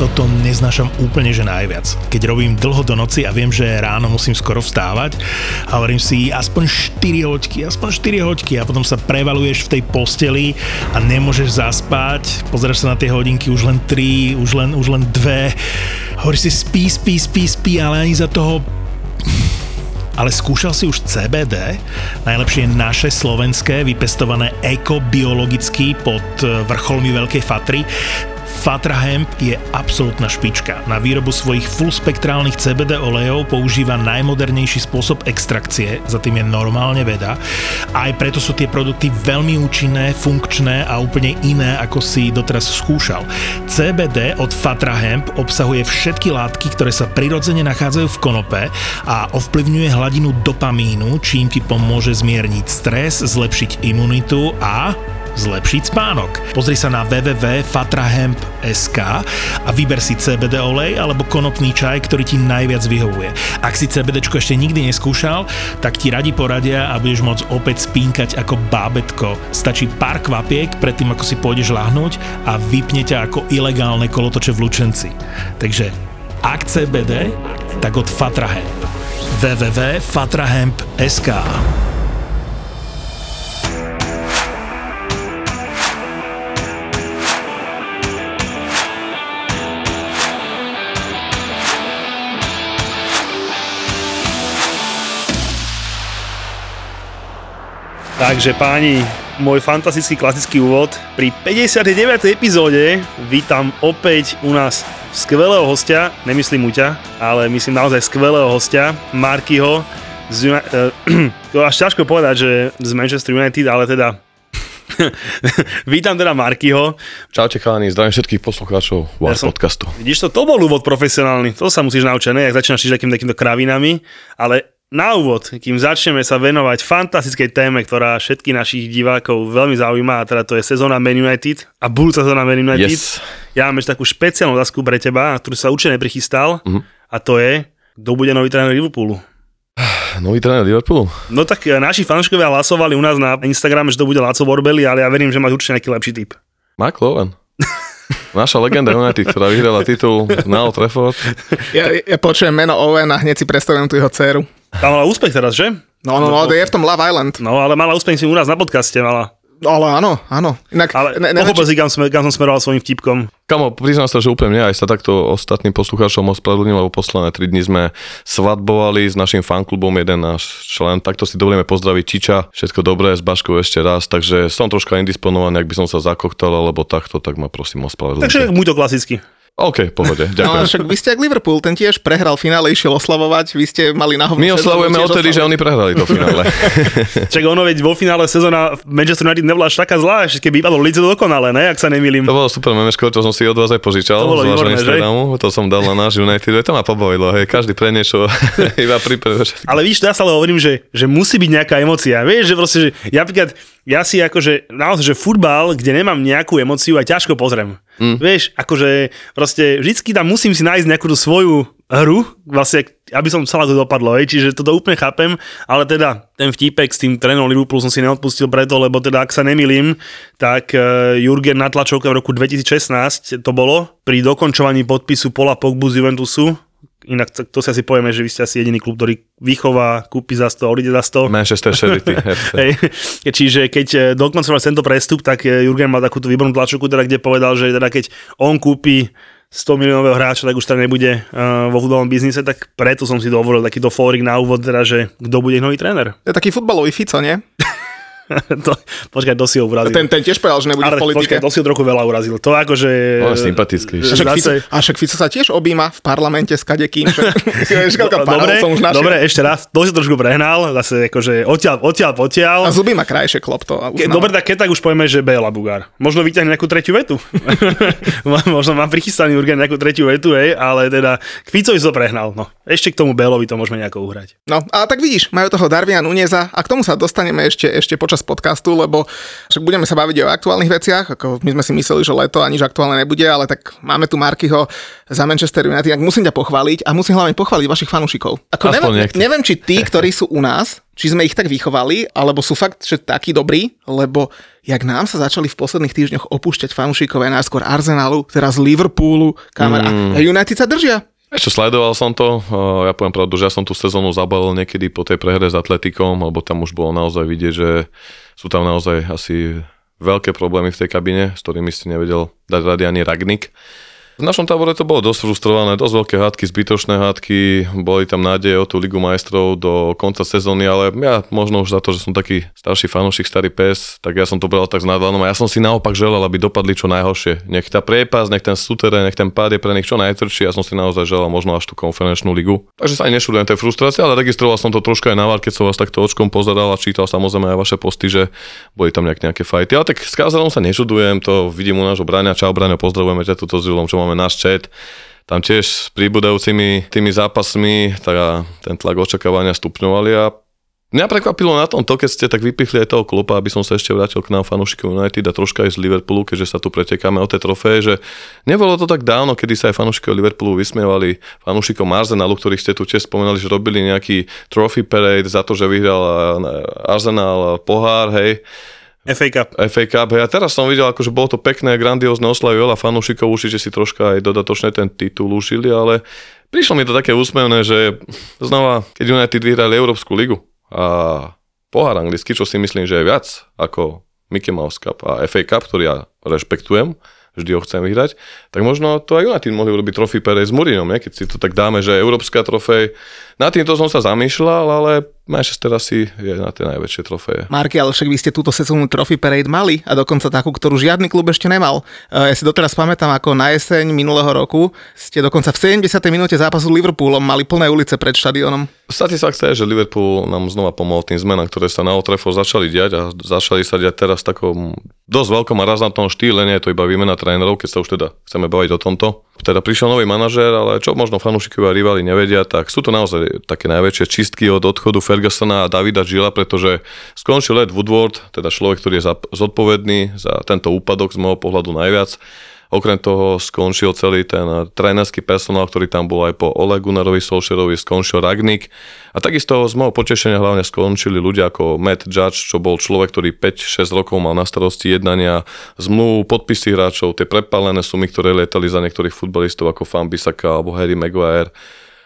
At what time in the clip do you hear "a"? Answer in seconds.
3.28-3.36, 5.68-5.76, 8.56-8.64, 10.96-11.04, 40.84-41.00, 49.08-49.24, 54.60-54.92, 59.62-59.70, 66.90-66.98, 72.46-72.56, 130.18-130.26, 131.78-131.86, 137.06-137.16, 153.14-153.22, 254.54-254.76, 262.66-262.72, 274.70-274.86, 276.54-276.60, 282.38-282.46, 286.86-286.94, 300.14-300.18, 325.24-325.32, 336.68-336.76, 350.18-350.34, 355.22-355.30, 370.24-370.28, 380.68-381.32, 385.08-385.24, 399.88-399.96, 412.92-413.00, 415.62-415.64, 425.66-425.70, 439.10-439.18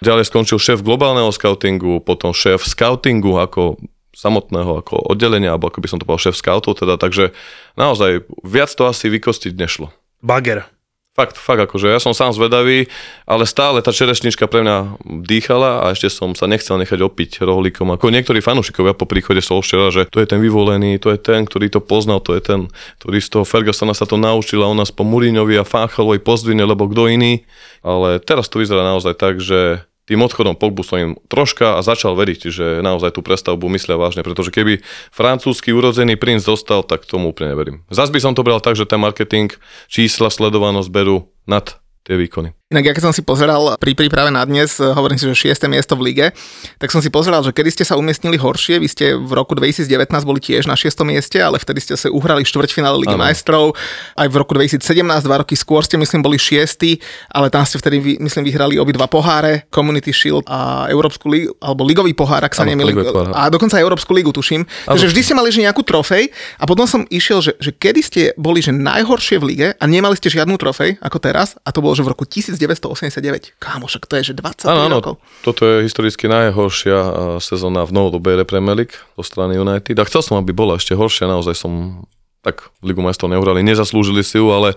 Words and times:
Ďalej 0.04 0.28
skončil 0.28 0.60
šéf 0.60 0.84
globálneho 0.84 1.32
scoutingu, 1.32 2.04
potom 2.04 2.36
šéf 2.36 2.68
scoutingu 2.68 3.40
ako 3.40 3.80
samotného 4.12 4.84
ako 4.84 5.00
oddelenia, 5.10 5.56
alebo 5.56 5.72
ako 5.72 5.80
by 5.80 5.88
som 5.90 5.98
to 5.98 6.06
povedal 6.06 6.30
šéf 6.30 6.38
scoutov, 6.38 6.78
teda, 6.78 7.00
takže 7.00 7.34
naozaj 7.74 8.28
viac 8.46 8.70
to 8.70 8.84
asi 8.86 9.10
vykostiť 9.10 9.52
nešlo. 9.56 9.90
Bager. 10.20 10.68
Fakt, 11.14 11.38
fakt, 11.38 11.62
akože 11.70 11.94
ja 11.94 12.02
som 12.02 12.10
sám 12.10 12.34
zvedavý, 12.34 12.90
ale 13.22 13.46
stále 13.46 13.78
tá 13.86 13.94
čerešnička 13.94 14.50
pre 14.50 14.66
mňa 14.66 14.98
dýchala 15.22 15.86
a 15.86 15.94
ešte 15.94 16.10
som 16.10 16.34
sa 16.34 16.50
nechcel 16.50 16.74
nechať 16.74 17.06
opiť 17.06 17.38
rohlíkom. 17.38 17.86
Ako 17.94 18.10
niektorí 18.10 18.42
fanúšikovia 18.42 18.98
po 18.98 19.06
príchode 19.06 19.38
Solskjaera, 19.38 19.94
že 19.94 20.10
to 20.10 20.18
je 20.18 20.26
ten 20.26 20.42
vyvolený, 20.42 20.98
to 20.98 21.14
je 21.14 21.18
ten, 21.22 21.46
ktorý 21.46 21.70
to 21.70 21.78
poznal, 21.78 22.18
to 22.18 22.34
je 22.34 22.42
ten, 22.42 22.66
ktorý 22.98 23.22
z 23.22 23.30
toho 23.30 23.46
Fergusona 23.46 23.94
sa 23.94 24.10
to 24.10 24.18
naučil 24.18 24.66
a 24.66 24.70
on 24.70 24.74
nás 24.74 24.90
po 24.90 25.06
Mourinhovi 25.06 25.54
a 25.54 25.62
Fanchalovi 25.62 26.18
pozdvine, 26.18 26.66
lebo 26.66 26.90
kto 26.90 27.06
iný. 27.06 27.46
Ale 27.86 28.18
teraz 28.18 28.50
to 28.50 28.58
vyzerá 28.58 28.82
naozaj 28.82 29.14
tak, 29.14 29.38
že 29.38 29.86
tým 30.04 30.20
odchodom 30.20 30.56
Pogbu 30.56 30.84
som 30.84 31.00
im 31.00 31.12
troška 31.32 31.80
a 31.80 31.84
začal 31.84 32.12
veriť, 32.12 32.40
že 32.52 32.66
naozaj 32.84 33.16
tú 33.16 33.20
prestavbu 33.24 33.68
myslia 33.72 33.96
vážne, 33.96 34.20
pretože 34.20 34.52
keby 34.52 34.84
francúzsky 35.08 35.72
urodzený 35.72 36.20
princ 36.20 36.44
dostal, 36.44 36.84
tak 36.84 37.08
tomu 37.08 37.32
úplne 37.32 37.56
neverím. 37.56 37.76
Zas 37.88 38.12
by 38.12 38.20
som 38.20 38.36
to 38.36 38.44
bral 38.44 38.60
tak, 38.60 38.76
že 38.76 38.84
ten 38.84 39.00
marketing, 39.00 39.52
čísla, 39.88 40.28
sledovanosť 40.28 40.88
berú 40.92 41.32
nad 41.48 41.80
tie 42.04 42.20
výkony. 42.20 42.52
Inak, 42.72 42.88
ja 42.88 42.96
keď 42.96 43.04
som 43.04 43.12
si 43.12 43.20
pozeral 43.20 43.76
pri 43.76 43.92
príprave 43.92 44.32
na 44.32 44.40
dnes, 44.40 44.80
eh, 44.80 44.88
hovorím 44.88 45.20
si, 45.20 45.28
že 45.28 45.52
6. 45.52 45.68
miesto 45.68 46.00
v 46.00 46.08
lige, 46.08 46.32
tak 46.80 46.88
som 46.88 47.04
si 47.04 47.12
pozeral, 47.12 47.44
že 47.44 47.52
kedy 47.52 47.68
ste 47.68 47.84
sa 47.84 47.92
umiestnili 48.00 48.40
horšie, 48.40 48.80
vy 48.80 48.88
ste 48.88 49.12
v 49.20 49.36
roku 49.36 49.52
2019 49.52 50.24
boli 50.24 50.40
tiež 50.40 50.64
na 50.64 50.72
6. 50.72 51.04
mieste, 51.04 51.36
ale 51.44 51.60
vtedy 51.60 51.84
ste 51.84 51.92
sa 51.92 52.08
uhrali 52.08 52.40
štvrťfinále 52.40 52.96
Ligy 53.04 53.20
majstrov, 53.20 53.76
aj 54.16 54.32
v 54.32 54.34
roku 54.40 54.56
2017, 54.56 54.80
dva 55.28 55.44
roky 55.44 55.60
skôr 55.60 55.84
ste 55.84 56.00
myslím 56.00 56.24
boli 56.24 56.40
6. 56.40 56.96
ale 57.36 57.52
tam 57.52 57.68
ste 57.68 57.76
vtedy 57.76 58.16
myslím 58.24 58.48
vyhrali 58.48 58.80
obidva 58.80 59.12
poháre, 59.12 59.68
Community 59.68 60.16
Shield 60.16 60.48
a 60.48 60.88
Európsku 60.88 61.28
ligu, 61.28 61.52
alebo 61.60 61.84
ligový 61.84 62.16
pohár, 62.16 62.48
ak 62.48 62.56
sa 62.56 62.64
nemýlim, 62.64 62.96
a 63.36 63.52
dokonca 63.52 63.76
aj 63.76 63.84
Európsku 63.84 64.16
ligu, 64.16 64.32
tuším. 64.32 64.64
Takže 64.88 65.12
vždy 65.12 65.20
ste 65.20 65.34
mali 65.36 65.52
že 65.52 65.60
nejakú 65.60 65.84
trofej 65.84 66.32
a 66.56 66.64
potom 66.64 66.88
som 66.88 67.04
išiel, 67.12 67.44
že, 67.44 67.60
že 67.60 67.76
kedy 67.76 68.00
ste 68.00 68.22
boli 68.40 68.64
že 68.64 68.72
najhoršie 68.72 69.36
v 69.36 69.44
lige 69.52 69.68
a 69.76 69.84
nemali 69.84 70.16
ste 70.16 70.32
žiadnu 70.32 70.56
trofej 70.56 70.96
ako 71.04 71.20
teraz 71.20 71.60
a 71.60 71.68
to 71.68 71.84
bolo, 71.84 71.92
že 71.92 72.00
v 72.00 72.16
roku 72.16 72.24
1989. 72.56 73.58
Kámo, 73.58 73.86
však 73.86 74.06
to 74.06 74.14
je, 74.20 74.30
že 74.30 74.34
20 74.38 74.70
Áno, 74.70 74.80
áno, 74.88 74.96
rokov. 75.00 75.14
toto 75.42 75.64
je 75.66 75.86
historicky 75.86 76.30
najhoršia 76.30 76.98
a, 76.98 77.06
sezóna 77.42 77.84
v 77.84 77.92
novodobej 77.92 78.46
Premier 78.48 78.74
League 78.74 78.96
zo 79.18 79.22
strany 79.22 79.58
United. 79.58 79.98
A 79.98 80.08
chcel 80.08 80.22
som, 80.22 80.38
aby 80.38 80.54
bola 80.54 80.78
ešte 80.78 80.96
horšia, 80.96 81.28
naozaj 81.28 81.54
som 81.56 82.04
tak 82.44 82.68
Ligu 82.84 83.00
majstrov 83.00 83.32
neuhrali, 83.32 83.64
nezaslúžili 83.64 84.20
si 84.20 84.36
ju, 84.36 84.52
ale 84.52 84.76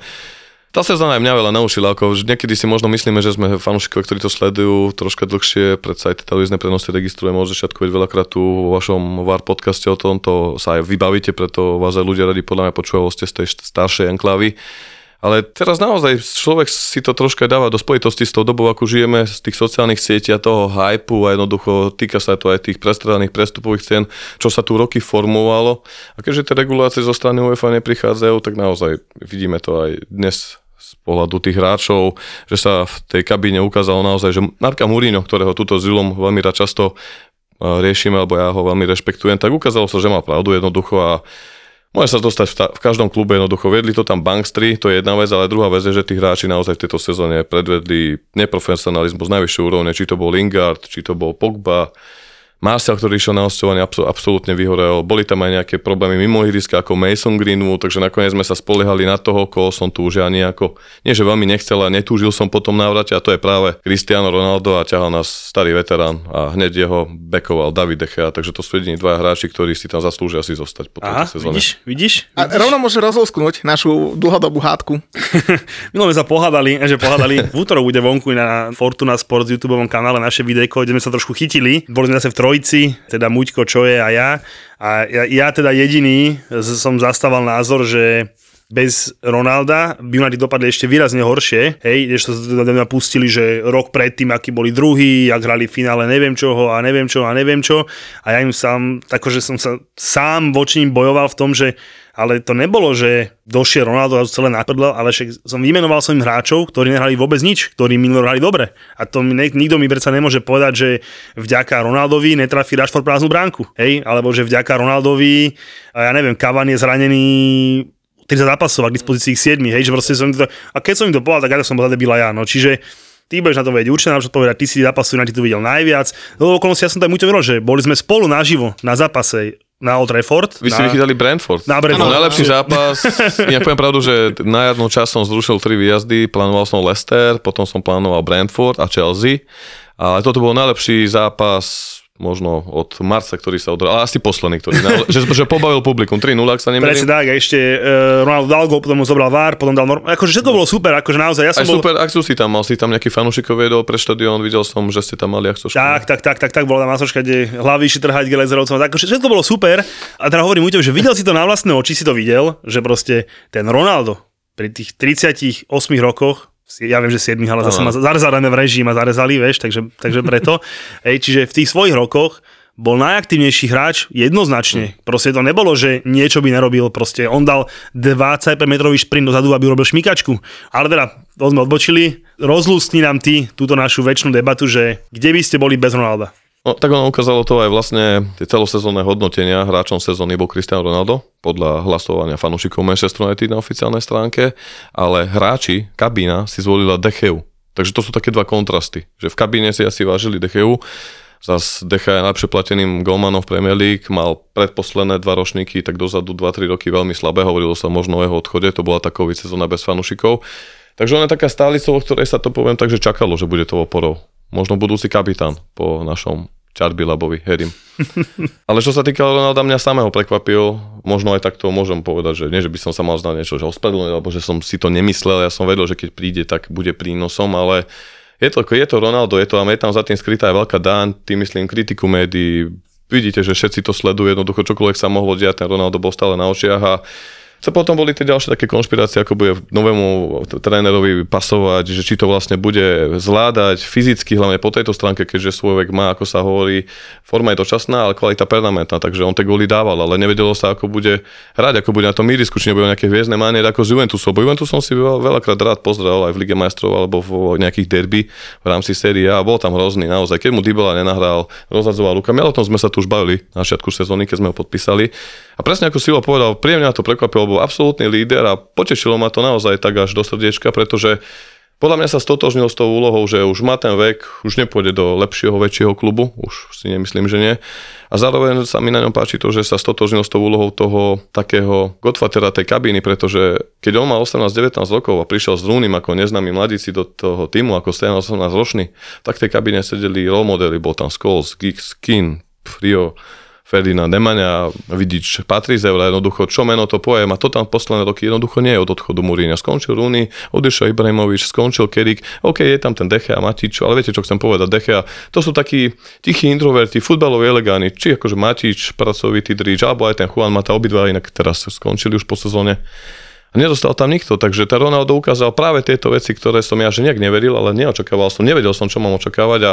tá 0.76 0.84
sezóna 0.84 1.16
aj 1.16 1.24
mňa 1.24 1.34
veľa 1.42 1.52
naučila, 1.56 1.96
ako 1.96 2.14
niekedy 2.28 2.54
si 2.54 2.68
možno 2.68 2.92
myslíme, 2.92 3.24
že 3.24 3.34
sme 3.34 3.56
fanúšikovia, 3.58 4.04
ktorí 4.04 4.20
to 4.20 4.30
sledujú 4.30 4.92
troška 4.94 5.24
dlhšie, 5.26 5.80
predsa 5.80 6.12
aj 6.12 6.28
televízne 6.28 6.60
prenosy 6.60 6.92
registrujeme 6.92 7.40
od 7.40 7.50
začiatku, 7.50 7.88
veď 7.88 7.92
veľakrát 7.98 8.28
tu 8.36 8.40
vo 8.44 8.76
vašom 8.76 9.24
VAR 9.24 9.42
podcaste 9.48 9.88
o 9.88 9.98
tomto 9.98 10.60
sa 10.62 10.78
aj 10.78 10.86
vybavíte, 10.86 11.32
preto 11.32 11.80
vás 11.80 11.96
aj 11.96 12.06
ľudia 12.06 12.28
radi 12.28 12.44
podľa 12.44 12.70
mňa 12.70 12.74
počúvajú, 12.78 13.10
ste 13.10 13.26
z 13.26 13.34
tej 13.42 13.48
staršej 13.58 14.12
enklavy. 14.12 14.60
Ale 15.18 15.42
teraz 15.42 15.82
naozaj 15.82 16.22
človek 16.22 16.70
si 16.70 17.02
to 17.02 17.18
troška 17.18 17.50
dáva 17.50 17.74
do 17.74 17.82
spojitosti 17.82 18.22
s 18.22 18.34
tou 18.34 18.46
dobou, 18.46 18.70
ako 18.70 18.86
žijeme, 18.86 19.26
z 19.26 19.42
tých 19.42 19.58
sociálnych 19.58 19.98
sietí 19.98 20.30
a 20.30 20.38
toho 20.38 20.70
hypu 20.70 21.26
a 21.26 21.34
jednoducho 21.34 21.90
týka 21.98 22.22
sa 22.22 22.38
to 22.38 22.54
aj 22.54 22.70
tých 22.70 22.78
prestradaných 22.78 23.34
prestupových 23.34 23.84
cien, 23.84 24.04
čo 24.38 24.54
sa 24.54 24.62
tu 24.62 24.78
roky 24.78 25.02
formovalo. 25.02 25.82
A 26.16 26.22
keďže 26.22 26.54
tie 26.54 26.56
regulácie 26.62 27.02
zo 27.02 27.18
strany 27.18 27.42
UEFA 27.42 27.74
neprichádzajú, 27.82 28.36
tak 28.46 28.54
naozaj 28.54 29.02
vidíme 29.18 29.58
to 29.58 29.90
aj 29.90 29.92
dnes 30.14 30.62
z 30.78 30.92
pohľadu 31.02 31.42
tých 31.42 31.58
hráčov, 31.58 32.16
že 32.46 32.58
sa 32.62 32.86
v 32.86 32.96
tej 33.10 33.22
kabíne 33.26 33.60
ukázalo 33.66 34.06
naozaj, 34.06 34.32
že 34.38 34.42
Marka 34.62 34.86
Murino, 34.86 35.26
ktorého 35.26 35.58
túto 35.58 35.82
s 35.82 35.84
Julom 35.90 36.14
veľmi 36.14 36.40
rád 36.46 36.62
často 36.64 36.94
riešime, 37.58 38.22
alebo 38.22 38.38
ja 38.38 38.54
ho 38.54 38.62
veľmi 38.62 38.86
rešpektujem, 38.86 39.42
tak 39.42 39.50
ukázalo 39.50 39.90
sa, 39.90 39.98
že 39.98 40.14
má 40.14 40.22
pravdu 40.22 40.54
jednoducho 40.54 40.96
a 41.02 41.12
Môže 41.96 42.14
sa 42.14 42.20
dostať 42.20 42.48
v, 42.52 42.56
ta- 42.56 42.72
v 42.76 42.80
každom 42.84 43.08
klube 43.08 43.40
jednoducho. 43.40 43.72
Viedli 43.72 43.96
to 43.96 44.04
tam 44.04 44.20
bankstri, 44.22 44.76
to 44.76 44.92
je 44.92 45.00
jedna 45.00 45.16
vec, 45.16 45.32
ale 45.32 45.48
druhá 45.48 45.72
vec 45.72 45.88
je, 45.88 45.96
že 45.96 46.04
tí 46.04 46.20
hráči 46.20 46.46
naozaj 46.46 46.76
v 46.76 46.82
tejto 46.84 47.00
sezóne 47.00 47.48
predvedli 47.48 48.20
neprofesionalizmus 48.36 49.32
najvyššej 49.32 49.64
úrovne, 49.64 49.92
či 49.96 50.04
to 50.04 50.20
bol 50.20 50.30
Lingard, 50.30 50.84
či 50.84 51.00
to 51.00 51.16
bol 51.16 51.32
Pogba, 51.32 51.96
Marcel, 52.58 52.98
ktorý 52.98 53.22
išiel 53.22 53.38
na 53.38 53.46
hostovanie, 53.46 53.86
absolútne 53.86 54.58
vyhorel. 54.58 55.06
Boli 55.06 55.22
tam 55.22 55.46
aj 55.46 55.62
nejaké 55.62 55.76
problémy 55.78 56.18
mimo 56.18 56.42
ihriska 56.42 56.82
ako 56.82 56.98
Mason 56.98 57.38
Greenwood, 57.38 57.86
takže 57.86 58.02
nakoniec 58.02 58.34
sme 58.34 58.42
sa 58.42 58.58
spoliehali 58.58 59.06
na 59.06 59.22
toho, 59.22 59.46
koho 59.46 59.70
som 59.70 59.94
tu 59.94 60.02
už 60.10 60.26
ja 60.26 60.28
nejako, 60.28 60.74
nie 61.06 61.14
že 61.14 61.22
veľmi 61.22 61.46
nechcel 61.46 61.78
a 61.86 61.94
netúžil 61.94 62.34
som 62.34 62.50
potom 62.50 62.74
návrate 62.74 63.14
a 63.14 63.22
to 63.22 63.30
je 63.30 63.40
práve 63.40 63.78
Cristiano 63.86 64.34
Ronaldo 64.34 64.82
a 64.82 64.88
ťahal 64.88 65.14
nás 65.14 65.30
starý 65.30 65.78
veterán 65.78 66.26
a 66.34 66.50
hneď 66.58 66.88
jeho 66.88 67.06
bekoval 67.06 67.70
David 67.70 68.02
De 68.02 68.08
Gea, 68.10 68.34
takže 68.34 68.50
to 68.50 68.66
sú 68.66 68.82
jediní 68.82 68.98
dvaja 68.98 69.22
hráči, 69.22 69.54
ktorí 69.54 69.78
si 69.78 69.86
tam 69.86 70.02
zaslúžia 70.02 70.42
si 70.42 70.58
zostať 70.58 70.90
po 70.90 71.06
Aha, 71.06 71.30
tejto 71.30 71.38
sezóne. 71.38 71.54
vidíš, 71.54 71.68
vidíš? 71.86 72.14
A 72.34 72.50
rovno 72.58 72.82
môže 72.82 72.98
rozlusknúť 72.98 73.62
našu 73.62 74.18
dlhodobú 74.18 74.58
hádku. 74.58 74.98
Sme 76.08 76.16
sa 76.16 76.24
pohádali, 76.24 76.80
že 76.88 76.96
pohádali. 76.96 77.52
V 77.52 77.56
útorok 77.68 77.84
bude 77.84 78.00
vonku 78.00 78.32
na 78.32 78.72
Fortuna 78.72 79.20
Sports 79.20 79.52
YouTube 79.52 79.76
kanále 79.92 80.24
naše 80.24 80.40
videjko, 80.42 80.88
kde 80.88 80.96
sme 80.96 81.04
sa 81.04 81.12
trošku 81.12 81.36
chytili. 81.36 81.84
Boli 81.92 82.08
sme 82.08 82.16
zase 82.16 82.32
v 82.32 82.38
trojici, 82.48 82.96
teda 83.12 83.28
Muďko, 83.28 83.68
čo 83.68 83.84
je 83.84 84.00
a 84.00 84.08
ja. 84.08 84.40
A 84.80 85.04
ja, 85.04 85.28
ja 85.28 85.52
teda 85.52 85.76
jediný 85.76 86.40
som 86.64 86.96
zastával 86.96 87.44
názor, 87.44 87.84
že 87.84 88.32
bez 88.68 89.16
Ronalda 89.24 89.96
by 89.96 90.12
United 90.12 90.44
dopadli 90.44 90.68
ešte 90.68 90.92
výrazne 90.92 91.24
horšie. 91.24 91.80
Hej, 91.80 92.20
ešte 92.20 92.36
sa 92.36 92.88
pustili, 92.88 93.32
že 93.32 93.64
rok 93.64 93.96
predtým, 93.96 94.36
aký 94.36 94.52
boli 94.52 94.76
druhý, 94.76 95.32
ak 95.32 95.40
hrali 95.40 95.72
v 95.72 95.76
finále 95.82 96.04
neviem 96.04 96.36
čoho 96.36 96.76
a 96.76 96.84
neviem 96.84 97.08
čo 97.08 97.24
a 97.24 97.32
neviem 97.32 97.64
čo. 97.64 97.88
A 98.28 98.36
ja 98.36 98.44
im 98.44 98.52
sám, 98.52 99.00
takže 99.08 99.40
som 99.40 99.56
sa 99.56 99.80
sám 99.96 100.52
voči 100.52 100.84
nim 100.84 100.92
bojoval 100.92 101.32
v 101.32 101.38
tom, 101.40 101.56
že 101.56 101.80
ale 102.18 102.42
to 102.42 102.58
nebolo, 102.58 102.98
že 102.98 103.38
došiel 103.46 103.86
Ronaldo 103.86 104.18
a 104.18 104.26
celé 104.26 104.50
naprdlo, 104.50 104.90
ale 104.90 105.14
však 105.14 105.46
som 105.46 105.62
vymenoval 105.62 106.02
som 106.02 106.18
im 106.18 106.26
hráčov, 106.26 106.74
ktorí 106.74 106.90
nehrali 106.90 107.14
vôbec 107.14 107.38
nič, 107.46 107.78
ktorí 107.78 108.02
minulý 108.02 108.26
hrali 108.26 108.42
dobre. 108.42 108.74
A 108.98 109.06
to 109.06 109.22
mi, 109.22 109.38
nikto 109.38 109.78
mi 109.78 109.86
predsa 109.86 110.10
nemôže 110.10 110.42
povedať, 110.42 110.74
že 110.74 110.90
vďaka 111.38 111.86
Ronaldovi 111.86 112.34
netrafí 112.34 112.74
Rashford 112.74 113.06
prázdnu 113.06 113.30
bránku. 113.30 113.70
Hej? 113.78 114.02
Alebo 114.02 114.34
že 114.34 114.50
vďaka 114.50 114.82
Ronaldovi, 114.82 115.54
ja 115.94 116.10
neviem, 116.10 116.34
Cavani 116.34 116.74
je 116.74 116.82
zranený 116.82 117.26
30 118.28 118.44
zápasov 118.44 118.88
a 118.88 118.90
k 118.92 118.98
dispozícii 119.00 119.36
7, 119.58 119.64
hej, 119.72 119.88
že 119.88 119.92
proste 119.92 120.14
som 120.14 120.30
to, 120.36 120.46
a 120.48 120.78
keď 120.84 120.94
som 121.00 121.06
im 121.08 121.16
to 121.16 121.24
povedal, 121.24 121.48
tak 121.48 121.56
ja 121.56 121.64
som 121.64 121.80
bol 121.80 121.88
zadebila 121.88 122.20
ja, 122.20 122.30
no, 122.36 122.44
čiže 122.44 122.84
ty 123.32 123.40
budeš 123.40 123.60
na 123.60 123.66
to 123.68 123.72
vedieť 123.76 123.92
určite 123.92 124.12
nám 124.12 124.24
povedať, 124.28 124.56
ty 124.60 124.66
si 124.68 124.84
zápasu 124.84 125.20
na 125.20 125.28
tu 125.28 125.44
videl 125.44 125.60
najviac. 125.60 126.12
Do 126.40 126.56
okolnosti 126.56 126.84
ja 126.84 126.92
som 126.92 127.04
tam 127.04 127.12
to 127.16 127.28
že 127.44 127.60
boli 127.60 127.84
sme 127.84 127.96
spolu 127.96 128.28
naživo 128.28 128.76
na 128.84 128.96
zápase 128.96 129.60
na 129.78 130.02
Old 130.02 130.10
Trafford. 130.10 130.58
Vy 130.58 130.74
ste 130.74 130.82
na... 130.82 130.88
vychytali 130.90 131.14
Brentford. 131.14 131.70
Na 131.70 131.78
Brentford. 131.78 132.10
No, 132.10 132.16
najlepší 132.18 132.44
zápas. 132.50 133.06
Ja 133.46 133.62
poviem 133.62 133.78
pravdu, 133.78 134.02
že 134.02 134.34
na 134.42 134.74
jednu 134.74 134.90
čas 134.90 135.14
som 135.14 135.22
zrušil 135.22 135.62
tri 135.62 135.78
výjazdy, 135.78 136.26
plánoval 136.34 136.66
som 136.66 136.82
Leicester, 136.82 137.38
potom 137.38 137.70
som 137.70 137.86
plánoval 137.86 138.26
Brentford 138.26 138.82
a 138.82 138.90
Chelsea. 138.90 139.46
Ale 139.98 140.26
toto 140.26 140.42
bol 140.42 140.58
najlepší 140.58 141.06
zápas 141.06 141.97
možno 142.18 142.66
od 142.66 142.98
Marca, 143.06 143.38
ktorý 143.38 143.62
sa 143.62 143.74
odhral, 143.74 144.02
ale 144.02 144.10
asi 144.10 144.18
posledný, 144.18 144.58
ktorý, 144.62 144.82
že, 145.14 145.26
že 145.26 145.46
pobavil 145.46 145.86
publikum 145.86 146.18
3-0, 146.18 146.38
ak 146.50 146.62
sa 146.62 146.74
nemýlim. 146.74 146.94
Presne 146.94 147.10
tak, 147.10 147.26
a 147.30 147.34
ešte 147.38 147.58
uh, 147.58 148.26
Ronaldo 148.26 148.48
dal 148.50 148.66
gol, 148.66 148.80
potom 148.82 148.98
mu 148.98 149.06
zobral 149.06 149.30
VAR, 149.30 149.56
potom 149.56 149.78
dal 149.78 149.86
norm... 149.86 150.06
Akože 150.06 150.38
všetko 150.42 150.50
bolo 150.50 150.66
super, 150.66 150.98
akože 150.98 151.18
naozaj, 151.18 151.44
ja 151.46 151.54
som 151.54 151.64
Aj 151.64 151.70
bol... 151.70 151.80
super 151.80 151.96
akciu 152.02 152.22
si 152.26 152.34
tam 152.34 152.50
mal, 152.54 152.66
si 152.66 152.74
tam 152.74 152.90
nejaký 152.90 153.14
fanúšikov 153.14 153.56
viedol 153.58 153.82
pre 153.86 154.02
štadión, 154.02 154.42
videl 154.42 154.66
som, 154.66 154.90
že 154.90 155.06
ste 155.06 155.16
tam 155.16 155.38
mali 155.38 155.54
akciu. 155.54 155.70
Tak, 155.70 156.10
tak, 156.10 156.20
tak, 156.26 156.38
tak, 156.42 156.52
tak, 156.52 156.64
bola 156.66 156.84
tam 156.84 156.92
masočka, 156.94 157.22
kde 157.22 157.50
hlavy 157.54 157.88
trhať 157.88 158.26
Gelezerovcom, 158.30 158.78
akože 158.78 159.06
všetko 159.10 159.28
bolo 159.30 159.42
super. 159.42 159.82
A 160.18 160.26
teda 160.30 160.46
hovorím 160.46 160.70
Uťo, 160.70 160.82
že 160.82 160.94
videl 160.94 161.18
si 161.18 161.26
to 161.26 161.34
na 161.34 161.46
vlastné 161.46 161.74
oči, 161.74 161.98
si 161.98 162.04
to 162.06 162.14
videl, 162.14 162.62
že 162.66 162.82
proste 162.82 163.30
ten 163.50 163.66
Ronaldo 163.66 164.28
pri 164.58 164.74
tých 164.74 164.98
38 164.98 165.70
rokoch 166.02 166.50
ja 166.84 167.00
viem, 167.00 167.12
že 167.12 167.20
7, 167.20 167.40
ale 167.48 167.64
zase 167.64 167.80
ma 167.80 167.96
zarezali 167.96 168.44
v 168.44 168.56
režii, 168.56 168.84
ma 168.84 168.92
zarezali, 168.92 169.40
vieš, 169.40 169.64
takže, 169.64 169.88
takže 169.96 170.20
preto. 170.22 170.60
Ej, 171.08 171.24
čiže 171.24 171.48
v 171.48 171.56
tých 171.64 171.72
svojich 171.72 171.96
rokoch 171.96 172.44
bol 172.78 172.94
najaktívnejší 173.02 173.74
hráč 173.74 174.06
jednoznačne. 174.14 174.94
Proste 175.02 175.34
to 175.34 175.42
nebolo, 175.42 175.74
že 175.74 176.06
niečo 176.06 176.46
by 176.46 176.54
nerobil. 176.54 176.94
Proste 176.94 177.26
on 177.26 177.42
dal 177.42 177.66
25 177.98 178.54
metrový 178.70 179.02
šprint 179.02 179.26
dozadu, 179.26 179.50
aby 179.58 179.66
urobil 179.66 179.82
šmikačku. 179.82 180.38
Ale 180.70 180.86
teda, 180.86 181.18
to 181.42 181.50
sme 181.50 181.66
odbočili. 181.66 182.22
Rozlústni 182.38 183.02
nám 183.02 183.18
ty 183.18 183.50
túto 183.58 183.74
našu 183.74 184.06
väčšinu 184.06 184.30
debatu, 184.30 184.70
že 184.70 185.02
kde 185.10 185.30
by 185.34 185.42
ste 185.42 185.58
boli 185.58 185.74
bez 185.74 185.98
Ronalda? 185.98 186.30
No, 186.68 186.76
tak 186.76 186.92
ono 186.92 187.08
ukázalo 187.08 187.48
to 187.48 187.64
aj 187.64 187.72
vlastne 187.72 188.28
tie 188.36 188.44
celosezónne 188.44 189.00
hodnotenia 189.00 189.64
hráčom 189.64 190.04
sezóny 190.04 190.36
bol 190.36 190.52
Cristiano 190.52 190.84
Ronaldo 190.84 191.24
podľa 191.40 191.88
hlasovania 191.88 192.36
fanúšikov 192.36 192.84
Manchester 192.84 193.24
United 193.24 193.48
na 193.48 193.64
oficiálnej 193.64 194.04
stránke, 194.04 194.52
ale 194.92 195.24
hráči, 195.32 195.88
kabína 195.96 196.44
si 196.44 196.60
zvolila 196.60 197.00
Decheu. 197.00 197.48
Takže 197.72 197.96
to 197.96 198.04
sú 198.04 198.12
také 198.12 198.36
dva 198.36 198.44
kontrasty, 198.44 199.08
že 199.16 199.32
v 199.32 199.40
kabíne 199.40 199.72
si 199.72 199.88
asi 199.88 200.04
vážili 200.04 200.44
Decheu, 200.44 200.76
Zas 201.40 201.86
Decha 201.86 202.18
je 202.18 202.26
najlepšie 202.26 202.50
plateným 202.50 203.06
golmanom 203.06 203.46
v 203.46 203.50
Premier 203.56 203.78
League, 203.78 204.10
mal 204.10 204.42
predposledné 204.58 205.22
dva 205.22 205.38
ročníky, 205.38 205.86
tak 205.86 205.96
dozadu 205.96 206.34
2-3 206.34 206.68
roky 206.68 206.90
veľmi 206.90 207.14
slabé, 207.14 207.46
hovorilo 207.46 207.78
sa 207.78 207.88
možno 207.94 208.20
o 208.20 208.26
jeho 208.26 208.36
odchode, 208.36 208.68
to 208.74 208.82
bola 208.82 209.00
COVID 209.00 209.38
sezóna 209.38 209.70
bez 209.70 209.86
fanúšikov. 209.86 210.44
Takže 210.98 211.14
on 211.16 211.24
je 211.24 211.32
taká 211.32 211.46
stálica, 211.46 211.94
o 211.94 212.02
ktorej 212.02 212.26
sa 212.26 212.42
to 212.42 212.50
poviem 212.50 212.74
tak, 212.74 212.90
že 212.90 212.98
čakalo, 212.98 213.38
že 213.38 213.46
bude 213.46 213.70
to 213.70 213.86
oporou. 213.86 214.18
Možno 214.50 214.82
budúci 214.82 215.14
kapitán 215.14 215.62
po 215.78 216.02
našom 216.02 216.50
Čarbilabovi, 216.78 217.42
Herim. 217.42 217.74
Ale 218.70 218.86
čo 218.86 218.94
sa 218.94 219.02
týka 219.02 219.26
Ronalda, 219.26 219.66
mňa 219.66 219.82
samého 219.82 220.14
prekvapil, 220.14 220.78
možno 221.02 221.34
aj 221.34 221.42
takto 221.42 221.74
môžem 221.74 222.06
povedať, 222.06 222.46
že 222.46 222.54
nie, 222.54 222.62
že 222.62 222.70
by 222.70 222.78
som 222.78 222.92
sa 222.94 223.02
mal 223.02 223.18
znať 223.18 223.42
niečo, 223.42 223.58
že 223.58 223.66
ospravedlnil, 223.66 224.22
alebo 224.22 224.30
že 224.30 224.46
som 224.46 224.62
si 224.62 224.78
to 224.78 224.94
nemyslel, 224.94 225.42
ja 225.42 225.50
som 225.50 225.66
vedel, 225.66 225.90
že 225.90 225.98
keď 225.98 226.10
príde, 226.14 226.44
tak 226.46 226.70
bude 226.70 226.94
prínosom, 226.94 227.58
ale 227.58 227.90
je 228.38 228.54
to, 228.54 228.62
je 228.62 228.86
to 228.86 229.02
Ronaldo, 229.02 229.42
je 229.42 229.50
to, 229.50 229.58
a 229.58 229.66
je 229.66 229.82
tam 229.82 229.90
za 229.90 230.06
tým 230.06 230.14
skrytá 230.14 230.54
aj 230.54 230.56
veľká 230.62 230.78
dán, 230.78 231.18
tým 231.26 231.42
myslím 231.42 231.66
kritiku 231.66 232.06
médií, 232.06 232.70
vidíte, 233.10 233.42
že 233.42 233.58
všetci 233.58 233.82
to 233.82 233.98
sledujú, 233.98 234.30
jednoducho 234.30 234.62
čokoľvek 234.62 234.94
sa 234.94 235.10
mohlo 235.10 235.34
diať, 235.34 235.66
ten 235.66 235.68
Ronaldo 235.68 235.98
bol 235.98 236.14
stále 236.14 236.38
na 236.38 236.46
očiach 236.46 236.82
a 236.86 236.94
co 237.58 237.70
potom 237.74 237.98
boli 237.98 238.14
tie 238.14 238.24
ďalšie 238.24 238.54
také 238.54 238.70
konšpirácie, 238.70 239.26
ako 239.26 239.34
bude 239.34 239.54
novému 239.74 240.08
trénerovi 240.62 241.26
pasovať, 241.26 241.90
že 241.90 242.06
či 242.06 242.14
to 242.14 242.30
vlastne 242.30 242.54
bude 242.56 243.18
zvládať 243.18 243.82
fyzicky, 243.82 244.38
hlavne 244.38 244.62
po 244.62 244.70
tejto 244.70 244.94
stránke, 244.94 245.26
keďže 245.26 245.58
svoj 245.58 245.82
vek 245.82 245.90
má, 245.90 246.14
ako 246.14 246.24
sa 246.30 246.46
hovorí, 246.46 246.86
forma 247.26 247.58
je 247.58 247.66
dočasná, 247.66 248.06
ale 248.06 248.14
kvalita 248.14 248.46
permanentná, 248.46 249.02
takže 249.02 249.26
on 249.26 249.34
tie 249.34 249.42
góly 249.42 249.66
dával, 249.66 249.98
ale 249.98 250.22
nevedelo 250.22 250.54
sa, 250.54 250.78
ako 250.78 250.86
bude 250.86 251.26
hrať, 251.58 251.82
ako 251.82 251.90
bude 251.98 252.06
na 252.06 252.14
tom 252.14 252.30
mírisku, 252.30 252.62
či 252.62 252.70
nebude 252.70 252.94
nejaké 252.94 253.10
hviezdne 253.10 253.36
manier 253.42 253.66
ako 253.66 253.82
z 253.82 253.98
Juventusom. 253.98 254.38
Bo 254.38 254.46
Juventus 254.46 254.70
som 254.70 254.78
si 254.78 254.94
veľakrát 254.94 255.58
rád 255.58 255.80
pozrel 255.82 256.30
aj 256.30 256.38
v 256.38 256.40
Lige 256.46 256.54
majstrov 256.54 256.94
alebo 256.94 257.26
v 257.26 257.58
nejakých 257.58 257.88
derby 257.90 258.30
v 258.62 258.68
rámci 258.70 258.94
série 258.94 259.26
a 259.26 259.42
bol 259.42 259.58
tam 259.58 259.74
hrozný 259.74 260.06
naozaj. 260.06 260.38
Keď 260.38 260.52
mu 260.54 260.62
Dybala 260.62 260.94
nenahral, 260.94 261.50
rozhadzoval 261.74 262.22
rukami, 262.22 262.44
ale 262.44 262.54
o 262.54 262.56
tom 262.56 262.68
sme 262.68 262.78
sa 262.78 262.94
tu 262.94 263.02
už 263.02 263.10
bavili 263.10 263.42
na 263.58 263.66
začiatku 263.66 263.90
sezóny, 263.90 264.30
keď 264.30 264.38
sme 264.44 264.50
ho 264.52 264.56
podpísali. 264.56 265.10
A 265.58 265.66
presne 265.66 265.90
ako 265.90 265.98
Silo 265.98 266.22
povedal, 266.22 266.54
príjemne 266.60 266.86
to 266.94 267.02
prekvapilo, 267.02 267.47
bol 267.48 267.64
absolútny 267.64 268.12
líder 268.12 268.44
a 268.44 268.60
potešilo 268.60 269.16
ma 269.16 269.32
to 269.32 269.40
naozaj 269.40 269.80
tak 269.80 269.96
až 269.96 270.12
do 270.12 270.22
srdiečka, 270.22 270.76
pretože 270.76 271.24
podľa 271.78 272.02
mňa 272.02 272.10
sa 272.10 272.18
stotožnil 272.18 272.66
s 272.66 272.74
tou 272.74 272.90
úlohou, 272.90 273.22
že 273.30 273.46
už 273.46 273.62
má 273.62 273.78
ten 273.78 273.94
vek, 273.94 274.26
už 274.42 274.58
nepôjde 274.58 274.98
do 274.98 275.14
lepšieho, 275.22 275.54
väčšieho 275.62 275.94
klubu, 275.94 276.34
už 276.34 276.74
si 276.74 276.90
nemyslím, 276.90 277.30
že 277.30 277.38
nie. 277.38 277.54
A 278.10 278.16
zároveň 278.18 278.66
sa 278.66 278.82
mi 278.82 278.90
na 278.90 278.98
ňom 279.06 279.14
páči 279.14 279.38
to, 279.38 279.54
že 279.54 279.62
sa 279.62 279.78
stotožnil 279.78 280.26
s 280.26 280.32
tou 280.34 280.42
úlohou 280.42 280.74
toho 280.74 281.22
takého 281.30 281.94
godfatera 282.02 282.50
tej 282.50 282.66
kabíny, 282.66 283.06
pretože 283.06 283.62
keď 283.86 283.94
on 284.02 284.10
mal 284.10 284.26
18-19 284.26 284.74
rokov 284.90 285.22
a 285.22 285.30
prišiel 285.30 285.54
s 285.54 285.62
Rúnim 285.70 285.94
ako 285.94 286.18
neznámy 286.18 286.50
mladíci 286.50 286.90
do 286.90 287.06
toho 287.06 287.46
týmu, 287.46 287.78
ako 287.78 287.94
17-18 287.94 288.58
ročný, 288.58 288.90
tak 289.22 289.38
v 289.38 289.46
tej 289.46 289.50
kabíne 289.54 289.86
sedeli 289.86 290.26
role 290.26 290.50
modely, 290.50 290.82
bol 290.82 290.98
tam 290.98 291.14
Scholes, 291.14 291.54
Giggs, 291.54 291.94
Kin, 291.94 292.42
Frio, 292.66 293.14
Ferdinand 293.68 294.08
Nemanja, 294.08 294.72
Vidič, 294.88 295.44
Patrizevra, 295.44 296.08
jednoducho, 296.08 296.48
čo 296.48 296.64
meno 296.64 296.88
to 296.88 297.04
pojem 297.04 297.36
a 297.36 297.38
to 297.38 297.52
tam 297.52 297.68
posledné 297.68 298.08
roky 298.08 298.32
jednoducho 298.32 298.64
nie 298.64 298.72
je 298.72 298.80
od 298.80 298.96
odchodu 298.96 299.20
Muríňa. 299.20 299.60
Skončil 299.60 300.00
Rúny, 300.00 300.32
odišiel 300.56 300.96
Ibrahimovič, 300.96 301.52
skončil 301.52 301.92
Kerik, 301.92 302.24
OK, 302.48 302.64
je 302.64 302.80
tam 302.80 302.96
ten 302.96 303.12
Dechea, 303.12 303.44
Matič, 303.44 303.84
ale 303.84 304.00
viete, 304.00 304.16
čo 304.16 304.24
chcem 304.24 304.40
povedať, 304.40 304.72
Dechea, 304.72 305.04
to 305.36 305.44
sú 305.44 305.52
takí 305.52 305.92
tichí 306.24 306.48
introverti, 306.48 307.04
futbaloví 307.04 307.44
elegáni, 307.44 307.92
či 307.92 308.16
akože 308.16 308.40
Matič, 308.40 308.96
pracovitý 308.96 309.52
Drič, 309.52 309.84
alebo 309.84 310.08
aj 310.08 310.24
ten 310.24 310.32
Juan 310.32 310.56
Mata, 310.56 310.72
obidva 310.72 311.12
inak 311.12 311.28
teraz 311.36 311.68
skončili 311.68 312.16
už 312.16 312.24
po 312.24 312.40
sezóne. 312.40 312.80
A 313.52 313.56
nedostal 313.60 313.92
tam 314.00 314.12
nikto, 314.12 314.40
takže 314.40 314.64
ten 314.64 314.80
Ronaldo 314.80 315.20
ukázal 315.20 315.52
práve 315.52 315.84
tieto 315.84 316.12
veci, 316.12 316.32
ktoré 316.32 316.64
som 316.64 316.80
ja 316.80 316.88
že 316.88 317.04
nejak 317.04 317.20
neveril, 317.20 317.56
ale 317.56 317.76
neočakával 317.76 318.32
som, 318.32 318.48
nevedel 318.48 318.72
som, 318.72 318.88
čo 318.88 319.04
mám 319.04 319.16
očakávať 319.20 319.62
a 319.64 319.72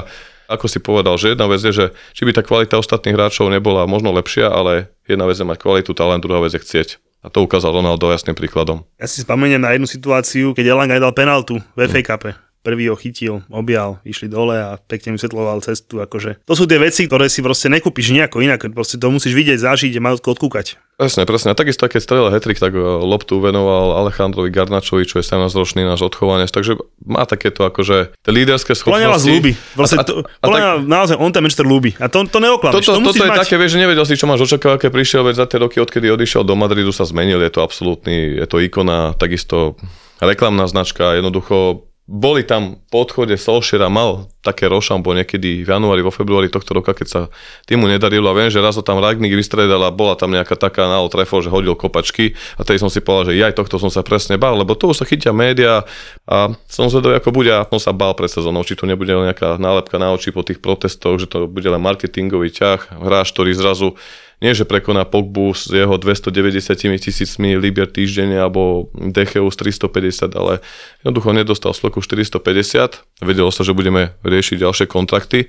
ako 0.48 0.66
si 0.68 0.78
povedal, 0.80 1.16
že 1.16 1.32
jedna 1.32 1.48
vec 1.48 1.60
je, 1.64 1.72
že 1.72 1.86
či 2.12 2.22
by 2.28 2.32
tá 2.36 2.42
kvalita 2.44 2.76
ostatných 2.76 3.16
hráčov 3.16 3.48
nebola 3.48 3.88
možno 3.88 4.12
lepšia, 4.12 4.52
ale 4.52 4.92
jedna 5.08 5.24
vec 5.24 5.36
je 5.40 5.46
mať 5.46 5.58
kvalitu, 5.60 5.90
talent, 5.96 6.20
druhá 6.20 6.44
vec 6.44 6.52
je 6.52 6.60
chcieť. 6.60 7.00
A 7.24 7.32
to 7.32 7.40
ukázal 7.40 7.72
Ronaldo 7.72 8.12
jasným 8.12 8.36
príkladom. 8.36 8.84
Ja 9.00 9.08
si 9.08 9.24
spomeniem 9.24 9.64
na 9.64 9.72
jednu 9.72 9.88
situáciu, 9.88 10.52
keď 10.52 10.76
Elanga 10.76 11.00
dal 11.00 11.16
penaltu 11.16 11.56
v 11.72 11.88
FA 11.88 12.04
Cupe 12.04 12.43
prvý 12.64 12.88
ho 12.88 12.96
chytil, 12.96 13.44
objal, 13.52 14.00
išli 14.08 14.32
dole 14.32 14.56
a 14.56 14.80
pekne 14.80 15.12
vysvetloval 15.12 15.60
cestu. 15.60 16.00
Akože. 16.00 16.40
To 16.48 16.56
sú 16.56 16.64
tie 16.64 16.80
veci, 16.80 17.04
ktoré 17.04 17.28
si 17.28 17.44
proste 17.44 17.68
nekúpiš 17.68 18.16
nejako 18.16 18.40
inak, 18.40 18.64
proste 18.72 18.96
to 18.96 19.12
musíš 19.12 19.36
vidieť, 19.36 19.60
zažiť 19.60 19.92
a 20.00 20.00
majú 20.00 20.16
odkúkať. 20.24 20.80
Presne, 20.94 21.26
presne. 21.26 21.50
A 21.50 21.58
takisto, 21.58 21.90
keď 21.90 22.00
strelil 22.00 22.30
hetrik, 22.30 22.54
tak 22.62 22.70
e, 22.70 22.78
loptu 22.78 23.42
venoval 23.42 23.98
Alejandrovi 23.98 24.46
Garnačovi, 24.54 25.02
čo 25.02 25.18
je 25.18 25.26
17-ročný 25.26 25.82
náš 25.82 26.06
odchovanec, 26.06 26.54
takže 26.54 26.78
má 27.02 27.26
takéto 27.26 27.66
akože 27.66 28.14
tie 28.14 28.30
líderské 28.30 28.78
schopnosti. 28.78 29.02
Podľa 29.02 29.10
vás 29.10 29.26
ľúbi. 29.26 29.52
Vlastne 29.74 29.98
a, 29.98 30.02
a, 30.02 30.06
to, 30.06 30.12
a 30.22 30.46
tak, 30.46 30.62
naozaj 30.86 31.18
on 31.18 31.34
ten 31.34 31.42
Manchester 31.42 31.66
ľúbi. 31.66 31.98
A 31.98 32.06
to, 32.06 32.22
to 32.30 32.38
neoklameš. 32.38 32.78
Toto, 32.78 32.94
to 32.94 33.10
toto 33.10 33.26
je 33.26 33.30
mať. 33.34 33.42
také, 33.42 33.58
vieš, 33.58 33.74
že 33.74 33.82
nevedel 33.82 34.06
si, 34.06 34.14
čo 34.14 34.30
máš 34.30 34.46
očakávať, 34.46 34.86
keď 34.86 34.90
prišiel, 34.94 35.22
veď 35.26 35.34
za 35.34 35.46
tie 35.50 35.58
roky, 35.58 35.76
odkedy 35.82 36.06
odišiel 36.14 36.46
do 36.46 36.54
Madridu, 36.54 36.94
sa 36.94 37.02
zmenil, 37.02 37.42
je 37.42 37.50
to 37.50 37.66
absolútny, 37.66 38.38
je 38.38 38.46
to 38.46 38.62
ikona, 38.62 39.18
takisto 39.18 39.74
reklamná 40.22 40.70
značka, 40.70 41.18
jednoducho 41.18 41.83
boli 42.04 42.44
tam 42.44 42.84
po 42.92 43.00
odchode 43.00 43.40
Solskjaera, 43.40 43.88
mal 43.88 44.28
také 44.44 44.68
rošambo 44.68 45.16
niekedy 45.16 45.64
v 45.64 45.68
januári, 45.72 46.04
vo 46.04 46.12
februári 46.12 46.52
tohto 46.52 46.76
roka, 46.76 46.92
keď 46.92 47.08
sa 47.08 47.20
týmu 47.64 47.88
nedarilo. 47.88 48.28
A 48.28 48.36
viem, 48.36 48.52
že 48.52 48.60
raz 48.60 48.76
ho 48.76 48.84
tam 48.84 49.00
Ragnik 49.00 49.32
vystredal 49.32 49.80
a 49.80 49.88
bola 49.88 50.12
tam 50.12 50.28
nejaká 50.28 50.52
taká 50.52 50.84
na 50.84 51.00
trefo, 51.08 51.40
že 51.40 51.48
hodil 51.48 51.72
kopačky. 51.72 52.36
A 52.60 52.62
tedy 52.68 52.76
som 52.76 52.92
si 52.92 53.00
povedal, 53.00 53.32
že 53.32 53.40
aj 53.40 53.56
tohto 53.56 53.80
som 53.80 53.88
sa 53.88 54.04
presne 54.04 54.36
bál, 54.36 54.52
lebo 54.60 54.76
to 54.76 54.92
už 54.92 55.00
sa 55.00 55.08
chytia 55.08 55.32
média 55.32 55.88
a 56.28 56.52
som 56.68 56.92
zvedavý, 56.92 57.16
ako 57.24 57.32
bude. 57.32 57.48
A 57.56 57.64
som 57.72 57.80
sa 57.80 57.96
bál 57.96 58.12
pred 58.12 58.28
sezónou, 58.28 58.68
či 58.68 58.76
to 58.76 58.84
nebude 58.84 59.08
len 59.08 59.32
nejaká 59.32 59.56
nálepka 59.56 59.96
na 59.96 60.12
oči 60.12 60.28
po 60.28 60.44
tých 60.44 60.60
protestoch, 60.60 61.16
že 61.16 61.24
to 61.24 61.48
bude 61.48 61.64
len 61.64 61.80
marketingový 61.80 62.52
ťah, 62.52 63.00
hráč, 63.00 63.32
ktorý 63.32 63.56
zrazu 63.56 63.96
nie 64.42 64.56
že 64.56 64.66
prekoná 64.66 65.06
Pogbu 65.06 65.54
s 65.54 65.70
jeho 65.70 65.94
290 65.98 66.74
tisícmi 66.98 67.54
libier 67.58 67.86
týždenne 67.86 68.38
alebo 68.38 68.90
Decheu 68.94 69.46
s 69.46 69.56
350, 69.58 70.34
ale 70.34 70.62
jednoducho 71.02 71.30
nedostal 71.30 71.72
sloku 71.76 72.02
450. 72.02 73.22
Vedelo 73.22 73.50
sa, 73.54 73.62
že 73.62 73.76
budeme 73.76 74.16
riešiť 74.26 74.56
ďalšie 74.62 74.86
kontrakty. 74.90 75.46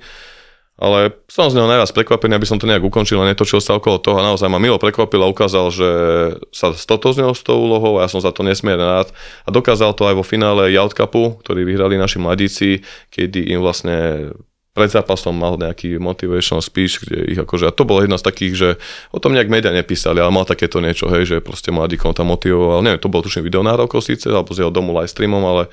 Ale 0.76 1.08
som 1.24 1.48
z 1.48 1.56
neho 1.56 1.64
najviac 1.64 1.88
prekvapený, 1.88 2.36
aby 2.36 2.44
som 2.44 2.60
to 2.60 2.68
nejak 2.68 2.84
ukončil 2.84 3.16
a 3.24 3.24
netočil 3.24 3.64
sa 3.64 3.80
okolo 3.80 3.96
toho. 3.96 4.20
A 4.20 4.28
naozaj 4.28 4.52
ma 4.52 4.60
milo 4.60 4.76
prekvapil 4.76 5.24
a 5.24 5.32
ukázal, 5.32 5.72
že 5.72 5.90
sa 6.52 6.76
stotoznil 6.76 7.32
s 7.32 7.40
tou 7.40 7.56
úlohou 7.64 7.96
a 7.96 8.04
ja 8.04 8.12
som 8.12 8.20
za 8.20 8.28
to 8.28 8.44
nesmierne 8.44 8.84
rád. 8.84 9.08
A 9.48 9.52
dokázal 9.52 9.96
to 9.96 10.04
aj 10.04 10.20
vo 10.20 10.24
finále 10.24 10.68
Yacht 10.76 10.92
Cupu, 10.92 11.40
ktorý 11.40 11.64
vyhrali 11.64 11.96
naši 11.96 12.20
mladíci, 12.20 12.84
kedy 13.08 13.56
im 13.56 13.64
vlastne 13.64 14.28
pred 14.76 14.92
zápasom 14.92 15.32
mal 15.32 15.56
nejaký 15.56 15.96
motivational 15.96 16.60
speech, 16.60 17.08
kde 17.08 17.32
ich 17.32 17.40
akože, 17.40 17.64
a 17.64 17.72
to 17.72 17.88
bolo 17.88 18.04
jedna 18.04 18.20
z 18.20 18.28
takých, 18.28 18.54
že 18.54 18.68
o 19.08 19.16
tom 19.16 19.32
nejak 19.32 19.48
média 19.48 19.72
nepísali, 19.72 20.20
ale 20.20 20.28
mal 20.28 20.44
takéto 20.44 20.84
niečo, 20.84 21.08
hej, 21.08 21.24
že 21.24 21.36
proste 21.40 21.72
mladíkov 21.72 22.12
tam 22.12 22.28
motivoval, 22.28 22.84
neviem, 22.84 23.00
to 23.00 23.08
bol 23.08 23.24
tuším 23.24 23.48
videonárokov 23.48 24.04
síce, 24.04 24.28
alebo 24.28 24.52
z 24.52 24.60
jeho 24.60 24.72
domu 24.72 24.92
live 24.92 25.08
streamom, 25.08 25.40
ale 25.40 25.72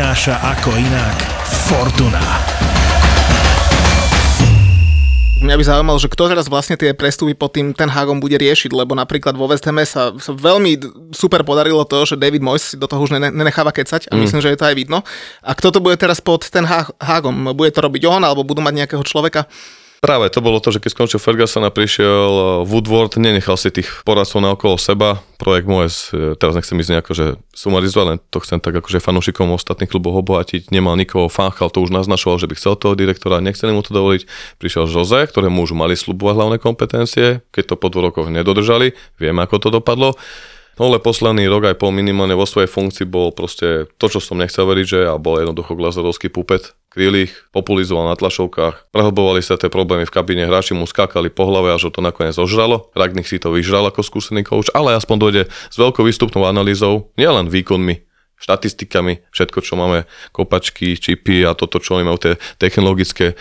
ako 0.01 0.73
inak 0.81 1.17
Fortuna. 1.69 2.25
Mňa 5.45 5.55
by 5.57 5.63
zaujímalo, 5.65 6.01
že 6.01 6.09
kto 6.09 6.25
teraz 6.25 6.49
vlastne 6.49 6.73
tie 6.73 6.97
prestupy 6.97 7.37
pod 7.37 7.53
tým 7.53 7.69
ten 7.69 7.85
Hagom 7.85 8.17
bude 8.17 8.33
riešiť, 8.33 8.73
lebo 8.73 8.97
napríklad 8.97 9.37
vo 9.37 9.45
West 9.45 9.61
Hame 9.69 9.85
sa, 9.85 10.09
sa 10.17 10.33
veľmi 10.33 10.81
super 11.13 11.45
podarilo 11.45 11.85
to, 11.85 12.01
že 12.09 12.17
David 12.17 12.41
Moyes 12.41 12.73
si 12.73 12.81
do 12.81 12.89
toho 12.89 13.05
už 13.05 13.13
nenecháva 13.13 13.69
kecať 13.69 14.09
a 14.09 14.17
mm. 14.17 14.21
myslím, 14.25 14.41
že 14.41 14.49
je 14.49 14.57
to 14.57 14.73
aj 14.73 14.73
vidno. 14.73 15.05
A 15.45 15.53
kto 15.53 15.69
to 15.69 15.77
bude 15.77 16.01
teraz 16.01 16.17
pod 16.17 16.49
ten 16.49 16.65
Hagom? 16.97 17.53
Bude 17.53 17.69
to 17.69 17.85
robiť 17.85 18.01
on 18.09 18.25
alebo 18.25 18.41
budú 18.41 18.65
mať 18.65 18.73
nejakého 18.73 19.05
človeka? 19.05 19.45
Práve 20.01 20.33
to 20.33 20.41
bolo 20.41 20.57
to, 20.57 20.73
že 20.73 20.81
keď 20.81 20.97
skončil 20.97 21.21
Ferguson 21.21 21.61
a 21.61 21.69
prišiel 21.69 22.33
eh, 22.33 22.45
Woodward, 22.65 23.21
nenechal 23.21 23.53
si 23.53 23.69
tých 23.69 24.01
poradcov 24.01 24.41
na 24.41 24.57
okolo 24.57 24.73
seba. 24.81 25.21
Projekt 25.37 25.69
Moes, 25.69 26.09
eh, 26.09 26.33
teraz 26.41 26.57
nechcem 26.57 26.73
ísť 26.73 26.91
nejako, 26.97 27.11
že 27.13 27.25
sumarizovať, 27.53 28.05
len 28.09 28.17
to 28.33 28.41
chcem 28.41 28.57
tak 28.57 28.81
akože 28.81 28.97
fanúšikom 28.97 29.53
ostatných 29.53 29.93
klubov 29.93 30.17
obohatiť. 30.25 30.73
Nemal 30.73 30.97
nikoho, 30.97 31.29
Fanchal 31.29 31.69
to 31.69 31.85
už 31.85 31.93
naznačoval, 31.93 32.41
že 32.41 32.49
by 32.49 32.57
chcel 32.57 32.73
toho 32.81 32.97
direktora, 32.97 33.45
nechceli 33.45 33.77
mu 33.77 33.85
to 33.85 33.93
dovoliť. 33.93 34.25
Prišiel 34.57 34.89
Jose, 34.89 35.21
ktorému 35.29 35.61
už 35.69 35.77
mali 35.77 35.93
slubovať 35.93 36.33
hlavné 36.33 36.57
kompetencie, 36.57 37.45
keď 37.53 37.63
to 37.69 37.75
po 37.77 37.93
dvoch 37.93 38.09
rokoch 38.09 38.33
nedodržali, 38.33 38.97
vieme 39.21 39.45
ako 39.45 39.61
to 39.61 39.69
dopadlo. 39.69 40.17
No 40.81 40.89
ale 40.89 40.97
posledný 40.97 41.45
rok 41.45 41.69
aj 41.69 41.77
pol 41.77 41.93
minimálne 41.93 42.33
vo 42.33 42.49
svojej 42.49 42.65
funkcii 42.65 43.05
bol 43.05 43.29
proste 43.29 43.85
to, 44.01 44.09
čo 44.09 44.17
som 44.17 44.41
nechcel 44.41 44.65
veriť, 44.65 44.85
že 44.89 44.99
a 45.05 45.21
bol 45.21 45.37
jednoducho 45.37 45.77
glazerovský 45.77 46.33
pupet. 46.33 46.73
Kryl 46.89 47.29
ich, 47.29 47.37
populizoval 47.53 48.09
na 48.09 48.17
tlašovkách, 48.17 48.89
prehlbovali 48.89 49.45
sa 49.45 49.61
tie 49.61 49.69
problémy 49.69 50.09
v 50.09 50.15
kabíne, 50.17 50.49
hráči 50.49 50.73
mu 50.73 50.89
skákali 50.89 51.29
po 51.29 51.45
hlave, 51.45 51.69
až 51.69 51.85
ho 51.85 51.91
to 51.93 52.01
nakoniec 52.01 52.33
ožralo. 52.33 52.89
Ragnik 52.97 53.29
si 53.29 53.37
to 53.37 53.53
vyžral 53.53 53.85
ako 53.85 54.01
skúsený 54.01 54.41
coach, 54.41 54.73
ale 54.73 54.97
aspoň 54.97 55.17
dojde 55.21 55.43
s 55.53 55.75
veľkou 55.77 56.01
výstupnou 56.01 56.49
analýzou, 56.49 57.13
nielen 57.13 57.53
výkonmi, 57.53 58.01
štatistikami, 58.41 59.21
všetko, 59.29 59.61
čo 59.61 59.77
máme, 59.77 60.09
kopačky, 60.33 60.97
čipy 60.97 61.45
a 61.45 61.53
toto, 61.53 61.77
čo 61.77 62.01
máme 62.01 62.17
tie 62.17 62.41
technologické 62.57 63.37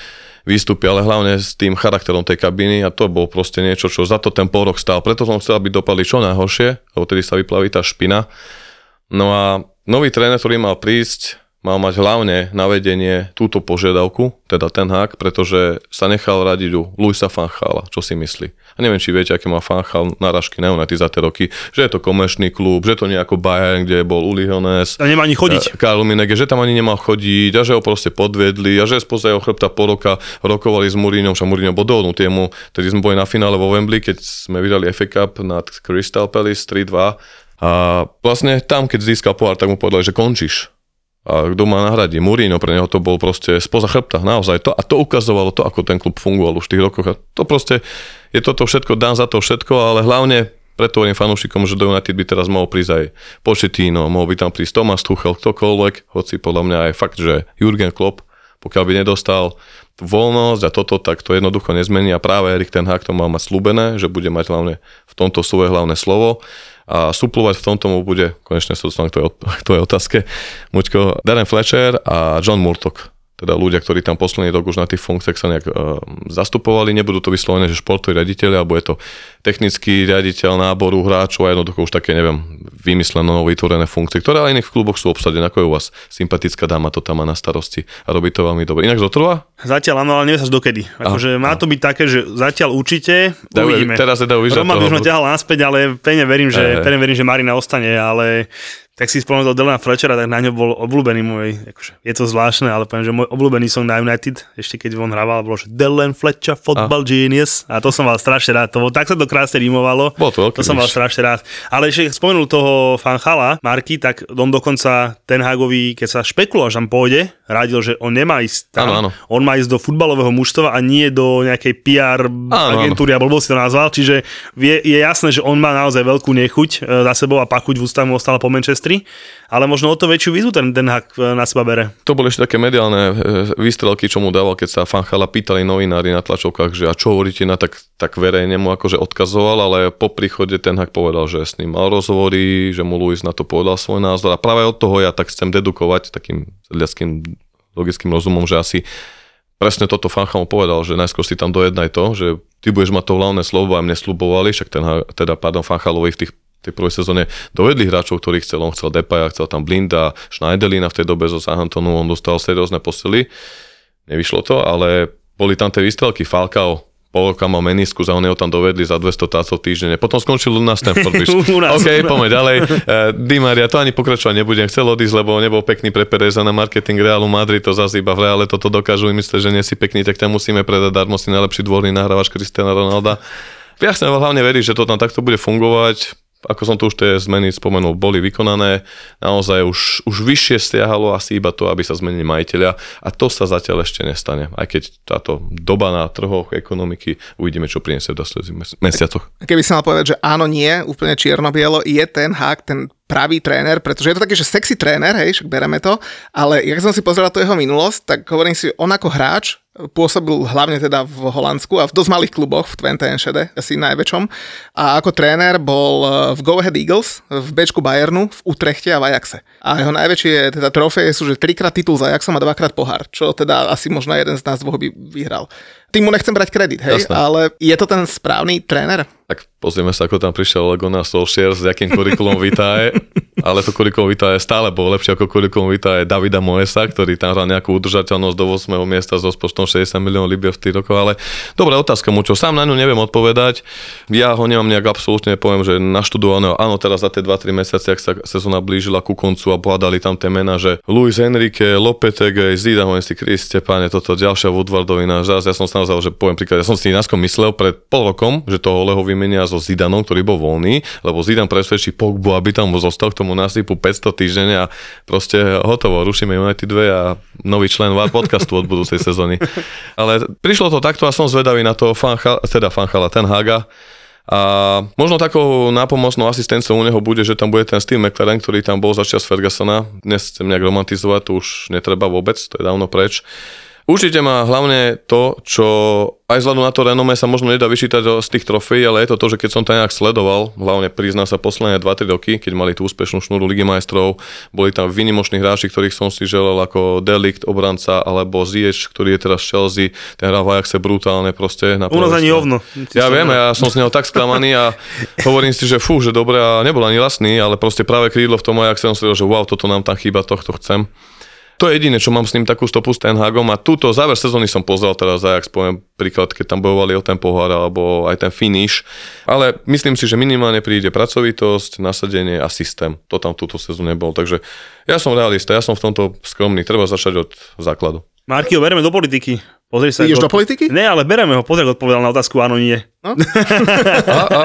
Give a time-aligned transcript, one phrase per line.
[0.50, 4.18] výstupy, ale hlavne s tým charakterom tej kabiny a to bol proste niečo, čo za
[4.18, 4.98] to ten pol rok stál.
[4.98, 8.26] Preto som chcel, aby dopadli čo najhoršie, lebo tedy sa vyplaví tá špina.
[9.14, 14.72] No a nový tréner, ktorý mal prísť, mal mať hlavne na vedenie túto požiadavku, teda
[14.72, 18.48] ten hák, pretože sa nechal radiť u Luisa Fanchala, čo si myslí.
[18.48, 21.44] A neviem, či viete, aké má Fanchal náražky na United za tie roky,
[21.76, 24.96] že je to komerčný klub, že to nie ako Bayern, kde bol Uli Hones.
[24.96, 25.76] A nemá ani chodiť.
[25.76, 29.28] Karl Minege, že tam ani nemal chodiť a že ho proste podvedli a že spoza
[29.28, 33.20] jeho chrbta po roka rokovali s Mourinhom, že Mourinho bol dohodnutý jemu, tedy sme boli
[33.20, 37.20] na finále vo Wembley, keď sme vydali FA Cup nad Crystal Palace 3-2
[37.60, 37.70] a
[38.24, 40.72] vlastne tam, keď získal pohár, tak mu povedali, že končíš
[41.20, 42.16] a kto má nahradiť?
[42.16, 44.72] Mourinho, pre neho to bol proste spoza chrbta, naozaj to.
[44.72, 47.06] A to ukazovalo to, ako ten klub fungoval už v tých rokoch.
[47.12, 47.84] A to proste,
[48.32, 50.48] je toto všetko, dám za to všetko, ale hlavne
[50.80, 53.04] preto hovorím fanúšikom, že do United by teraz mohol prísť aj
[53.44, 57.92] Početino, mohol by tam prísť Thomas Tuchel, ktokoľvek, hoci podľa mňa je fakt, že Jurgen
[57.92, 58.24] Klopp,
[58.64, 59.60] pokiaľ by nedostal
[60.00, 63.52] voľnosť a toto, tak to jednoducho nezmení a práve Erik ten Hag to mal mať
[63.52, 66.40] slúbené, že bude mať hlavne v tomto svoje hlavné slovo
[66.90, 69.14] a suplovať v tomto mu bude, konečne sa dostanem
[69.62, 70.16] k tvojej otázke,
[70.74, 75.00] Muďko, Darren Fletcher a John Murtok teda ľudia, ktorí tam posledný rok už na tých
[75.00, 75.96] funkciách sa nejak uh,
[76.28, 78.94] zastupovali, nebudú to vyslovené, že športoví riaditeľi, alebo je to
[79.40, 84.68] technický riaditeľ náboru hráčov a jednoducho už také, neviem, vymyslené, vytvorené funkcie, ktoré ale iných
[84.68, 87.88] v kluboch sú obsadené, ako je u vás sympatická dáma, to tam má na starosti
[88.04, 88.84] a robí to veľmi dobre.
[88.84, 89.48] Inak zotrvá?
[89.64, 90.84] Zatiaľ áno, ale nevie sa dokedy.
[91.00, 93.96] Akože má to byť také, že zatiaľ určite, dajú, uvidíme.
[93.96, 97.16] Teraz je dajú Roman by už ma ťahal naspäť, ale pevne verím, že, pevne verím,
[97.16, 98.52] že Marina ostane, ale
[99.00, 102.68] tak si spomenul Delana Fletchera, tak na ňo bol obľúbený môj, akože, je to zvláštne,
[102.68, 106.12] ale poviem, že môj obľúbený song na United, ešte keď on hrával, bolo, že Delan
[106.12, 107.08] Fletcher, Football a.
[107.08, 107.64] Genius.
[107.64, 110.60] A to som mal strašne rád, to, tak sa to krásne rimovalo, bol to, to
[110.60, 111.40] som mal strašne rád.
[111.72, 116.76] Ale ešte spomenul toho Fanchala, Marky, tak on dokonca ten Hagovi, keď sa špekuloval, že
[116.84, 119.10] tam pôjde, radil, že on nemá ísť tam, áno, áno.
[119.32, 123.48] on má ísť do futbalového mužstva a nie do nejakej PR áno, agentúry, alebo si
[123.48, 124.28] to nazval, čiže
[124.60, 127.84] je, je jasné, že on má naozaj veľkú nechuť e, za sebou a pachuť v
[127.88, 128.52] ústavu ostala po
[128.90, 129.06] Manchestri,
[129.50, 131.94] ale možno o to väčšiu výzvu ten Den Hag e, na seba bere.
[132.06, 133.14] To boli ešte také mediálne e,
[133.58, 137.46] výstrelky, čo mu dával, keď sa Fanchala pýtali novinári na tlačovkách, že a čo hovoríte
[137.46, 141.58] na tak, tak verejne mu akože odkazoval, ale po príchode ten Hag povedal, že s
[141.58, 145.02] ním mal rozhovory, že mu Luis na to povedal svoj názor a práve od toho
[145.02, 147.26] ja tak chcem dedukovať takým ľadským
[147.74, 148.78] logickým rozumom, že asi
[149.58, 152.26] presne toto Fanchal povedal, že najskôr si tam dojednaj to, že
[152.64, 156.20] ty budeš mať to hlavné slovo a mne slubovali, však ten, teda pardon, Fanchalovi v
[156.26, 157.22] tých tej prvej sezóne
[157.56, 158.60] dovedli hráčov, ktorých chcel.
[158.60, 162.78] On chcel Depaja, chcel tam Blinda, Schneiderlina v tej dobe zo Southamptonu, on dostal seriózne
[162.78, 163.28] posily.
[164.08, 165.08] Nevyšlo to, ale
[165.40, 169.26] boli tam tie výstrelky Falcao, pol roka mal menisku, za ho tam dovedli za 200
[169.26, 169.98] tácov týždenne.
[169.98, 172.56] Potom skončil u nás ten nás, OK, poďme ďalej.
[172.62, 174.70] Uh, Di Maria, to ani pokračovať nebudem.
[174.70, 178.30] Chcel odísť, lebo nebol pekný pre Pereza na marketing Realu Madrid, to zase iba v
[178.30, 181.66] Reále toto dokážu myslieť, že nie si pekný, tak ťa musíme predať darmo si najlepší
[181.66, 183.18] dvorný nahrávač Cristiano Ronalda.
[183.80, 187.10] Ja chcem hlavne veriť, že to tam takto bude fungovať ako som tu už tie
[187.20, 188.86] zmeny spomenul, boli vykonané.
[189.20, 193.44] Naozaj už, už vyššie stiahalo asi iba to, aby sa zmenili majiteľia a to sa
[193.44, 194.48] zatiaľ ešte nestane.
[194.56, 199.28] Aj keď táto doba na trhoch ekonomiky uvidíme, čo priniesie v nasledujúcich mesiacoch.
[199.44, 203.82] Keby som mal povedať, že áno, nie, úplne čierno-bielo, je ten hák, ten pravý tréner,
[203.82, 205.98] pretože je to taký, že sexy tréner, hej, však bereme to,
[206.30, 210.44] ale jak som si pozeral to jeho minulosť, tak hovorím si, on ako hráč pôsobil
[210.50, 214.26] hlavne teda v Holandsku a v dosť malých kluboch, v Twente Enschede, asi najväčšom.
[214.74, 218.98] A ako tréner bol e, v Go Ahead Eagles, v Bčku Bayernu, v Utrechte a
[218.98, 219.40] v Ajaxe.
[219.62, 223.30] A jeho najväčšie teda trofeje sú, že trikrát titul za Ajaxom a dvakrát pohár, čo
[223.30, 225.46] teda asi možno jeden z nás dvoch by vyhral.
[225.90, 227.14] Tým mu nechcem brať kredit, hej, Jasne.
[227.14, 229.06] ale je to ten správny tréner?
[229.26, 232.94] Tak pozrieme sa, ako tam prišiel Legona Solskjaer s jakým kurikulom vitae,
[233.42, 237.46] ale to kurikulum vitae stále bolo lepšie ako kurikulum vitae Davida Moesa, ktorý tam hral
[237.48, 238.76] nejakú udržateľnosť do 8.
[238.84, 241.12] miesta so rozpočtom 60 miliónov libier v tých rokoch, ale
[241.54, 243.62] dobrá otázka mu, čo sám na ňu neviem odpovedať.
[244.10, 246.58] Ja ho nemám nejak absolútne, poviem, že naštudovaného.
[246.58, 250.18] Áno, teraz za tie 2-3 mesiace, ak sa sezóna blížila ku koncu a pohľadali tam
[250.18, 255.66] tie mená, že Luis Enrique, Lopetegui, Zidane, si Kriste, páne, toto ďalšia Woodwardovina, ja som
[255.66, 258.82] sa naozaj, že poviem príklad, ja som si násko myslel pred pol rokom, že toho
[258.84, 263.22] Leho vymenia so Zidanom, ktorý bol voľný, lebo Zidan presvedčí Pogbu, aby tam zostal k
[263.22, 264.70] tomu násypu 500 týždenne a
[265.04, 267.02] proste hotovo, rušíme United 2 a
[267.44, 269.38] nový člen podcastu od budúcej sezóny.
[269.94, 273.66] Ale prišlo to takto a som zvedavý na to fancha, teda Fanchala, ten Haga,
[274.30, 274.40] a
[274.94, 278.78] možno takou nápomocnou asistenciou u neho bude, že tam bude ten Steve McLaren, ktorý tam
[278.78, 279.90] bol začas Fergusona.
[280.06, 283.26] Dnes chcem nejak romantizovať, to už netreba vôbec, to je dávno preč.
[283.90, 285.66] Určite má hlavne to, čo
[286.30, 289.18] aj vzhľadom na to renome sa možno nedá vyčítať z tých trofejí, ale je to
[289.18, 292.70] to, že keď som to nejak sledoval, hlavne prizná sa posledné 2-3 roky, keď mali
[292.78, 294.22] tú úspešnú šnúru Ligy majstrov,
[294.54, 299.26] boli tam vynimoční hráči, ktorých som si želal ako Delikt, obranca, alebo Ziyech, ktorý je
[299.26, 299.90] teraz Chelsea,
[300.22, 301.74] ten hrá v Ajaxe brutálne proste.
[301.74, 302.62] Na U nás ani ovno.
[302.94, 304.64] Ja viem, ja som z neho tak sklamaný a
[305.26, 308.46] hovorím si, že fú, že dobre a nebol ani vlastný, ale proste práve krídlo v
[308.46, 310.86] tom Ajaxe som si že wow, toto nám tam chýba, tohto chcem.
[311.60, 314.16] To je jediné, čo mám s ním takú stopu s Ten Hagom a túto záver
[314.16, 318.24] sezóny som pozrel teraz Ajax, poviem príklad, keď tam bojovali o ten pohár alebo aj
[318.24, 318.80] ten finish.
[319.28, 322.96] Ale myslím si, že minimálne príde pracovitosť, nasadenie a systém.
[323.12, 324.16] To tam túto sezónu nebol.
[324.16, 324.40] Takže
[324.88, 326.64] ja som realista, ja som v tomto skromný.
[326.64, 328.08] Treba začať od základu.
[328.30, 329.42] Marky, bereme do politiky.
[329.70, 330.02] Pozri sa.
[330.02, 330.66] Ideš do politiky?
[330.66, 331.42] Ne, ale bereme ho.
[331.46, 332.78] Pozri, odpovedal na otázku áno, nie.
[333.06, 333.14] No?
[334.10, 334.40] a, a.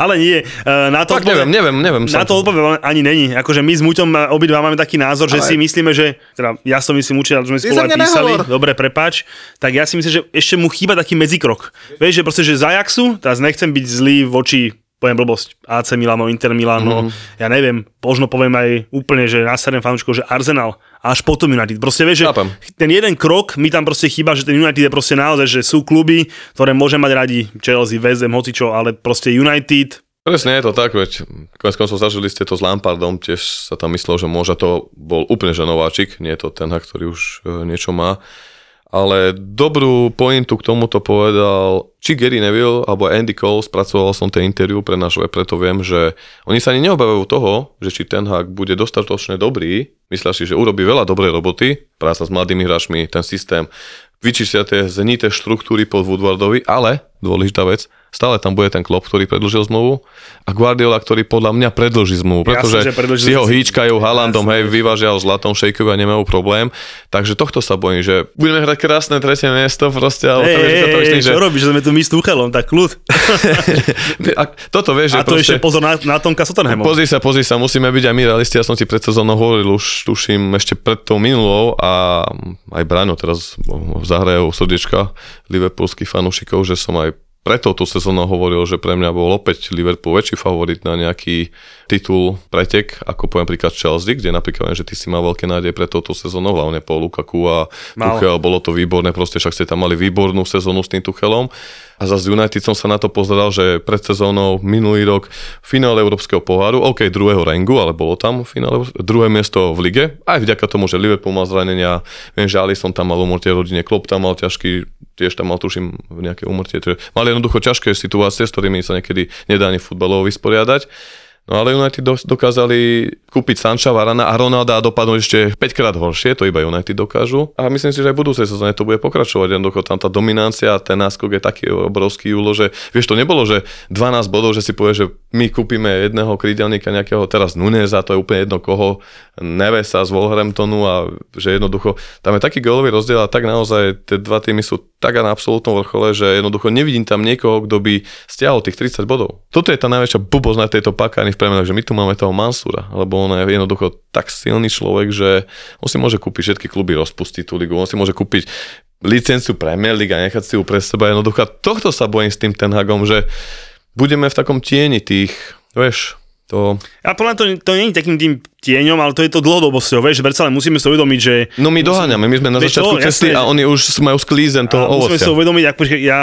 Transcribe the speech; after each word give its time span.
ale 0.00 0.16
nie. 0.16 0.40
E, 0.40 0.72
na 0.88 1.04
to 1.04 1.20
tak 1.20 1.28
odpoved... 1.28 1.44
neviem, 1.44 1.48
neviem, 1.52 1.76
neviem. 1.84 2.04
Na 2.08 2.24
to 2.24 2.40
odpoveď 2.40 2.80
ani 2.80 3.00
není. 3.04 3.32
Akože 3.36 3.60
my 3.60 3.72
s 3.76 3.84
Muťom 3.84 4.08
obidva 4.32 4.64
máme 4.64 4.80
taký 4.80 4.96
názor, 4.96 5.28
ale... 5.28 5.36
že 5.36 5.52
si 5.52 5.54
myslíme, 5.60 5.92
že, 5.92 6.16
teda 6.32 6.56
ja 6.64 6.80
som 6.80 6.96
myslím 6.96 7.20
určite, 7.20 7.44
že 7.44 7.52
sme 7.52 7.60
spolu 7.60 7.80
aj 7.80 7.88
písali, 7.92 8.32
nehovor. 8.40 8.48
dobre, 8.48 8.72
prepač, 8.72 9.28
tak 9.60 9.76
ja 9.76 9.84
si 9.84 10.00
myslím, 10.00 10.12
že 10.16 10.22
ešte 10.32 10.56
mu 10.56 10.72
chýba 10.72 10.96
taký 10.96 11.12
medzikrok. 11.12 11.72
Vieš, 12.00 12.20
že 12.20 12.22
proste, 12.24 12.42
že 12.44 12.56
za 12.56 12.72
Ajaxu, 12.72 13.20
teraz 13.20 13.44
nechcem 13.44 13.68
byť 13.68 13.84
zlý 13.84 14.24
voči 14.24 14.72
poviem 15.04 15.20
blbosť, 15.20 15.60
AC 15.68 16.00
Milano, 16.00 16.32
Inter 16.32 16.56
Milano, 16.56 17.04
mm-hmm. 17.04 17.36
ja 17.36 17.52
neviem, 17.52 17.84
možno 18.00 18.24
poviem 18.24 18.56
aj 18.56 18.68
úplne, 18.88 19.28
že 19.28 19.44
na 19.44 19.52
fanúšikov, 19.84 20.16
že 20.16 20.24
Arsenal, 20.24 20.80
až 21.04 21.20
potom 21.20 21.52
United. 21.52 21.76
Proste 21.76 22.08
vieš, 22.08 22.24
že 22.24 22.26
Chápam. 22.32 22.48
ten 22.80 22.88
jeden 22.88 23.12
krok 23.12 23.60
mi 23.60 23.68
tam 23.68 23.84
proste 23.84 24.08
chýba, 24.08 24.32
že 24.32 24.48
ten 24.48 24.56
United 24.56 24.88
je 24.88 24.90
proste 24.90 25.12
naozaj, 25.12 25.44
že 25.44 25.60
sú 25.60 25.84
kluby, 25.84 26.32
ktoré 26.56 26.72
môžem 26.72 26.98
mať 27.04 27.12
radi, 27.12 27.40
Chelsea, 27.60 28.00
West 28.00 28.24
Ham, 28.24 28.32
hocičo, 28.32 28.72
ale 28.72 28.96
proste 28.96 29.28
United, 29.28 30.00
Presne 30.24 30.56
je 30.56 30.64
to 30.64 30.72
tak, 30.72 30.96
veď 30.96 31.28
konec 31.60 31.76
koncov 31.76 32.00
zažili 32.00 32.32
ste 32.32 32.48
to 32.48 32.56
s 32.56 32.64
Lampardom, 32.64 33.20
tiež 33.20 33.68
sa 33.68 33.76
tam 33.76 33.92
myslel, 33.92 34.24
že 34.24 34.24
môže 34.24 34.56
to 34.56 34.88
bol 34.96 35.28
úplne 35.28 35.52
že 35.52 35.68
nováčik, 35.68 36.16
nie 36.16 36.32
je 36.32 36.40
to 36.40 36.48
ten, 36.48 36.72
ktorý 36.72 37.12
už 37.12 37.44
e, 37.44 37.68
niečo 37.68 37.92
má 37.92 38.24
ale 38.94 39.34
dobrú 39.34 40.14
pointu 40.14 40.54
k 40.54 40.70
tomuto 40.70 41.02
povedal 41.02 41.90
či 41.98 42.14
Gary 42.14 42.38
Neville 42.38 42.86
alebo 42.86 43.10
Andy 43.10 43.34
Cole, 43.34 43.66
spracoval 43.66 44.14
som 44.14 44.30
tie 44.30 44.46
interview 44.46 44.86
pre 44.86 44.94
náš 44.94 45.18
web, 45.18 45.34
preto 45.34 45.58
viem, 45.58 45.82
že 45.82 46.14
oni 46.46 46.62
sa 46.62 46.70
ani 46.70 46.86
neobávajú 46.86 47.26
toho, 47.26 47.74
že 47.82 47.90
či 47.90 48.02
ten 48.06 48.22
hák 48.22 48.54
bude 48.54 48.78
dostatočne 48.78 49.34
dobrý, 49.34 49.90
myslia 50.14 50.30
si, 50.30 50.46
že 50.46 50.54
urobí 50.54 50.86
veľa 50.86 51.10
dobrej 51.10 51.34
roboty, 51.34 51.90
práca 51.98 52.22
s 52.22 52.30
mladými 52.30 52.62
hráčmi, 52.62 53.10
ten 53.10 53.26
systém, 53.26 53.66
vyčistia 54.22 54.62
tie 54.62 54.86
zenité 54.86 55.26
štruktúry 55.26 55.90
pod 55.90 56.06
Woodwardovi, 56.06 56.62
ale, 56.70 57.02
dôležitá 57.18 57.66
vec, 57.66 57.90
Stále 58.14 58.38
tam 58.38 58.54
bude 58.54 58.70
ten 58.70 58.86
Klopp, 58.86 59.10
ktorý 59.10 59.26
predlžil 59.26 59.66
zmluvu 59.66 60.06
a 60.46 60.54
Guardiola, 60.54 61.02
ktorý 61.02 61.26
podľa 61.26 61.50
mňa 61.50 61.68
predlží 61.74 62.22
zmluvu, 62.22 62.46
pretože 62.46 62.86
Jasne, 62.86 63.18
si 63.18 63.34
ho 63.34 63.42
hýčkajú 63.42 63.98
Haalandom, 63.98 64.46
Jasne. 64.46 64.54
hej, 64.54 64.70
vyvážia 64.70 65.10
ho 65.10 65.18
zlatom 65.18 65.50
šejkovia, 65.58 65.98
nemajú 65.98 66.22
problém. 66.22 66.70
Takže 67.10 67.34
tohto 67.34 67.58
sa 67.58 67.74
bojím, 67.74 68.06
že 68.06 68.30
budeme 68.38 68.62
hrať 68.62 68.78
krásne 68.78 69.16
tretie 69.18 69.50
miesto 69.50 69.90
proste, 69.90 70.30
ale 70.30 70.46
vieš, 70.46 70.62
hej, 70.62 70.78
to 70.78 70.98
myslím, 71.02 71.22
že... 71.26 71.30
čo 71.34 71.42
robíš, 71.42 71.60
že 71.66 71.68
sme 71.74 71.80
tu 71.82 71.90
my 71.90 72.02
s 72.06 72.08
Tuchelom, 72.14 72.48
tak 72.54 72.70
kľud. 72.70 72.90
A 74.40 74.42
toto 74.70 74.94
vieš, 74.94 75.18
že 75.18 75.18
A 75.18 75.26
to 75.26 75.34
proste... 75.34 75.58
ešte 75.58 75.58
pozor 75.58 75.82
na, 75.82 75.98
na 75.98 76.22
Tomka 76.22 76.46
Sottenhamu. 76.46 76.86
Pozri 76.86 77.10
sa, 77.10 77.18
pozri 77.18 77.42
sa, 77.42 77.58
musíme 77.58 77.90
byť 77.90 78.04
aj 78.06 78.14
my 78.14 78.22
realisti. 78.30 78.54
Ja 78.54 78.62
som 78.62 78.78
ti 78.78 78.86
pred 78.86 79.02
sezónou 79.02 79.34
hovoril 79.34 79.74
už, 79.74 80.06
tuším, 80.06 80.54
ešte 80.54 80.78
pred 80.78 81.02
tou 81.02 81.18
minulou 81.18 81.74
a 81.82 82.22
aj 82.70 82.84
Braňo 82.86 83.18
teraz 83.18 83.58
zahrajú 84.06 84.54
srdiečka 84.54 85.10
liverpoolských 85.50 86.06
fanúšikov, 86.06 86.62
že 86.62 86.78
som 86.78 86.94
aj 87.00 87.23
pre 87.44 87.60
touto 87.60 87.84
sezónou 87.84 88.24
hovoril, 88.24 88.64
že 88.64 88.80
pre 88.80 88.96
mňa 88.96 89.12
bol 89.12 89.28
opäť 89.36 89.68
Liverpool 89.76 90.16
väčší 90.16 90.40
favorit 90.40 90.80
na 90.80 90.96
nejaký 90.96 91.52
titul 91.84 92.40
pretek, 92.48 93.04
ako 93.04 93.28
poviem 93.28 93.44
príklad 93.44 93.76
Chelsea, 93.76 94.16
kde 94.16 94.32
napríklad 94.32 94.72
viem, 94.72 94.80
že 94.80 94.88
ty 94.88 94.96
si 94.96 95.12
mal 95.12 95.20
veľké 95.20 95.44
nádej 95.44 95.76
pre 95.76 95.84
touto 95.84 96.16
sezónou, 96.16 96.56
hlavne 96.56 96.80
po 96.80 96.96
Lukaku 96.96 97.44
a. 97.44 97.68
Tuchel, 98.16 98.40
bolo 98.40 98.64
to 98.64 98.72
výborné, 98.72 99.12
proste 99.12 99.36
však 99.36 99.52
ste 99.52 99.68
tam 99.68 99.84
mali 99.84 99.92
výbornú 99.92 100.48
sezónu 100.48 100.80
s 100.80 100.88
tým 100.88 101.04
Tuchelom. 101.04 101.52
A 101.98 102.10
zase 102.10 102.26
United 102.26 102.58
som 102.60 102.74
sa 102.74 102.90
na 102.90 102.98
to 102.98 103.06
pozeral, 103.06 103.54
že 103.54 103.78
pred 103.78 104.02
sezónou 104.02 104.58
minulý 104.60 105.06
rok 105.06 105.30
finále 105.62 106.02
Európskeho 106.02 106.42
poháru, 106.42 106.82
OK, 106.82 107.06
druhého 107.10 107.46
rangu, 107.46 107.78
ale 107.78 107.94
bolo 107.94 108.18
tam 108.18 108.42
finále, 108.42 108.90
druhé 108.98 109.30
miesto 109.30 109.70
v 109.72 109.90
lige, 109.90 110.04
aj 110.26 110.42
vďaka 110.42 110.64
tomu, 110.66 110.90
že 110.90 110.98
Liverpool 110.98 111.30
mal 111.30 111.46
zranenia, 111.46 112.02
viem, 112.34 112.50
že 112.50 112.58
Alisson 112.58 112.90
tam 112.90 113.14
mal 113.14 113.20
umrtie 113.22 113.54
rodine, 113.54 113.86
Klopp 113.86 114.10
tam 114.10 114.26
mal 114.26 114.34
ťažký, 114.34 114.90
tiež 115.14 115.38
tam 115.38 115.54
mal 115.54 115.62
tuším 115.62 115.94
nejaké 116.10 116.50
umrtie, 116.50 116.82
mali 117.14 117.30
jednoducho 117.30 117.62
ťažké 117.62 117.94
situácie, 117.94 118.44
s 118.44 118.52
ktorými 118.54 118.82
sa 118.82 118.98
niekedy 118.98 119.30
nedá 119.46 119.70
ani 119.70 119.78
futbalovo 119.78 120.26
vysporiadať. 120.26 120.90
No 121.44 121.60
ale 121.60 121.76
United 121.76 122.00
do- 122.00 122.16
dokázali 122.16 123.10
kúpiť 123.28 123.60
Sancha, 123.60 123.92
Varana 123.92 124.32
a 124.32 124.34
Ronalda 124.40 124.80
a 124.80 124.84
dopadnúť 124.84 125.18
ešte 125.20 125.38
5 125.52 125.76
krát 125.76 125.92
horšie, 125.92 126.32
to 126.38 126.48
iba 126.48 126.64
United 126.64 126.96
dokážu. 126.96 127.52
A 127.60 127.68
myslím 127.68 127.92
si, 127.92 128.00
že 128.00 128.08
aj 128.08 128.16
v 128.16 128.20
budúcej 128.24 128.46
sezóne 128.48 128.72
to 128.72 128.88
bude 128.88 128.96
pokračovať. 128.96 129.58
Jednoducho 129.60 129.84
tam 129.84 130.00
tá 130.00 130.08
dominancia 130.08 130.72
a 130.72 130.80
ten 130.80 130.96
náskok 130.96 131.36
je 131.36 131.42
taký 131.44 131.66
obrovský 131.68 132.32
úlo, 132.32 132.56
že 132.56 132.72
vieš, 132.96 133.12
to 133.12 133.18
nebolo, 133.18 133.44
že 133.44 133.68
12 133.92 134.32
bodov, 134.32 134.56
že 134.56 134.64
si 134.64 134.72
povie, 134.72 134.96
že 134.96 135.06
my 135.36 135.52
kúpime 135.52 136.08
jedného 136.08 136.32
krídelníka 136.40 136.88
nejakého 136.88 137.28
teraz 137.28 137.60
Nuneza, 137.60 138.00
to 138.00 138.16
je 138.16 138.22
úplne 138.24 138.48
jedno 138.48 138.62
koho, 138.62 139.04
Nevesa 139.42 140.06
z 140.06 140.14
Wolverhamptonu 140.14 140.80
a 140.86 140.94
že 141.34 141.58
jednoducho 141.58 141.98
tam 142.22 142.38
je 142.38 142.40
taký 142.40 142.62
gólový 142.62 142.94
rozdiel 142.94 143.18
a 143.18 143.26
tak 143.26 143.42
naozaj 143.42 144.06
tie 144.06 144.22
dva 144.22 144.38
týmy 144.38 144.62
sú 144.62 144.78
tak 145.02 145.18
na 145.18 145.34
absolútnom 145.34 145.74
vrchole, 145.82 146.14
že 146.14 146.38
jednoducho 146.38 146.70
nevidím 146.70 147.02
tam 147.02 147.26
niekoho, 147.26 147.66
kto 147.66 147.76
by 147.82 148.06
stiahol 148.30 148.62
tých 148.62 148.78
30 148.78 149.04
bodov. 149.10 149.42
Toto 149.50 149.74
je 149.74 149.76
tá 149.76 149.90
najväčšia 149.90 150.22
blbosť 150.22 150.58
na 150.62 150.68
tejto 150.70 150.94
pakáni 150.94 151.33
v 151.34 151.40
premenách, 151.42 151.66
že 151.66 151.74
my 151.74 151.82
tu 151.82 151.92
máme 151.92 152.14
toho 152.14 152.30
Mansura, 152.30 152.86
lebo 152.94 153.26
on 153.26 153.34
je 153.34 153.42
jednoducho 153.44 153.98
tak 154.14 154.30
silný 154.30 154.70
človek, 154.70 155.10
že 155.10 155.50
on 155.82 155.90
si 155.90 155.98
môže 155.98 156.22
kúpiť 156.22 156.54
všetky 156.54 156.66
kluby, 156.70 156.94
rozpustiť 156.94 157.50
tú 157.50 157.58
ligu, 157.58 157.74
on 157.74 157.90
si 157.90 157.98
môže 157.98 158.14
kúpiť 158.14 158.46
licenciu 159.04 159.58
Premier 159.58 159.92
League 159.92 160.14
a 160.14 160.22
nechať 160.22 160.42
si 160.42 160.54
ju 160.56 160.62
pre 160.64 160.80
seba. 160.80 161.12
Jednoducho 161.12 161.44
tohto 161.60 161.92
sa 161.92 162.08
bojím 162.08 162.32
s 162.32 162.40
tým 162.40 162.56
Ten 162.56 162.72
Hagom, 162.72 163.04
že 163.04 163.28
budeme 163.92 164.30
v 164.30 164.38
takom 164.38 164.62
tieni 164.62 165.02
tých, 165.02 165.34
vieš, 165.76 166.16
to... 166.44 166.76
A 167.00 167.16
podľa 167.16 167.40
to, 167.40 167.44
to 167.56 167.72
nie 167.72 167.88
je 167.88 167.96
takým 167.96 168.20
tým 168.20 168.32
tieňom, 168.60 169.00
ale 169.00 169.16
to 169.16 169.24
je 169.24 169.32
to 169.32 169.40
dlhodobosťou, 169.40 170.04
vieš, 170.04 170.20
predsa 170.20 170.44
len 170.44 170.52
musíme 170.52 170.76
si 170.76 170.86
uvedomiť, 170.88 171.20
že 171.20 171.34
No 171.56 171.72
my 171.72 171.80
doháňame, 171.80 172.28
my 172.28 172.36
sme 172.36 172.50
na 172.52 172.60
začiatku 172.60 173.00
cesty 173.00 173.32
a 173.32 173.48
oni 173.48 173.64
už 173.64 174.00
majú 174.04 174.20
sklízen 174.20 174.68
toho 174.68 174.84
a 174.84 174.88
musíme 174.92 175.16
ovocia. 175.16 175.24
si 175.24 175.32
uvedomiť, 175.32 175.64
ak, 175.72 175.76
ja 176.04 176.20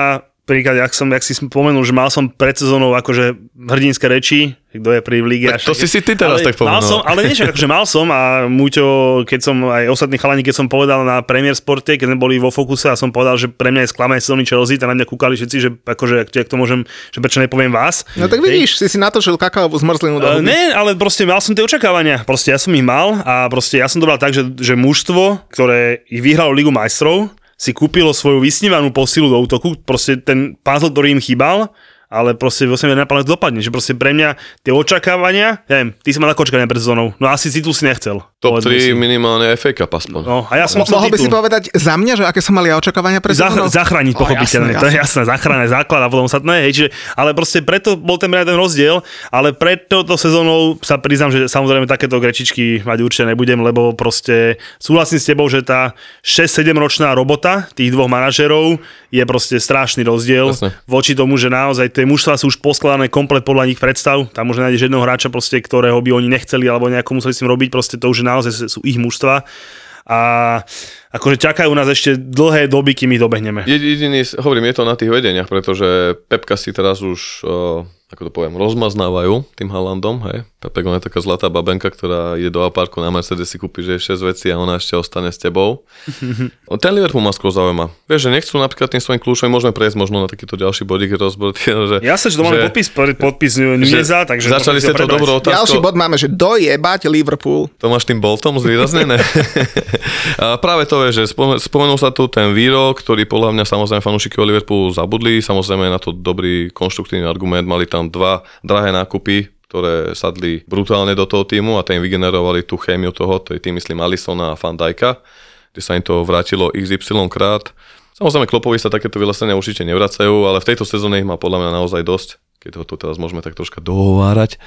príklad, 0.51 0.75
jak 0.75 0.91
som, 0.91 1.07
jak 1.07 1.23
si 1.23 1.31
spomenul, 1.31 1.79
že 1.87 1.95
mal 1.95 2.11
som 2.11 2.27
pred 2.27 2.59
sezónou 2.59 2.91
akože 2.91 3.39
hrdinské 3.55 4.11
reči, 4.11 4.59
kto 4.71 4.99
je 4.99 5.01
pri 5.03 5.19
v. 5.23 5.51
Tak 5.51 5.55
a 5.55 5.63
to 5.63 5.71
však- 5.71 5.79
si 5.79 5.87
si 5.87 5.99
ty 6.03 6.13
teraz 6.15 6.43
ale 6.43 6.47
tak 6.47 6.55
povedal. 6.59 6.75
Mal 6.75 6.83
som, 6.83 6.99
ale 7.03 7.19
nie, 7.27 7.35
akože 7.35 7.67
mal 7.67 7.83
som 7.83 8.07
a 8.07 8.21
Muťo, 8.47 8.87
keď 9.23 9.39
som 9.39 9.55
aj 9.67 9.83
ostatní 9.87 10.19
chalani, 10.19 10.43
keď 10.43 10.55
som 10.63 10.67
povedal 10.67 11.03
na 11.07 11.23
Premier 11.23 11.55
Sporte, 11.55 11.95
keď 11.95 12.11
sme 12.11 12.17
boli 12.19 12.35
vo 12.39 12.51
Fokuse 12.51 12.91
a 12.91 12.95
som 12.99 13.11
povedal, 13.11 13.35
že 13.39 13.47
pre 13.47 13.71
mňa 13.71 13.87
je 13.87 13.89
sklamanie 13.91 14.23
sezóny 14.23 14.43
Chelsea, 14.43 14.75
tak 14.75 14.91
na 14.91 14.95
mňa 14.99 15.07
kúkali 15.07 15.35
všetci, 15.39 15.57
že 15.59 15.69
akože, 15.75 16.15
ak, 16.23 16.29
ak 16.31 16.47
to 16.51 16.55
môžem, 16.59 16.83
že 17.11 17.19
prečo 17.23 17.39
nepoviem 17.39 17.71
vás. 17.71 18.03
No 18.19 18.27
tak 18.27 18.43
vidíš, 18.43 18.79
si 18.79 18.87
si 18.87 18.97
natočil 18.99 19.35
kakaovú 19.39 19.75
zmrzlinu 19.79 20.19
do 20.19 20.27
Uh, 20.31 20.39
ne, 20.39 20.71
ale 20.71 20.95
proste 20.95 21.27
mal 21.27 21.43
som 21.43 21.51
tie 21.51 21.63
očakávania. 21.63 22.23
Proste 22.23 22.55
ja 22.55 22.59
som 22.59 22.71
ich 22.71 22.83
mal 22.83 23.19
a 23.27 23.51
proste 23.51 23.83
ja 23.83 23.91
som 23.91 23.99
to 23.99 24.07
bral 24.07 24.15
tak, 24.19 24.31
že, 24.31 24.47
že 24.55 24.79
mužstvo, 24.79 25.43
ktoré 25.51 26.07
ich 26.07 26.23
vyhralo 26.23 26.55
Ligu 26.55 26.71
majstrov, 26.71 27.27
si 27.61 27.77
kúpilo 27.77 28.09
svoju 28.09 28.41
vysnívanú 28.41 28.89
posilu 28.89 29.29
do 29.29 29.37
útoku, 29.37 29.77
proste 29.85 30.17
ten 30.17 30.57
puzzle, 30.65 30.89
ktorý 30.89 31.13
im 31.13 31.21
chýbal, 31.21 31.69
ale 32.11 32.35
proste 32.35 32.67
svojom 32.67 32.99
napadne 32.99 33.23
to 33.23 33.39
dopadne, 33.39 33.63
že 33.63 33.71
proste 33.71 33.95
pre 33.95 34.11
mňa 34.11 34.35
tie 34.67 34.75
očakávania, 34.75 35.63
ja 35.65 35.73
neviem, 35.79 35.95
ty 36.03 36.11
si 36.11 36.19
mal 36.19 36.27
ako 36.35 36.43
očakávania 36.43 36.67
pred 36.67 36.83
sezónou, 36.83 37.15
no 37.15 37.25
asi 37.31 37.47
titul 37.47 37.71
si 37.71 37.87
nechcel. 37.87 38.19
Top 38.43 38.57
povedzme 38.59 38.73
3 38.73 38.91
si. 38.91 38.91
minimálne 38.91 39.53
FA 39.55 39.71
Cup 39.71 39.93
aspoň. 39.95 40.21
No, 40.27 40.43
a 40.49 40.53
ja 40.59 40.65
som 40.67 40.83
mohol 40.83 41.13
by 41.13 41.17
si 41.17 41.29
povedať 41.31 41.63
za 41.71 41.93
mňa, 41.95 42.13
že 42.19 42.23
aké 42.27 42.43
som 42.43 42.57
mali 42.57 42.67
ja 42.67 42.75
očakávania 42.75 43.23
pre 43.23 43.31
Zach- 43.31 43.55
sezónou? 43.55 43.71
zachrániť 43.71 44.13
O, 44.17 44.19
pochopiteľne, 44.25 44.73
jasné, 44.75 44.81
to 44.81 44.87
je 44.91 44.95
jasné, 44.99 45.21
zachrániť 45.29 45.69
základ 45.71 46.01
a 46.03 46.07
potom 46.11 46.25
ostatné, 46.27 46.67
hej, 46.67 46.71
čiže, 46.75 46.89
ale 47.15 47.31
proste 47.31 47.63
preto 47.63 47.95
bol 47.95 48.19
ten, 48.19 48.27
ten 48.33 48.57
rozdiel, 48.57 49.05
ale 49.31 49.55
pred 49.55 49.87
touto 49.87 50.19
sezónou 50.19 50.81
sa 50.83 50.99
priznám, 50.99 51.31
že 51.31 51.47
samozrejme 51.47 51.87
takéto 51.87 52.19
grečičky 52.19 52.83
mať 52.83 52.99
určite 52.99 53.29
nebudem, 53.29 53.61
lebo 53.63 53.93
proste 53.95 54.59
súhlasím 54.81 55.21
s 55.21 55.25
tebou, 55.29 55.45
že 55.47 55.61
tá 55.63 55.93
6-7 56.25 56.75
ročná 56.75 57.13
robota 57.13 57.69
tých 57.77 57.93
dvoch 57.93 58.09
manažerov 58.09 58.81
je 59.13 59.23
proste 59.27 59.61
strašný 59.61 60.01
rozdiel 60.01 60.49
Jasné. 60.49 60.73
voči 60.89 61.13
tomu, 61.13 61.37
že 61.37 61.47
naozaj 61.53 61.93
tie 62.01 62.09
mužstva 62.09 62.33
sú 62.41 62.49
už 62.49 62.57
poskladané 62.65 63.13
komplet 63.13 63.45
podľa 63.45 63.69
nich 63.69 63.77
predstav, 63.77 64.25
tam 64.33 64.49
možno 64.49 64.65
nájdeš 64.65 64.89
jedného 64.89 65.05
hráča 65.05 65.29
proste, 65.29 65.61
ktorého 65.61 66.01
by 66.01 66.17
oni 66.17 66.33
nechceli 66.33 66.65
alebo 66.65 66.89
nejako 66.89 67.21
museli 67.21 67.37
s 67.37 67.45
ním 67.45 67.53
robiť, 67.53 67.69
proste 67.69 68.01
to 68.01 68.09
už 68.09 68.25
naozaj 68.25 68.73
sú 68.73 68.81
ich 68.81 68.97
mužstva 68.97 69.45
a 70.09 70.19
akože 71.13 71.37
čakajú 71.37 71.69
nás 71.77 71.85
ešte 71.85 72.17
dlhé 72.17 72.65
doby, 72.65 72.97
kým 72.97 73.13
ich 73.13 73.21
dobehneme. 73.21 73.69
Jed- 73.69 73.85
Jediný, 73.85 74.25
hovorím, 74.41 74.73
je 74.73 74.75
to 74.81 74.83
na 74.89 74.97
tých 74.97 75.13
vedeniach, 75.13 75.45
pretože 75.45 76.17
Pepka 76.25 76.57
si 76.57 76.73
teraz 76.73 77.05
už, 77.05 77.45
uh, 77.45 77.85
ako 78.11 78.27
to 78.27 78.31
poviem, 78.31 78.59
rozmaznávajú 78.59 79.47
tým 79.55 79.71
Halandom, 79.71 80.19
hej. 80.27 80.43
Pepek, 80.61 80.85
on 80.85 80.99
je 80.99 81.07
taká 81.09 81.23
zlatá 81.23 81.49
babenka, 81.49 81.89
ktorá 81.89 82.37
ide 82.37 82.53
do 82.53 82.61
aparku 82.61 83.01
na 83.01 83.09
Mercedes 83.09 83.49
si 83.49 83.57
kúpi, 83.57 83.81
že 83.81 83.97
je 83.97 84.13
6 84.13 84.29
vecí 84.29 84.47
a 84.53 84.61
ona 84.61 84.77
ešte 84.77 84.93
ostane 84.93 85.33
s 85.33 85.41
tebou. 85.41 85.87
Ten 86.83 86.91
Liverpool 86.93 87.23
ma 87.23 87.33
skôr 87.33 87.49
zaujíma. 87.49 87.89
Vieš, 88.05 88.27
že 88.27 88.29
nechcú 88.29 88.55
napríklad 88.59 88.89
tým 88.91 89.01
svojim 89.01 89.21
kľúčom, 89.21 89.49
môžeme 89.49 89.73
prejsť 89.73 89.95
možno 89.97 90.21
na 90.21 90.27
takýto 90.29 90.57
ďalší 90.59 90.83
bodík 90.85 91.15
rozbor. 91.17 91.53
Že, 91.61 92.03
Ja 92.03 92.13
sa, 92.19 92.27
že 92.29 92.37
to 92.37 92.43
máme 92.45 92.67
podpis, 92.69 92.91
podpis 93.17 93.53
Nuneza, 93.57 94.27
takže... 94.27 94.51
Začali 94.53 94.83
ste 94.83 94.93
to 94.93 95.07
dobrou 95.07 95.39
Ďalší 95.39 95.77
otázkou. 95.77 95.81
bod 95.81 95.95
máme, 95.97 96.19
že 96.19 96.27
dojebať 96.29 97.09
Liverpool. 97.09 97.71
To 97.79 97.89
máš 97.89 98.05
tým 98.05 98.19
boltom 98.21 98.59
zvýraznené? 98.61 99.17
a 100.43 100.57
práve 100.61 100.85
to 100.85 101.01
je, 101.09 101.23
že 101.23 101.33
spomen- 101.33 101.57
spomenul 101.61 101.97
sa 101.97 102.13
tu 102.13 102.27
ten 102.29 102.53
výrok, 102.53 103.01
ktorý 103.01 103.25
podľa 103.25 103.55
mňa 103.55 103.65
samozrejme 103.65 104.01
fanúšiky 104.03 104.37
o 104.37 104.45
Liverpoolu 104.45 104.93
zabudli, 104.93 105.41
samozrejme 105.41 105.89
na 105.89 105.97
to 106.01 106.13
dobrý 106.13 106.69
konštruktívny 106.73 107.25
argument, 107.25 107.65
mali 107.65 107.85
tam 107.85 108.00
dva 108.09 108.41
drahé 108.65 108.89
nákupy, 108.95 109.51
ktoré 109.69 110.17
sadli 110.17 110.65
brutálne 110.67 111.15
do 111.15 111.23
toho 111.29 111.45
týmu 111.47 111.79
a 111.79 111.85
tým 111.85 112.03
vygenerovali 112.03 112.65
tú 112.65 112.75
chémiu 112.75 113.15
toho, 113.15 113.39
to 113.39 113.55
je 113.55 113.63
tým 113.63 113.77
myslím 113.77 114.03
Alisona 114.03 114.51
a 114.51 114.59
Van 114.59 114.75
Dijka, 114.75 115.21
kde 115.71 115.81
sa 115.83 115.95
im 115.95 116.03
to 116.03 116.25
vrátilo 116.27 116.73
XY 116.75 117.29
krát. 117.31 117.71
Samozrejme, 118.17 118.51
Klopovi 118.51 118.75
sa 118.75 118.91
takéto 118.91 119.15
vylesenia 119.15 119.55
určite 119.55 119.87
nevracajú, 119.87 120.43
ale 120.49 120.59
v 120.59 120.67
tejto 120.67 120.83
sezóne 120.83 121.23
ich 121.23 121.27
má 121.27 121.39
podľa 121.39 121.63
mňa 121.63 121.71
naozaj 121.71 122.03
dosť, 122.03 122.29
keď 122.59 122.71
ho 122.79 122.83
tu 122.83 122.99
teraz 122.99 123.15
môžeme 123.15 123.39
tak 123.39 123.55
troška 123.55 123.79
dohovárať 123.79 124.59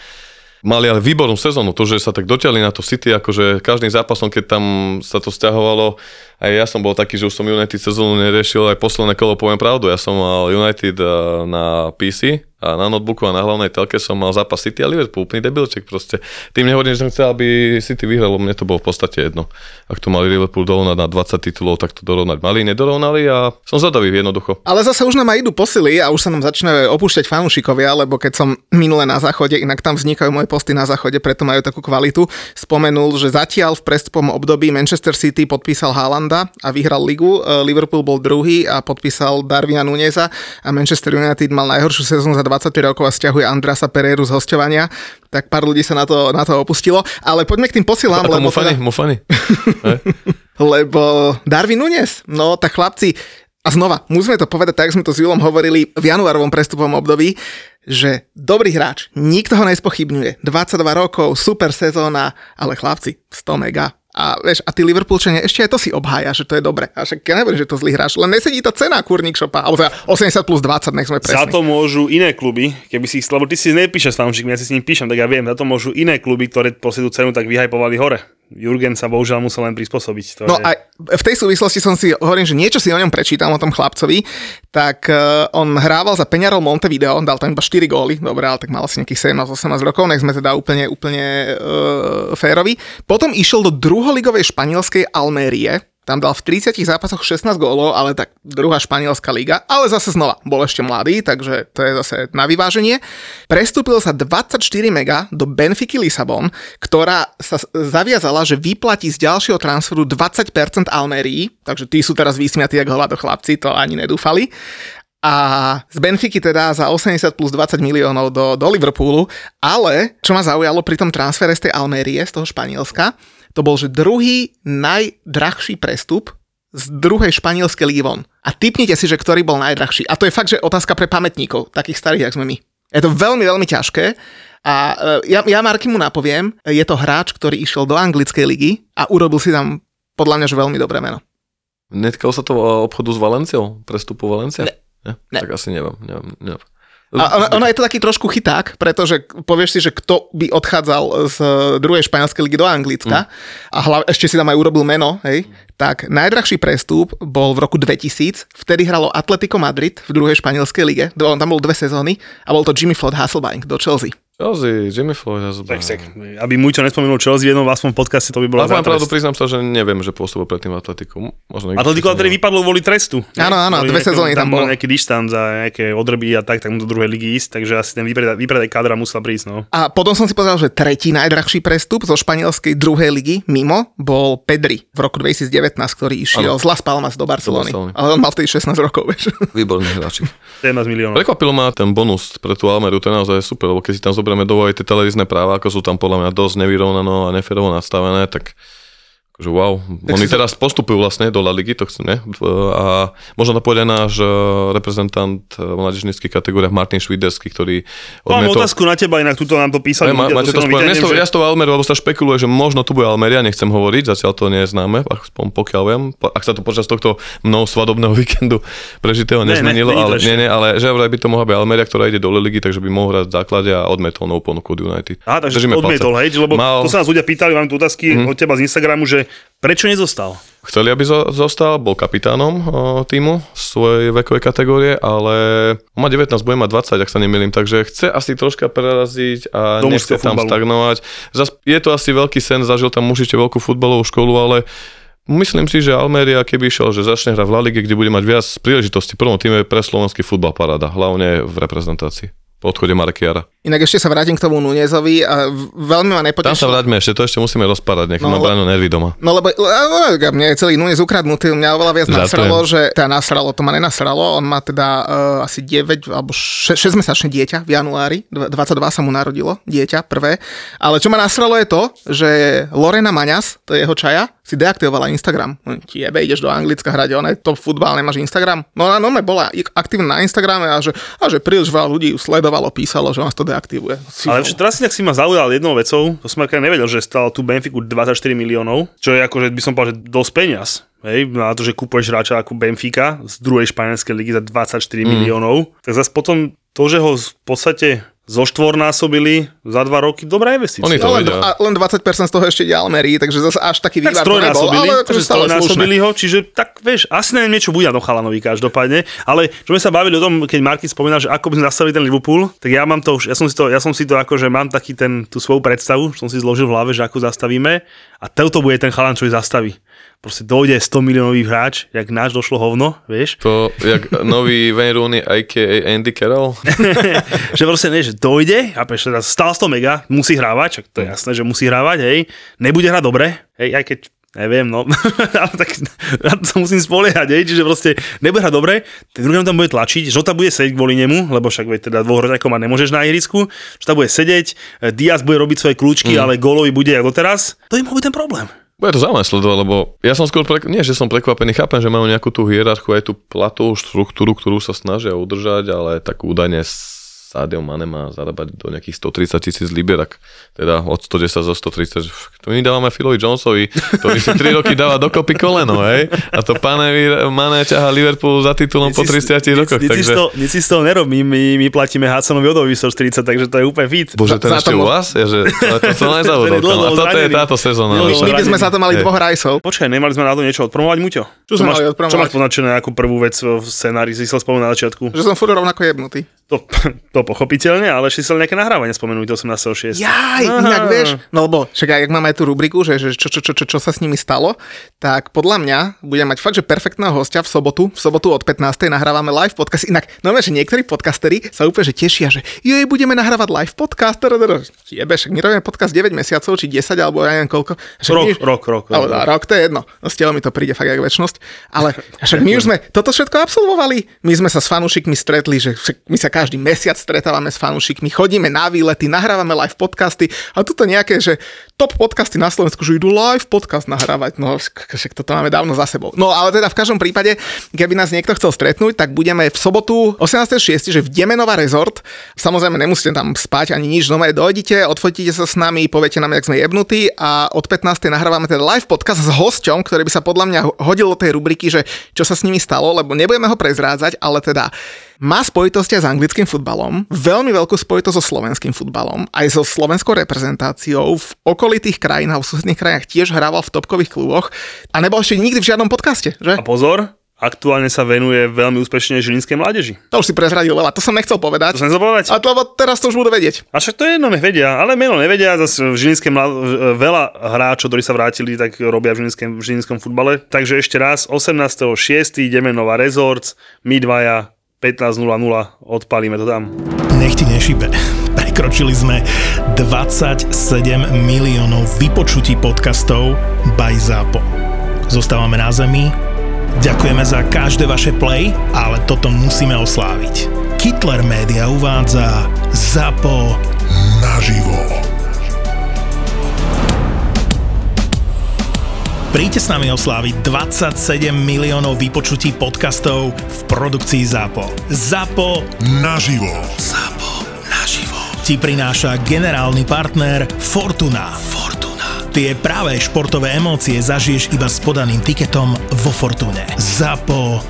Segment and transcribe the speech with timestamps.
[0.64, 4.32] mali ale výbornú sezónu, to, že sa tak dotiahli na to City, akože každým zápasom,
[4.32, 4.64] keď tam
[5.04, 6.00] sa to stiahovalo,
[6.40, 9.60] aj ja som bol taký, že už som United sezónu neriešil, aj posledné kolo poviem
[9.60, 11.08] pravdu, ja som mal United eh,
[11.44, 15.28] na PC a na notebooku a na hlavnej telke som mal zápas City a Liverpool,
[15.28, 16.24] úplný debilček proste.
[16.56, 19.52] Tým nehovorím, že som chcel, aby City vyhralo, mne to bolo v podstate jedno.
[19.92, 23.76] Ak to mali Liverpool dorovnať na 20 titulov, tak to dorovnať mali, nedorovnali a som
[23.76, 24.64] zadavý jednoducho.
[24.64, 28.16] Ale zase už nám aj idú posily a už sa nám začínajú opúšťať fanúšikovia, lebo
[28.16, 31.84] keď som minule na záchode, inak tam vznikajú moje posty na záchode, preto majú takú
[31.84, 32.24] kvalitu,
[32.56, 38.00] spomenul, že zatiaľ v prestupom období Manchester City podpísal Haalanda a vyhral ligu, e, Liverpool
[38.00, 40.30] bol druhý a podpísal Darwina Nuneza
[40.62, 44.86] a Manchester United mal najhoršiu sezónu za 25 rokov a stiahuje Andrasa Pereiru z hostovania,
[45.28, 47.02] tak pár ľudí sa na to, na to opustilo.
[47.26, 49.16] Ale poďme k tým posilám, lebo, Mufany, teda, Mufany.
[50.74, 53.18] lebo Darwin Nunez, no tak chlapci,
[53.64, 57.32] A znova, musíme to povedať tak, sme to s Julom hovorili v januárovom prestupovom období,
[57.88, 60.44] že dobrý hráč, nikto ho nespochybňuje.
[60.44, 65.70] 22 rokov, super sezóna, ale chlapci, 100 mega, a, vieš, a tí Liverpoolčania ešte aj
[65.74, 66.86] to si obhája, že to je dobre.
[66.94, 69.82] A však ja neviem, že to zlý hráč, len nesedí tá cena kurník šopa, alebo
[69.82, 71.42] teda 80 plus 20, nech sme presní.
[71.42, 74.70] Za to môžu iné kluby, keby si, lebo ty si nepíšeš s fanúšikmi, ja si
[74.70, 77.34] s ním píšem, tak ja viem, za to môžu iné kluby, ktoré proste tú cenu
[77.34, 78.22] tak vyhajpovali hore.
[78.52, 80.44] Jurgen sa bohužiaľ musel len prispôsobiť.
[80.44, 80.64] To No je...
[80.64, 80.70] a
[81.16, 84.20] v tej súvislosti som si, hovorím, že niečo si o ňom prečítam, o tom chlapcovi,
[84.68, 88.68] tak uh, on hrával za Peñarol Montevideo, dal tam iba 4 góly, dobre, ale tak
[88.68, 92.76] mal asi nejakých 17-18 rokov, nech sme teda úplne, úplne uh, férovi.
[93.08, 98.36] Potom išiel do druholigovej španielskej Almérie, tam dal v 30 zápasoch 16 gólov, ale tak
[98.44, 103.00] druhá španielská liga, ale zase znova, bol ešte mladý, takže to je zase na vyváženie.
[103.48, 104.60] Prestúpil sa 24
[104.92, 110.52] mega do Benfiky Lisabon, ktorá sa zaviazala, že vyplatí z ďalšieho transferu 20%
[110.92, 114.52] Almerii, takže tí sú teraz vysmiatí jak hovado chlapci, to ani nedúfali.
[115.24, 119.24] A z Benfiky teda za 80 plus 20 miliónov do, do Liverpoolu,
[119.56, 123.16] ale čo ma zaujalo pri tom transfere z tej Almérie, z toho Španielska,
[123.54, 126.34] to bol, že druhý najdrahší prestup
[126.74, 128.26] z druhej španielskej ligy von.
[128.42, 130.10] A typnite si, že ktorý bol najdrahší.
[130.10, 132.56] A to je fakt, že otázka pre pamätníkov, takých starých, jak sme my.
[132.90, 134.18] Je to veľmi, veľmi ťažké.
[134.66, 134.74] A
[135.22, 139.06] e, ja, ja Marky mu napoviem, je to hráč, ktorý išiel do anglickej ligy a
[139.06, 139.86] urobil si tam
[140.18, 141.22] podľa mňa, že veľmi dobré meno.
[141.94, 142.58] Netkalo sa to
[142.90, 143.84] obchodu s Valenciou?
[143.86, 144.66] Prestupu Valencia?
[144.66, 144.74] Ne.
[145.04, 145.12] Ne?
[145.30, 145.40] Ne.
[145.46, 145.94] Tak asi neviem.
[146.02, 146.64] neviem, neviem.
[147.14, 151.38] A ono, je to taký trošku chyták, pretože povieš si, že kto by odchádzal z
[151.78, 153.30] druhej španielskej ligy do Anglicka mm.
[153.70, 155.46] a hla, ešte si tam aj urobil meno, hej,
[155.78, 161.06] tak najdrahší prestup bol v roku 2000, vtedy hralo Atletico Madrid v druhej španielskej lige,
[161.22, 164.10] on tam bol dve sezóny a bol to Jimmy Floyd Hasselbank do Chelsea.
[164.34, 165.46] Chelsea, Jimmy Floyd.
[165.62, 168.82] Tak, tak, aby Muťo nespomenul Chelsea v jednom vlastnom podcaste, to by bolo Ale za
[168.82, 171.30] pravdu, priznám sa, že neviem, že pôsobil predtým v Atletiku.
[171.46, 173.22] Možno to tedy vypadlo kvôli trestu.
[173.38, 174.74] Áno, áno, dve sezóny tam mal bolo.
[174.74, 177.94] nejaký dištanc a nejaké odrby a tak, tak mu do druhej ligy ísť, takže asi
[177.94, 179.70] ten vypredaj, vypredaj kádra musel prísť, no.
[179.70, 184.42] A potom som si povedal, že tretí najdrahší prestup zo španielskej druhej ligy mimo bol
[184.42, 186.58] Pedri v roku 2019, ktorý išiel Áno.
[186.58, 187.70] z Las Palmas do Barcelony.
[187.70, 187.94] Barcelony.
[187.94, 189.30] Ale on mal vtedy 16 rokov, vieš.
[189.54, 190.26] Výborný hráči.
[190.58, 191.22] 17 miliónov.
[191.22, 194.10] Prekvapilo ma ten bonus pre tú Almeru, to je naozaj super, lebo keď si tam
[194.24, 197.68] zoberieme do úvahy tie televízne práva, ako sú tam podľa mňa dosť nevyrovnano a neferovo
[197.68, 198.56] nastavené, tak
[199.34, 199.82] akože wow.
[200.06, 202.22] Oni teraz postupujú vlastne do La Ligy, to chcú, ne?
[202.72, 204.30] A možno to povedať náš eh,
[204.70, 207.82] reprezentant v mládežnických kategóriách Martin Šviderský, ktorý
[208.22, 208.62] Mám odmietol...
[208.62, 210.10] otázku na teba, inak tuto nám to písali.
[210.10, 210.94] Má, ľudia, máte to len spojené.
[210.94, 214.06] že- ja z toho Almeru, lebo sa špekuluje, že možno to bude Almeria, nechcem hovoriť,
[214.08, 216.02] zatiaľ to nie je známe, aspoň pokiaľ viem.
[216.24, 218.62] Ak sa to počas tohto mnou svadobného víkendu
[219.00, 221.42] prežitého Ne, ne, nezmenilo, není to ale, nie, nie, ale že vraj by to mohla
[221.44, 224.26] byť Almeria, ktorá ide do La ligy, takže by mohol hrať v základe a odmetol
[224.26, 225.18] novú ponuku od United.
[225.24, 226.22] Aha, takže Držíme odmietol, palce.
[226.24, 228.24] hej, lebo Mal- to sa nás ľudia pýtali, mám tu otázky Mhm.
[228.24, 229.23] od teba z Instagramu, že
[229.58, 230.36] prečo nezostal?
[230.64, 232.64] Chceli, aby zo- zostal, bol kapitánom
[233.04, 235.34] týmu svojej vekovej kategórie, ale
[235.92, 239.92] má 19, bude mať 20, ak sa nemýlim, takže chce asi troška preraziť a Do
[239.92, 240.48] nechce tam futbalu.
[240.48, 240.96] stagnovať.
[241.36, 244.56] Zas, je to asi veľký sen, zažil tam určite veľkú futbalovú školu, ale
[245.28, 248.24] myslím si, že Almeria, keby išiel, že začne hrať v La Lige, kde bude mať
[248.24, 253.44] viac príležitostí, prvom týme je pre slovenský futbal paráda, hlavne v reprezentácii po odchode Markiara.
[253.64, 256.52] Inak ešte sa vrátim k tomu Nunezovi a veľmi ma Tam nepotešilo.
[256.58, 259.16] sa vráťme ešte, to ešte musíme rozpadať, nech No, má Brano nervy doma.
[259.16, 259.56] No lebo le-
[260.12, 262.28] le- mne je celý Nunez ukradnutý, mňa oveľa viac Žartujem.
[262.28, 265.06] nasralo, že teda nasralo, to ma nenasralo, on má teda uh,
[265.40, 270.36] asi 9 alebo 6, mesačné dieťa v januári, Dva- 22 sa mu narodilo, dieťa prvé,
[270.76, 272.28] ale čo ma nasralo je to, že
[272.68, 275.56] Lorena Maňas, to je jeho čaja, si deaktivovala Instagram.
[275.64, 278.60] No, Ti jebe, ideš do Anglicka hrať, ona je top futbal, nemáš Instagram.
[278.76, 282.20] No a no bola aktívna na Instagrame a že, a že príliš veľa ľudí ju
[282.20, 283.96] sledovalo, písalo, že ona to deaktivuje.
[284.10, 286.90] Si- Ale však teraz si, tak si ma zaujal jednou vecou, to som akorát nevedel,
[286.90, 290.70] že stál tú Benfiku 24 miliónov, čo je akože by som povedal, že dosť peniaz.
[291.04, 295.04] Hej, na to, že kúpuješ hráča ako Benfica z druhej španielskej ligy za 24 mm.
[295.04, 297.88] miliónov, tak zase potom to, že ho v podstate
[298.24, 300.84] zoštvornásobili za dva roky, dobrá investícia.
[300.84, 301.44] Oni to No, len, vedia.
[301.44, 304.40] a len 20% z toho ešte ide Almerii, takže zase až taký tak vývar to
[304.40, 305.84] nebol, ale akože stále slušné.
[306.00, 309.92] ho, čiže tak vieš, asi neviem niečo bude tom chalanovi každopádne, ale čo sme sa
[309.92, 312.88] bavili o tom, keď Marky spomínal, že ako by sme nastavili ten Liverpool, tak ja
[312.88, 314.96] mám to už, ja som si to, ja som si to ako, že mám taký
[314.96, 317.84] ten, tú svoju predstavu, som si zložil v hlave, že ako zastavíme
[318.20, 319.76] a toto bude ten chalan, čo ich zastaví.
[320.24, 325.20] Proste dojde 100 miliónový hráč, jak náš došlo hovno, vieš, To, jak nový Wayne Rooney,
[325.20, 325.84] a.k.a.
[325.84, 326.56] Andy Carroll,
[327.60, 331.04] že proste nie, že dojde, a peš, teraz stál 100 mega, musí hrávať, čak to
[331.04, 332.18] je jasné, že musí hrávať, hej,
[332.56, 333.98] nebude hrať dobre, hej, aj keď
[334.34, 334.82] Neviem, no.
[335.46, 335.78] Ale tak
[336.18, 337.46] na to sa musím spoliehať, hej.
[337.46, 338.82] Čiže proste nebude hrať dobre,
[339.14, 342.26] ten druhý tam bude tlačiť, Žota bude sedieť kvôli nemu, lebo však veď teda dvoch
[342.26, 343.46] roťakov ma nemôžeš na ihrisku,
[343.78, 344.58] Žota bude sedieť,
[344.90, 346.20] Diaz bude robiť svoje kľúčky, mm.
[346.20, 347.54] ale gólovi bude ako doteraz.
[347.70, 348.50] To im byť ten problém.
[348.74, 351.94] Bude to zaujímavé sledovať, lebo ja som skôr, prek- nie že som prekvapený, chápem, že
[351.94, 356.66] majú nejakú tú hierarchiu, aj tú platovú štruktúru, ktorú sa snažia udržať, ale tak údajne
[357.34, 360.22] Sadio Mane má zarábať do nejakých 130 tisíc libier, tak
[360.54, 363.66] teda od 110 za 130, to my dávame Philovi Jonesovi,
[363.98, 366.06] ktorý si 3 roky dáva dokopy koleno, hej?
[366.30, 366.94] A to pane
[367.34, 369.82] Mane ťaha Liverpool za titulom po 30 rokoch.
[369.82, 370.14] Nic, takže...
[370.38, 373.90] Nic si z toho nerobí, my, my platíme Hudsonovi Odovi 140, takže to je úplne
[373.90, 374.14] fit.
[374.14, 375.10] Bože, ten ešte u vás?
[375.18, 376.62] Ja, že, to som nezabudol.
[376.62, 377.98] a toto je táto sezóna.
[377.98, 379.58] My, my by sme sa to mali dvoch rajsov.
[379.58, 381.22] Počkaj, nemali sme na to niečo odpromovať, Muťo?
[381.50, 384.70] Čo, čo, máš, čo máš poznačené ako prvú vec v scenári, si chcel spomenúť na
[384.70, 385.10] začiatku?
[385.10, 386.22] Že som furt rovnako jebnutý.
[386.52, 386.60] To,
[387.10, 389.98] to pochopiteľne, ale ešte sa nejaké nahrávanie spomenúť 18.6.
[389.98, 390.60] Jaj, Aha.
[390.60, 393.40] inak vieš, no lebo však aj ak máme aj tú rubriku, že, že čo, čo,
[393.40, 394.56] čo, čo, čo sa s nimi stalo,
[395.00, 397.88] tak podľa mňa budem mať fakt, že perfektného hostia v sobotu.
[397.92, 398.88] V sobotu od 15.
[398.88, 399.88] nahrávame live podcast.
[399.88, 404.20] Inak, no že niektorí podcasteri sa úplne že tešia, že jej budeme nahrávať live podcast.
[404.88, 407.76] Jebe, však my robíme podcast 9 mesiacov, či 10, alebo ja neviem koľko.
[408.00, 409.24] Však rok, my, rok, rok, rok, rok.
[409.24, 409.80] rok, to je jedno.
[410.00, 411.36] No, s mi to príde fakt jak väčšnosť.
[411.72, 411.96] Ale
[412.28, 414.08] však my už sme toto všetko absolvovali.
[414.26, 415.76] My sme sa s fanúšikmi stretli, že
[416.10, 420.26] my sa každý mesiac stretávame s fanúšikmi, chodíme na výlety, nahrávame live podcasty
[420.58, 421.38] a tuto nejaké, že
[421.74, 425.90] top podcasty na Slovensku, že idú live podcast nahrávať, no však toto máme dávno za
[425.90, 426.14] sebou.
[426.14, 427.34] No ale teda v každom prípade,
[427.74, 432.06] keby nás niekto chcel stretnúť, tak budeme v sobotu 18.6., že v Demenová rezort,
[432.38, 436.46] samozrejme nemusíte tam spať ani nič, doma dojdite, odfotíte sa s nami, poviete nám, jak
[436.46, 438.06] sme jebnutí a od 15.
[438.06, 441.74] nahrávame teda live podcast s hosťom, ktorý by sa podľa mňa hodil do tej rubriky,
[441.74, 441.82] že
[442.14, 444.70] čo sa s nimi stalo, lebo nebudeme ho prezrádzať, ale teda
[445.22, 451.14] má spojitosti s anglickým futbalom, veľmi veľkú spojitosť so slovenským futbalom, aj so slovenskou reprezentáciou,
[451.14, 451.28] v
[451.64, 454.52] okolitých krajinách, v susedných krajinách tiež hrával v topkových kluboch
[454.92, 456.52] a nebol ešte nikdy v žiadnom podcaste, že?
[456.52, 459.96] A pozor, aktuálne sa venuje veľmi úspešne žilinskej mládeži.
[460.12, 461.80] To už si prezradil veľa, to som nechcel povedať.
[461.80, 462.28] To som nechcel povedať.
[462.28, 463.64] A to, lebo teraz to už budú vedieť.
[463.72, 466.46] A však to je jedno, nech vedia, ale meno nevedia, zase v žilinskej mlá...
[467.00, 467.24] veľa
[467.56, 470.36] hráčov, ktorí sa vrátili, tak robia v žilinskom, v žilinskom futbale.
[470.36, 471.96] Takže ešte raz, 18.6.
[472.44, 473.56] ideme Nova Resorts,
[473.88, 474.52] my dvaja
[474.84, 475.16] 15.00
[475.80, 476.68] odpalíme to tam.
[477.16, 477.88] Nech ti nešibe.
[478.54, 479.18] Prekročili sme
[479.74, 480.46] 27
[481.10, 483.34] miliónov vypočutí podcastov
[483.74, 484.38] by ZAPO.
[485.10, 486.06] Zostávame na zemi,
[486.78, 490.46] ďakujeme za každé vaše play, ale toto musíme osláviť.
[490.78, 493.58] Kittler Media uvádza ZAPO
[494.22, 495.02] naživo.
[499.34, 504.94] Príďte s nami osláviť 27 miliónov vypočutí podcastov v produkcii ZAPO.
[504.94, 505.66] ZAPO
[505.98, 506.54] naživo.
[506.78, 507.23] ZAPO naživo.
[508.44, 511.32] Ti prináša generálny partner Fortuna.
[511.32, 511.83] Fortuna.
[512.34, 516.66] Tie práve športové emócie zažiješ iba s podaným tiketom vo Fortune.
[516.74, 517.62] ZAPO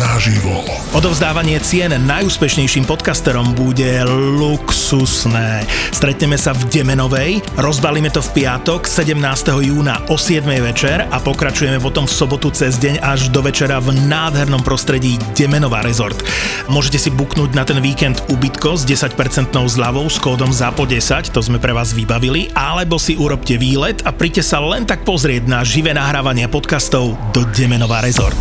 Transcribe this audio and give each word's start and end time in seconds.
naživo. 0.00 0.64
Odovzdávanie 0.96 1.60
cien 1.60 1.92
najúspešnejším 1.92 2.88
podcasterom 2.88 3.52
bude 3.52 4.00
luxusné. 4.40 5.68
Stretneme 5.92 6.40
sa 6.40 6.56
v 6.56 6.64
Demenovej, 6.72 7.44
rozbalíme 7.60 8.08
to 8.08 8.24
v 8.24 8.40
piatok 8.40 8.88
17. 8.88 9.20
júna 9.60 10.00
o 10.08 10.16
7. 10.16 10.48
večer 10.64 11.04
a 11.12 11.20
pokračujeme 11.20 11.76
potom 11.76 12.08
v 12.08 12.16
sobotu 12.16 12.48
cez 12.54 12.80
deň 12.80 13.04
až 13.04 13.28
do 13.28 13.44
večera 13.44 13.82
v 13.84 13.92
nádhernom 14.08 14.64
prostredí 14.64 15.20
Demenová 15.36 15.84
rezort. 15.84 16.16
Môžete 16.72 16.96
si 16.96 17.10
buknúť 17.12 17.52
na 17.52 17.68
ten 17.68 17.76
víkend 17.84 18.24
ubytko 18.32 18.80
s 18.80 18.88
10% 18.88 19.12
zľavou 19.52 20.08
s 20.08 20.16
kódom 20.16 20.54
ZAPO10, 20.54 21.36
to 21.36 21.44
sme 21.44 21.60
pre 21.60 21.76
vás 21.76 21.92
vybavili, 21.92 22.48
alebo 22.56 22.96
si 22.96 23.18
urobte 23.18 23.60
výlet 23.60 24.05
a 24.06 24.14
príďte 24.14 24.46
sa 24.46 24.62
len 24.62 24.86
tak 24.86 25.02
pozrieť 25.02 25.50
na 25.50 25.66
živé 25.66 25.90
nahrávanie 25.90 26.46
podcastov 26.46 27.18
do 27.34 27.42
Demenová 27.50 27.98
rezort. 27.98 28.38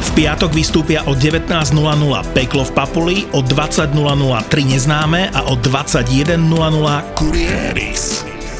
V 0.00 0.08
piatok 0.14 0.54
vystúpia 0.54 1.02
o 1.10 1.18
19.00 1.18 1.74
Peklo 2.30 2.62
v 2.62 2.72
Papuli, 2.72 3.16
o 3.34 3.42
20.00 3.42 3.90
Tri 4.46 4.62
neznáme 4.62 5.34
a 5.34 5.50
o 5.50 5.58
21.00 5.58 6.06
Kurieris 7.18 8.29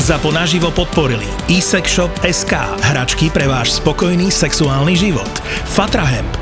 Za 0.00 0.16
ponaživo 0.16 0.72
podporili. 0.72 1.28
SK, 2.24 2.52
hračky 2.80 3.28
pre 3.28 3.44
váš 3.44 3.76
spokojný 3.76 4.32
sexuálny 4.32 4.96
život. 4.96 5.28
Fatrahemp, 5.68 6.41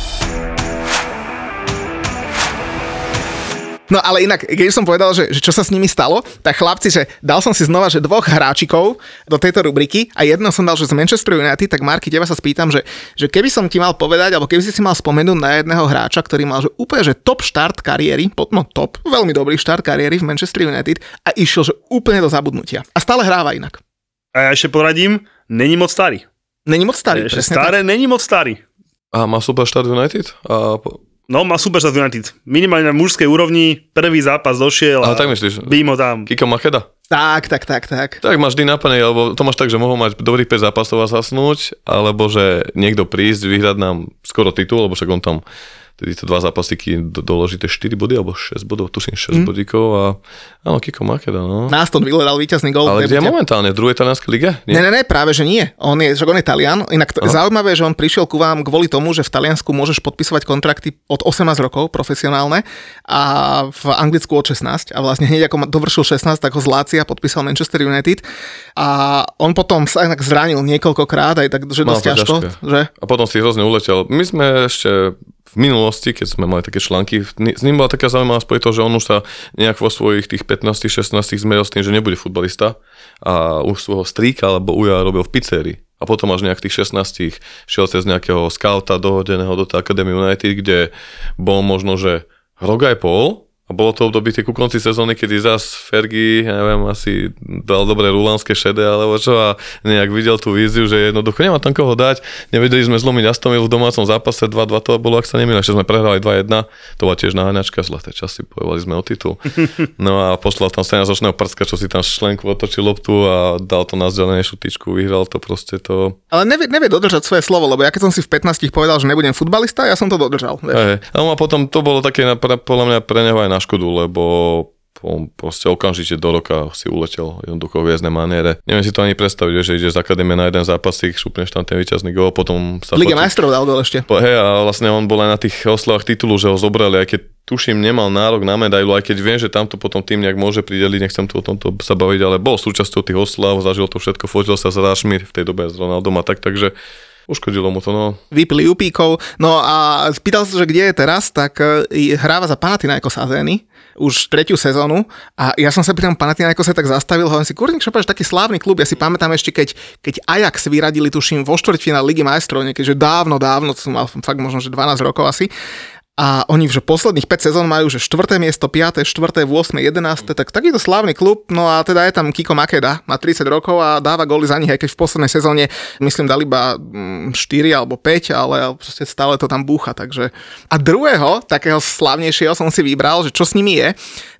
No 3.91 3.99
ale 3.99 4.23
inak, 4.23 4.47
keď 4.47 4.71
som 4.71 4.87
povedal, 4.87 5.11
že, 5.11 5.27
že 5.35 5.43
čo 5.43 5.51
sa 5.51 5.67
s 5.67 5.69
nimi 5.69 5.83
stalo, 5.83 6.23
tak 6.39 6.55
chlapci, 6.55 6.87
že 6.87 7.11
dal 7.19 7.43
som 7.43 7.51
si 7.51 7.67
znova, 7.67 7.91
že 7.91 7.99
dvoch 7.99 8.23
hráčikov 8.23 8.95
do 9.27 9.37
tejto 9.37 9.67
rubriky 9.67 10.07
a 10.15 10.23
jedno 10.23 10.47
som 10.55 10.63
dal, 10.63 10.79
že 10.79 10.87
z 10.87 10.95
Manchester 10.95 11.35
United, 11.35 11.67
tak 11.67 11.83
Marky, 11.83 12.07
teba 12.07 12.23
sa 12.23 12.31
spýtam, 12.31 12.71
že, 12.71 12.87
že 13.19 13.27
keby 13.27 13.51
som 13.51 13.67
ti 13.67 13.83
mal 13.83 13.99
povedať, 13.99 14.31
alebo 14.31 14.47
keby 14.47 14.63
si 14.63 14.71
si 14.71 14.79
mal 14.79 14.95
spomenúť 14.95 15.37
na 15.37 15.59
jedného 15.59 15.83
hráča, 15.83 16.23
ktorý 16.23 16.47
mal 16.47 16.63
že 16.63 16.71
úplne 16.79 17.03
že 17.03 17.13
top 17.19 17.43
štart 17.43 17.83
kariéry, 17.83 18.31
no 18.55 18.63
top, 18.63 19.03
veľmi 19.03 19.35
dobrý 19.35 19.59
štart 19.59 19.83
kariéry 19.83 20.23
v 20.23 20.27
Manchester 20.31 20.71
United 20.71 21.03
a 21.27 21.35
išiel 21.35 21.67
že 21.67 21.73
úplne 21.91 22.23
do 22.23 22.31
zabudnutia. 22.31 22.87
A 22.95 23.03
stále 23.03 23.27
hráva 23.27 23.51
inak. 23.51 23.83
A 24.31 24.47
ja 24.47 24.49
ešte 24.55 24.71
poradím, 24.71 25.27
není 25.51 25.75
moc 25.75 25.91
starý. 25.91 26.23
Není 26.63 26.87
moc 26.87 26.95
starý. 26.95 27.27
Ešte 27.27 27.51
staré, 27.51 27.83
tak. 27.83 27.89
není 27.91 28.07
moc 28.07 28.23
starý. 28.23 28.55
A 29.11 29.27
má 29.27 29.43
super 29.43 29.67
štart 29.67 29.91
United? 29.91 30.31
A 30.47 30.79
No, 31.31 31.47
má 31.47 31.55
super 31.55 31.79
sa 31.79 31.95
United. 31.95 32.35
Minimálne 32.43 32.91
na 32.91 32.95
mužskej 32.95 33.23
úrovni, 33.23 33.79
prvý 33.95 34.19
zápas 34.19 34.59
došiel 34.59 34.99
Ale 34.99 35.15
a 35.15 35.19
tak 35.19 35.31
myslíš? 35.31 35.63
Bimo 35.63 35.95
tam. 35.95 36.27
Kiko 36.27 36.43
Makeda? 36.43 36.91
Tak, 37.07 37.47
tak, 37.47 37.63
tak, 37.63 37.87
tak. 37.87 38.19
Tak 38.19 38.35
máš 38.35 38.59
vždy 38.59 38.67
naplne, 38.67 38.99
alebo 38.99 39.31
to 39.31 39.43
máš 39.47 39.55
tak, 39.55 39.71
že 39.71 39.79
mohol 39.79 39.95
mať 39.95 40.19
dobrých 40.19 40.51
5 40.51 40.67
zápasov 40.67 40.99
a 41.03 41.07
zasnúť, 41.07 41.75
alebo 41.87 42.27
že 42.27 42.67
niekto 42.75 43.07
prísť, 43.07 43.47
vyhrať 43.47 43.79
nám 43.79 44.11
skoro 44.27 44.51
titul, 44.51 44.83
lebo 44.83 44.95
však 44.95 45.07
on 45.11 45.23
tam 45.23 45.37
tedy 46.01 46.17
tie 46.17 46.25
dva 46.25 46.41
zápasíky 46.41 46.97
do, 46.97 47.21
doloží 47.21 47.61
tie 47.61 47.69
4 47.69 47.93
body 47.93 48.17
alebo 48.17 48.33
6 48.33 48.65
bodov, 48.65 48.89
tuším 48.89 49.13
6 49.13 49.37
mm. 49.37 49.45
bodíkov 49.45 49.85
a 49.93 50.03
áno, 50.65 50.81
Kiko 50.81 51.05
Makeda, 51.05 51.45
no. 51.45 51.69
Na 51.69 51.85
Aston 51.85 52.01
Villa 52.01 52.25
dal 52.25 52.41
víťazný 52.41 52.73
gol. 52.73 52.89
Ale 52.89 53.05
kde 53.05 53.21
je 53.21 53.29
momentálne? 53.29 53.69
V 53.69 53.77
druhej 53.77 53.93
talianskej 53.93 54.29
lige? 54.33 54.49
Nie, 54.65 54.81
nie, 54.81 54.89
nie, 54.89 55.05
práve 55.05 55.37
že 55.37 55.45
nie. 55.45 55.69
On 55.77 55.93
je, 56.01 56.17
že 56.17 56.25
on 56.25 56.33
je 56.33 56.41
Talian. 56.41 56.89
Inak 56.89 57.13
to, 57.13 57.21
zaujímavé, 57.29 57.77
že 57.77 57.85
on 57.85 57.93
prišiel 57.93 58.25
ku 58.25 58.41
vám 58.41 58.65
kvôli 58.65 58.89
tomu, 58.89 59.13
že 59.13 59.21
v 59.21 59.29
Taliansku 59.29 59.69
môžeš 59.69 60.01
podpisovať 60.01 60.41
kontrakty 60.49 60.97
od 61.05 61.21
18 61.21 61.53
rokov 61.61 61.93
profesionálne 61.93 62.65
a 63.05 63.21
v 63.69 63.83
Anglicku 63.93 64.33
od 64.33 64.49
16 64.49 64.97
a 64.97 64.99
vlastne 65.05 65.29
hneď 65.29 65.53
ako 65.53 65.69
dovršil 65.69 66.17
16, 66.17 66.41
tak 66.41 66.57
ho 66.57 66.61
z 66.61 66.65
Lácia 66.65 67.05
podpísal 67.05 67.45
Manchester 67.45 67.85
United 67.85 68.25
a 68.73 69.21
on 69.37 69.53
potom 69.53 69.85
sa 69.85 70.09
inak 70.09 70.17
zranil 70.25 70.65
niekoľkokrát 70.65 71.45
aj 71.45 71.47
tak, 71.53 71.61
že 71.69 71.85
dosť 71.85 72.03
ťažko. 72.09 72.35
Že? 72.65 72.81
A 72.89 73.03
potom 73.05 73.29
si 73.29 73.37
hrozne 73.37 73.61
uletel. 73.61 74.09
My 74.09 74.25
sme 74.25 74.65
ešte 74.65 75.13
v 75.51 75.55
minulosti, 75.59 76.15
keď 76.15 76.27
sme 76.31 76.47
mali 76.47 76.63
také 76.63 76.79
články, 76.79 77.27
s 77.27 77.61
ním 77.63 77.75
bola 77.75 77.91
taká 77.91 78.07
zaujímavá 78.07 78.39
spojitosť, 78.39 78.75
že 78.79 78.85
on 78.87 78.95
už 78.95 79.03
sa 79.03 79.17
nejak 79.59 79.83
vo 79.83 79.91
svojich 79.91 80.31
tých 80.31 80.47
15-16 80.47 81.11
zmeril 81.43 81.67
s 81.67 81.73
tým, 81.75 81.83
že 81.83 81.91
nebude 81.91 82.15
futbalista 82.15 82.79
a 83.19 83.59
už 83.59 83.83
svojho 83.83 84.05
strýka 84.07 84.47
alebo 84.47 84.71
uja 84.71 85.03
robil 85.03 85.27
v 85.27 85.33
pizzerii. 85.35 85.77
A 86.01 86.07
potom 86.07 86.31
až 86.31 86.47
nejak 86.47 86.63
tých 86.63 86.87
16 86.87 87.43
šiel 87.67 87.85
cez 87.91 88.07
nejakého 88.07 88.47
scouta 88.47 88.95
dohodeného 88.95 89.53
do 89.53 89.67
tej 89.67 89.83
Academy 89.83 90.15
United, 90.15 90.51
kde 90.55 90.79
bol 91.35 91.59
možno, 91.61 91.99
že 91.99 92.25
rok 92.57 92.87
aj 92.87 93.03
pol 93.03 93.50
a 93.71 93.73
bolo 93.73 93.95
to 93.95 94.11
obdobie 94.11 94.35
ku 94.43 94.51
konci 94.51 94.83
sezóny, 94.83 95.15
kedy 95.15 95.39
zas 95.39 95.71
Fergie, 95.71 96.43
ja 96.43 96.59
neviem, 96.59 96.83
asi 96.91 97.31
dal 97.39 97.87
dobré 97.87 98.11
rulánske 98.11 98.51
šede 98.51 98.83
alebo 98.83 99.15
čo 99.15 99.39
a 99.39 99.55
nejak 99.87 100.11
videl 100.11 100.35
tú 100.35 100.51
víziu, 100.51 100.91
že 100.91 101.15
jednoducho 101.15 101.39
nemá 101.39 101.63
tam 101.63 101.71
koho 101.71 101.95
dať. 101.95 102.19
Nevedeli 102.51 102.83
sme 102.83 102.99
zlomiť 102.99 103.31
Aston 103.31 103.55
v 103.55 103.71
domácom 103.71 104.03
zápase 104.03 104.51
2-2, 104.51 104.83
to 104.83 104.91
bolo, 104.99 105.23
ak 105.23 105.25
sa 105.25 105.39
nemýlim, 105.39 105.63
že 105.63 105.71
sme 105.71 105.87
prehrali 105.87 106.19
2-1, 106.19 106.67
to 106.99 107.01
bola 107.07 107.15
tiež 107.15 107.31
naháňačka, 107.31 107.79
zlaté 107.87 108.11
časy, 108.11 108.43
bojovali 108.43 108.79
sme 108.83 108.93
o 108.99 109.03
titul. 109.03 109.39
No 110.01 110.17
a 110.17 110.33
poslal 110.39 110.73
tam 110.73 110.81
17-ročného 110.81 111.35
prska, 111.37 111.63
čo 111.67 111.77
si 111.77 111.85
tam 111.85 112.01
šlenku 112.01 112.49
otočil 112.49 112.81
loptu 112.81 113.13
a 113.29 113.61
dal 113.61 113.85
to 113.85 113.93
na 113.93 114.09
vzdialenie 114.09 114.41
šutičku, 114.41 114.97
vyhral 114.97 115.29
to 115.29 115.37
proste 115.37 115.77
to. 115.85 116.17
Ale 116.33 116.43
nevie, 116.49 116.65
nevie 116.65 116.89
dodržať 116.89 117.21
svoje 117.21 117.45
slovo, 117.45 117.69
lebo 117.69 117.85
ja 117.85 117.93
keď 117.93 118.09
som 118.09 118.11
si 118.11 118.25
v 118.25 118.29
15 118.33 118.73
povedal, 118.73 118.97
že 118.97 119.05
nebudem 119.05 119.31
futbalista, 119.31 119.85
ja 119.85 119.93
som 119.93 120.09
to 120.09 120.17
dodržal. 120.17 120.57
Vieš. 120.57 120.73
Hej. 120.73 120.95
No 121.13 121.29
a 121.29 121.37
potom 121.37 121.69
to 121.69 121.85
bolo 121.85 122.01
také 122.01 122.25
na, 122.25 122.33
podľa 122.39 122.85
mňa 122.87 122.99
pre 123.05 123.21
neho 123.21 123.37
aj 123.37 123.49
na 123.51 123.59
škodu, 123.61 123.85
lebo 123.85 124.23
on 125.01 125.33
proste 125.33 125.65
okamžite 125.65 126.13
do 126.21 126.29
roka 126.29 126.69
si 126.77 126.85
uletel 126.85 127.41
jednoducho 127.41 127.81
v 127.81 127.89
jazdnej 127.89 128.13
maniere. 128.13 128.61
Neviem 128.69 128.85
si 128.85 128.93
to 128.93 129.01
ani 129.01 129.17
predstaviť, 129.17 129.53
že 129.65 129.77
ideš 129.81 129.97
z 129.97 130.01
akadémie 130.01 130.37
na 130.37 130.45
jeden 130.45 130.61
zápasík, 130.61 131.17
šupneš 131.17 131.49
tam 131.49 131.65
ten 131.65 131.81
víťazný 131.81 132.13
gól, 132.13 132.29
potom 132.29 132.77
sa 132.85 132.93
Lige 132.93 133.17
majstrov 133.17 133.49
dal 133.49 133.65
gol 133.65 133.81
ešte. 133.81 134.05
Po- 134.05 134.21
Hej, 134.21 134.37
a 134.37 134.61
vlastne 134.61 134.93
on 134.93 135.09
bol 135.09 135.17
aj 135.25 135.29
na 135.33 135.39
tých 135.41 135.65
oslavách 135.65 136.05
titulu, 136.05 136.37
že 136.37 136.53
ho 136.53 136.57
zobrali, 136.57 137.01
aj 137.01 137.17
keď 137.17 137.21
tuším, 137.49 137.81
nemal 137.81 138.13
nárok 138.13 138.45
na 138.45 138.53
medailu, 138.61 138.93
aj 138.93 139.09
keď 139.09 139.17
viem, 139.17 139.41
že 139.41 139.49
tamto 139.49 139.73
potom 139.81 140.05
tým 140.05 140.21
nejak 140.21 140.37
môže 140.37 140.61
prideliť, 140.61 141.01
nechcem 141.01 141.25
tu 141.25 141.41
o 141.41 141.43
tomto 141.43 141.73
sa 141.81 141.97
baviť, 141.97 142.21
ale 142.21 142.37
bol 142.37 142.61
súčasťou 142.61 143.01
tých 143.01 143.17
oslav, 143.17 143.57
zažil 143.65 143.89
to 143.89 143.97
všetko, 143.97 144.29
fotil 144.29 144.53
sa 144.53 144.69
s 144.69 144.77
Rashmi 144.77 145.17
v 145.17 145.31
tej 145.33 145.49
dobe 145.49 145.65
s 145.65 145.75
Ronaldom 145.81 146.13
a 146.21 146.23
tak, 146.23 146.45
takže 146.45 146.77
uškodilo 147.31 147.71
mu 147.71 147.79
to, 147.79 147.95
no. 147.95 148.19
vypili 148.27 148.67
upíkov. 148.67 149.23
No 149.39 149.63
a 149.63 150.11
spýtal 150.11 150.43
sa, 150.43 150.59
že 150.59 150.67
kde 150.67 150.91
je 150.91 150.93
teraz, 150.99 151.31
tak 151.31 151.63
e, 151.63 151.87
hráva 152.19 152.51
za 152.51 152.59
Panathinaikos 152.59 153.15
Azény 153.15 153.63
už 153.95 154.31
tretiu 154.31 154.55
sezónu 154.55 155.03
a 155.35 155.51
ja 155.59 155.67
som 155.67 155.83
sa 155.83 155.91
pri 155.91 156.07
tom 156.07 156.15
Panathinaikose 156.15 156.71
tak 156.71 156.87
zastavil, 156.87 157.27
hovorím 157.27 157.47
si, 157.47 157.55
kurník 157.55 157.83
šopa, 157.83 157.99
že 157.99 158.11
taký 158.11 158.23
slávny 158.23 158.59
klub, 158.59 158.79
ja 158.79 158.87
si 158.87 158.95
pamätám 158.95 159.35
ešte, 159.35 159.51
keď, 159.51 159.75
keď 159.99 160.15
Ajax 160.27 160.71
vyradili, 160.71 161.11
tuším, 161.11 161.43
vo 161.43 161.59
štvrťfinále 161.59 162.07
Ligy 162.07 162.23
majstrov, 162.23 162.63
niekedy, 162.63 162.95
že 162.95 162.95
dávno, 162.95 163.35
dávno, 163.35 163.75
to 163.75 163.83
som 163.83 163.95
mal 163.95 164.07
fakt 164.07 164.39
možno, 164.39 164.63
že 164.63 164.71
12 164.71 164.95
rokov 165.03 165.27
asi, 165.27 165.51
a 166.21 166.45
oni 166.53 166.69
že 166.69 166.85
posledných 166.85 167.25
5 167.25 167.49
sezón 167.49 167.65
majú, 167.65 167.89
že 167.89 167.97
4. 167.97 168.37
miesto, 168.37 168.69
5., 168.69 169.01
4., 169.01 169.41
8., 169.41 169.81
11., 169.81 170.37
tak 170.37 170.53
takýto 170.53 170.77
slávny 170.77 171.17
klub, 171.17 171.49
no 171.49 171.65
a 171.65 171.81
teda 171.81 172.05
je 172.05 172.13
tam 172.13 172.29
Kiko 172.29 172.53
Makeda, 172.53 173.01
má 173.09 173.17
30 173.17 173.41
rokov 173.49 173.81
a 173.81 173.97
dáva 173.97 174.29
góly 174.29 174.45
za 174.45 174.61
nich, 174.61 174.69
aj 174.69 174.85
keď 174.85 174.89
v 174.93 175.01
poslednej 175.01 175.31
sezóne, 175.33 175.65
myslím, 175.97 176.29
dali 176.29 176.45
iba 176.45 176.77
mm, 176.77 177.33
4 177.33 177.73
alebo 177.73 177.97
5, 177.97 178.37
ale 178.37 178.77
proste 178.77 179.01
stále 179.09 179.33
to 179.41 179.49
tam 179.49 179.65
búcha, 179.65 179.97
takže... 179.97 180.29
A 180.69 180.77
druhého, 180.77 181.41
takého 181.41 181.81
slavnejšieho 181.81 182.53
som 182.53 182.69
si 182.69 182.85
vybral, 182.85 183.25
že 183.25 183.33
čo 183.33 183.41
s 183.41 183.57
nimi 183.57 183.81
je, 183.81 183.89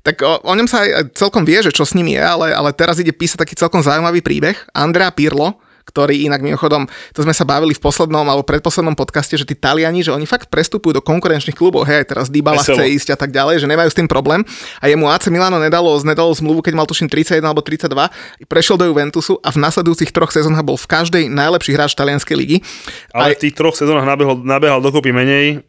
tak 0.05 0.21
o, 0.21 0.37
o 0.45 0.53
ňom 0.53 0.69
sa 0.69 0.85
aj 0.85 1.17
celkom 1.17 1.41
vie, 1.41 1.65
že 1.65 1.73
čo 1.73 1.81
s 1.81 1.97
nimi 1.97 2.13
je, 2.13 2.21
ale, 2.21 2.53
ale 2.53 2.69
teraz 2.77 3.01
ide 3.01 3.09
písať 3.09 3.41
taký 3.41 3.57
celkom 3.57 3.81
zaujímavý 3.81 4.21
príbeh. 4.21 4.69
Andrea 4.77 5.09
Pirlo, 5.09 5.57
ktorý 5.85 6.25
inak 6.29 6.39
mimochodom, 6.45 6.85
to 7.11 7.19
sme 7.25 7.33
sa 7.33 7.43
bavili 7.45 7.75
v 7.75 7.81
poslednom 7.81 8.25
alebo 8.25 8.41
predposlednom 8.41 8.97
podcaste, 8.97 9.37
že 9.37 9.45
tí 9.45 9.53
Taliani, 9.53 10.01
že 10.01 10.09
oni 10.09 10.25
fakt 10.25 10.49
prestupujú 10.49 10.97
do 10.97 11.03
konkurenčných 11.03 11.53
klubov, 11.53 11.85
hej, 11.85 12.03
aj 12.03 12.07
teraz 12.09 12.25
Dybala 12.27 12.63
Veselo. 12.63 12.81
chce 12.81 12.85
ísť 12.97 13.07
a 13.13 13.17
tak 13.21 13.29
ďalej, 13.29 13.61
že 13.63 13.67
nemajú 13.69 13.89
s 13.93 13.95
tým 13.95 14.09
problém. 14.09 14.41
A 14.81 14.89
jemu 14.89 15.05
AC 15.07 15.29
Milano 15.29 15.61
nedalo, 15.61 15.93
nedalo 16.01 16.33
zmluvu, 16.33 16.65
keď 16.65 16.73
mal 16.73 16.87
tuším 16.89 17.07
31 17.07 17.45
alebo 17.45 17.61
32, 17.61 17.91
prešiel 18.49 18.75
do 18.81 18.89
Juventusu 18.89 19.37
a 19.45 19.53
v 19.53 19.57
nasledujúcich 19.61 20.09
troch 20.09 20.33
sezónach 20.33 20.65
bol 20.65 20.75
v 20.75 20.87
každej 20.89 21.23
najlepší 21.29 21.77
hráč 21.77 21.93
talianskej 21.93 22.35
ligy. 22.35 22.57
Ale 23.13 23.31
A- 23.31 23.37
v 23.37 23.47
tých 23.47 23.53
troch 23.53 23.77
sezónach 23.77 24.07
nabehol, 24.07 24.41
nabehal 24.41 24.81
dokopy 24.81 25.13
menej. 25.13 25.61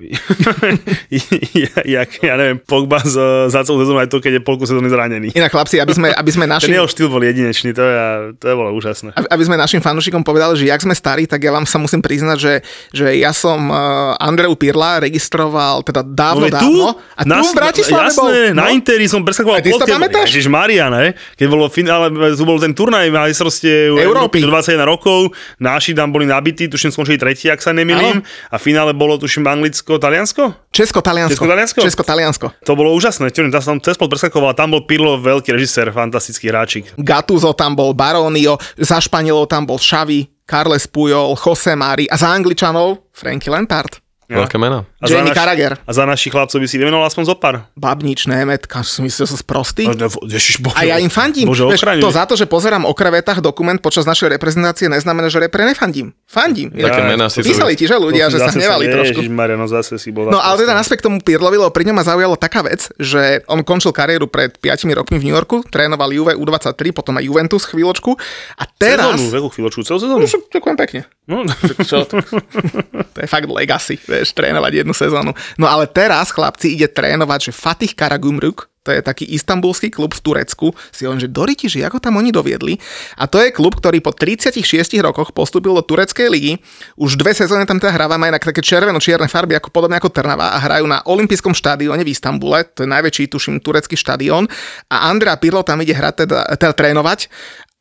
jak, 1.99 2.11
ja 2.25 2.35
neviem, 2.41 2.59
Pogba 2.63 3.05
z, 3.05 3.49
za 3.53 3.61
celú 3.67 3.85
sezónu 3.85 4.01
aj 4.01 4.09
to, 4.09 4.19
keď 4.23 4.41
je 4.41 4.43
polku 4.43 4.65
sezóny 4.65 4.89
zranený. 4.89 5.29
Inak 5.37 5.53
chlapci, 5.53 5.77
aby 5.83 5.93
sme, 5.93 6.09
aby 6.11 6.31
sme 6.33 6.45
Ten 6.53 6.53
našim... 6.57 6.73
jeho 6.73 6.89
štýl 6.89 7.09
bol 7.13 7.23
jedinečný, 7.23 7.71
to, 7.77 7.85
je, 7.85 7.97
to 8.41 8.45
je 8.49 8.55
bolo 8.57 8.71
úžasné. 8.73 9.13
aby 9.15 9.43
aby 9.43 9.51
sme 9.51 9.59
našim 9.59 9.83
fanúšikom 9.83 10.02
povedali, 10.27 10.59
že 10.59 10.67
jak 10.67 10.83
sme 10.83 10.97
starí, 10.97 11.31
tak 11.31 11.45
ja 11.45 11.55
vám 11.55 11.69
sa 11.69 11.79
musím 11.79 12.03
priznať, 12.03 12.39
že, 12.41 12.55
že 12.91 13.07
ja 13.21 13.31
som 13.31 13.71
uh, 13.71 14.19
Andreu 14.19 14.57
Pirla 14.59 14.99
registroval 15.05 15.87
teda 15.87 16.03
dávno, 16.03 16.51
veď 16.51 16.59
dávno 16.59 16.89
a 17.15 17.23
tu 17.23 17.47
v 17.47 17.55
Bratislave 17.55 18.09
jasné, 18.11 18.19
bol. 18.19 18.57
no. 18.57 18.59
na 18.59 18.67
Interi 18.73 19.07
som 19.07 19.21
si 19.23 19.79
to 19.79 19.87
pamätáš? 19.87 20.27
Ježiš 20.33 20.49
Maria, 20.49 20.91
ne? 20.91 21.15
Keď 21.37 21.47
bolo 21.47 21.69
finále, 21.69 22.09
tu 22.35 22.43
bol 22.43 22.59
ten 22.59 22.73
turnaj 22.73 23.13
majstrovstiev 23.13 24.01
Európy. 24.01 24.41
Európy 24.41 24.47
do 24.47 24.51
21 24.51 24.89
rokov, 24.89 25.21
naši 25.61 25.93
tam 25.93 26.09
boli 26.11 26.25
nabití, 26.25 26.67
tuším 26.67 26.91
skončili 26.95 27.21
tretí, 27.21 27.53
ak 27.53 27.61
sa 27.61 27.77
nemýlim, 27.77 28.25
a 28.25 28.55
v 28.57 28.63
finále 28.63 28.97
bolo 28.97 29.21
tuším 29.21 29.45
Anglicko, 29.45 30.01
Taliansko? 30.01 30.73
Česko-Taliansko. 30.73 31.37
Česko-Taliansko? 31.37 31.79
Česko-Taliansko. 31.85 32.47
To 32.65 32.73
bolo 32.73 32.97
úžasné, 32.97 33.29
čo 33.29 33.45
tam 33.53 33.61
som 33.61 33.77
cez 33.77 33.99
spod 34.01 34.09
preskakoval, 34.09 34.57
tam 34.57 34.73
bol 34.73 34.89
Pirlo, 34.89 35.21
veľký 35.21 35.53
režisér, 35.53 35.93
fantastický 35.93 36.49
hráčik. 36.49 36.97
Gattuso 36.97 37.53
tam 37.53 37.77
bol, 37.77 37.93
Baronio, 37.93 38.57
za 38.81 38.97
Španielov 38.97 39.53
tam 39.53 39.69
bol 39.69 39.77
Xavi, 39.93 40.25
Carles 40.49 40.89
Puyol, 40.89 41.37
Jose 41.37 41.77
Mari 41.77 42.09
a 42.09 42.17
za 42.17 42.33
Angličanov 42.33 43.13
Frankie 43.13 43.53
Lampard. 43.53 44.01
Ja. 44.33 44.41
Veľké 44.41 44.57
mena. 44.57 44.89
A 45.03 45.11
za 45.11 45.19
Jamie 45.19 45.35
naš- 45.35 45.39
Carragher. 45.43 45.73
A 45.83 45.91
za 45.91 46.07
našich 46.07 46.31
chlapcov 46.31 46.63
by 46.63 46.69
si 46.71 46.79
vymenoval 46.79 47.11
aspoň 47.11 47.25
zo 47.27 47.35
pár. 47.35 47.67
Babnič, 47.75 48.31
Nemet, 48.31 48.71
kam 48.71 48.87
som 48.87 49.03
myslel, 49.03 49.27
že 49.27 49.31
som 49.35 49.41
sprostý. 49.43 49.91
Bože, 49.91 50.79
A 50.79 50.87
ja 50.87 51.03
im 51.03 51.11
fandím. 51.11 51.51
Bože, 51.51 51.67
ochraňuj. 51.67 51.99
to 51.99 52.11
za 52.15 52.23
to, 52.23 52.39
že 52.39 52.47
pozerám 52.47 52.87
o 52.87 52.95
krevetách 52.95 53.43
dokument 53.43 53.83
počas 53.83 54.07
našej 54.07 54.31
reprezentácie, 54.31 54.87
neznamená, 54.87 55.27
že 55.27 55.43
repre 55.43 55.67
nefandím. 55.67 56.15
Fandím. 56.31 56.71
Také 56.71 57.03
Ja, 57.03 57.11
mená 57.11 57.27
si 57.27 57.43
Písali 57.43 57.75
ti, 57.75 57.91
že 57.91 57.99
ľudia, 57.99 58.31
že 58.31 58.39
sa 58.39 58.55
hnevali 58.55 58.87
trošku. 58.87 59.27
Ježiš, 59.27 59.35
Maria, 59.35 59.59
no 59.59 59.67
zase 59.67 59.99
si 59.99 60.15
bol... 60.15 60.31
No 60.31 60.39
ale 60.39 60.63
teda 60.63 60.79
naspäť 60.79 61.03
k 61.03 61.11
tomu 61.11 61.19
Pirlovi, 61.19 61.59
lebo 61.59 61.75
pri 61.75 61.91
ňom 61.91 61.99
ma 61.99 62.07
zaujalo 62.07 62.39
taká 62.39 62.63
vec, 62.63 62.87
že 63.03 63.43
on 63.51 63.67
končil 63.67 63.91
kariéru 63.91 64.31
pred 64.31 64.55
5 64.55 64.87
rokmi 64.95 65.19
v 65.19 65.25
New 65.27 65.35
Yorku, 65.35 65.67
trénoval 65.67 66.15
Juve 66.15 66.39
U23, 66.39 66.95
potom 66.95 67.19
aj 67.19 67.27
Juventus 67.27 67.67
chvíľočku 67.67 68.15
a 68.55 68.65
teraz... 68.71 69.19
Sezónu, 69.19 69.35
veľkú 69.35 69.49
chvíľočku, 69.51 69.81
celú 69.83 69.99
sezónu. 69.99 70.25
No, 70.25 70.39
Ďakujem 70.53 70.77
pekne. 70.79 71.01
No, 71.27 71.47
to 73.15 73.19
je 73.19 73.29
fakt 73.31 73.49
legacy, 73.49 73.97
vieš, 73.99 74.35
trénovať 74.35 74.85
jednu 74.85 74.92
sezónu. 74.97 75.33
No 75.57 75.67
ale 75.69 75.89
teraz, 75.89 76.33
chlapci, 76.33 76.73
ide 76.73 76.89
trénovať, 76.89 77.51
že 77.51 77.53
Fatih 77.53 77.93
Karagumruk, 77.93 78.73
to 78.83 78.91
je 78.91 78.99
taký 78.99 79.25
istambulský 79.31 79.95
klub 79.95 80.11
v 80.11 80.21
Turecku, 80.21 80.75
si 80.91 81.07
on, 81.07 81.15
že 81.15 81.31
doriti, 81.31 81.71
že 81.71 81.87
ako 81.87 82.03
tam 82.03 82.19
oni 82.19 82.35
doviedli. 82.35 82.83
A 83.15 83.31
to 83.31 83.39
je 83.39 83.55
klub, 83.55 83.79
ktorý 83.79 84.03
po 84.03 84.11
36 84.11 84.59
rokoch 84.99 85.31
postúpil 85.31 85.71
do 85.71 85.87
tureckej 85.87 86.27
ligy. 86.27 86.59
Už 86.99 87.15
dve 87.15 87.31
sezóny 87.31 87.63
tam 87.63 87.79
teda 87.79 87.95
hráva, 87.95 88.19
majú 88.19 88.35
také 88.35 88.59
červeno-čierne 88.59 89.31
farby, 89.31 89.55
ako 89.55 89.71
podobne 89.71 90.03
ako 90.03 90.11
Trnava 90.11 90.59
a 90.59 90.59
hrajú 90.59 90.91
na 90.91 90.99
olympijskom 91.07 91.55
štadióne 91.55 92.03
v 92.03 92.11
Istambule, 92.11 92.67
to 92.75 92.83
je 92.83 92.91
najväčší, 92.91 93.31
tuším, 93.31 93.63
turecký 93.63 93.95
štadión. 93.95 94.51
A 94.91 95.07
Andrea 95.15 95.39
Pirlo 95.39 95.63
tam 95.63 95.79
ide 95.79 95.95
hrať, 95.95 96.27
teda, 96.27 96.39
teda 96.59 96.75
trénovať. 96.75 97.31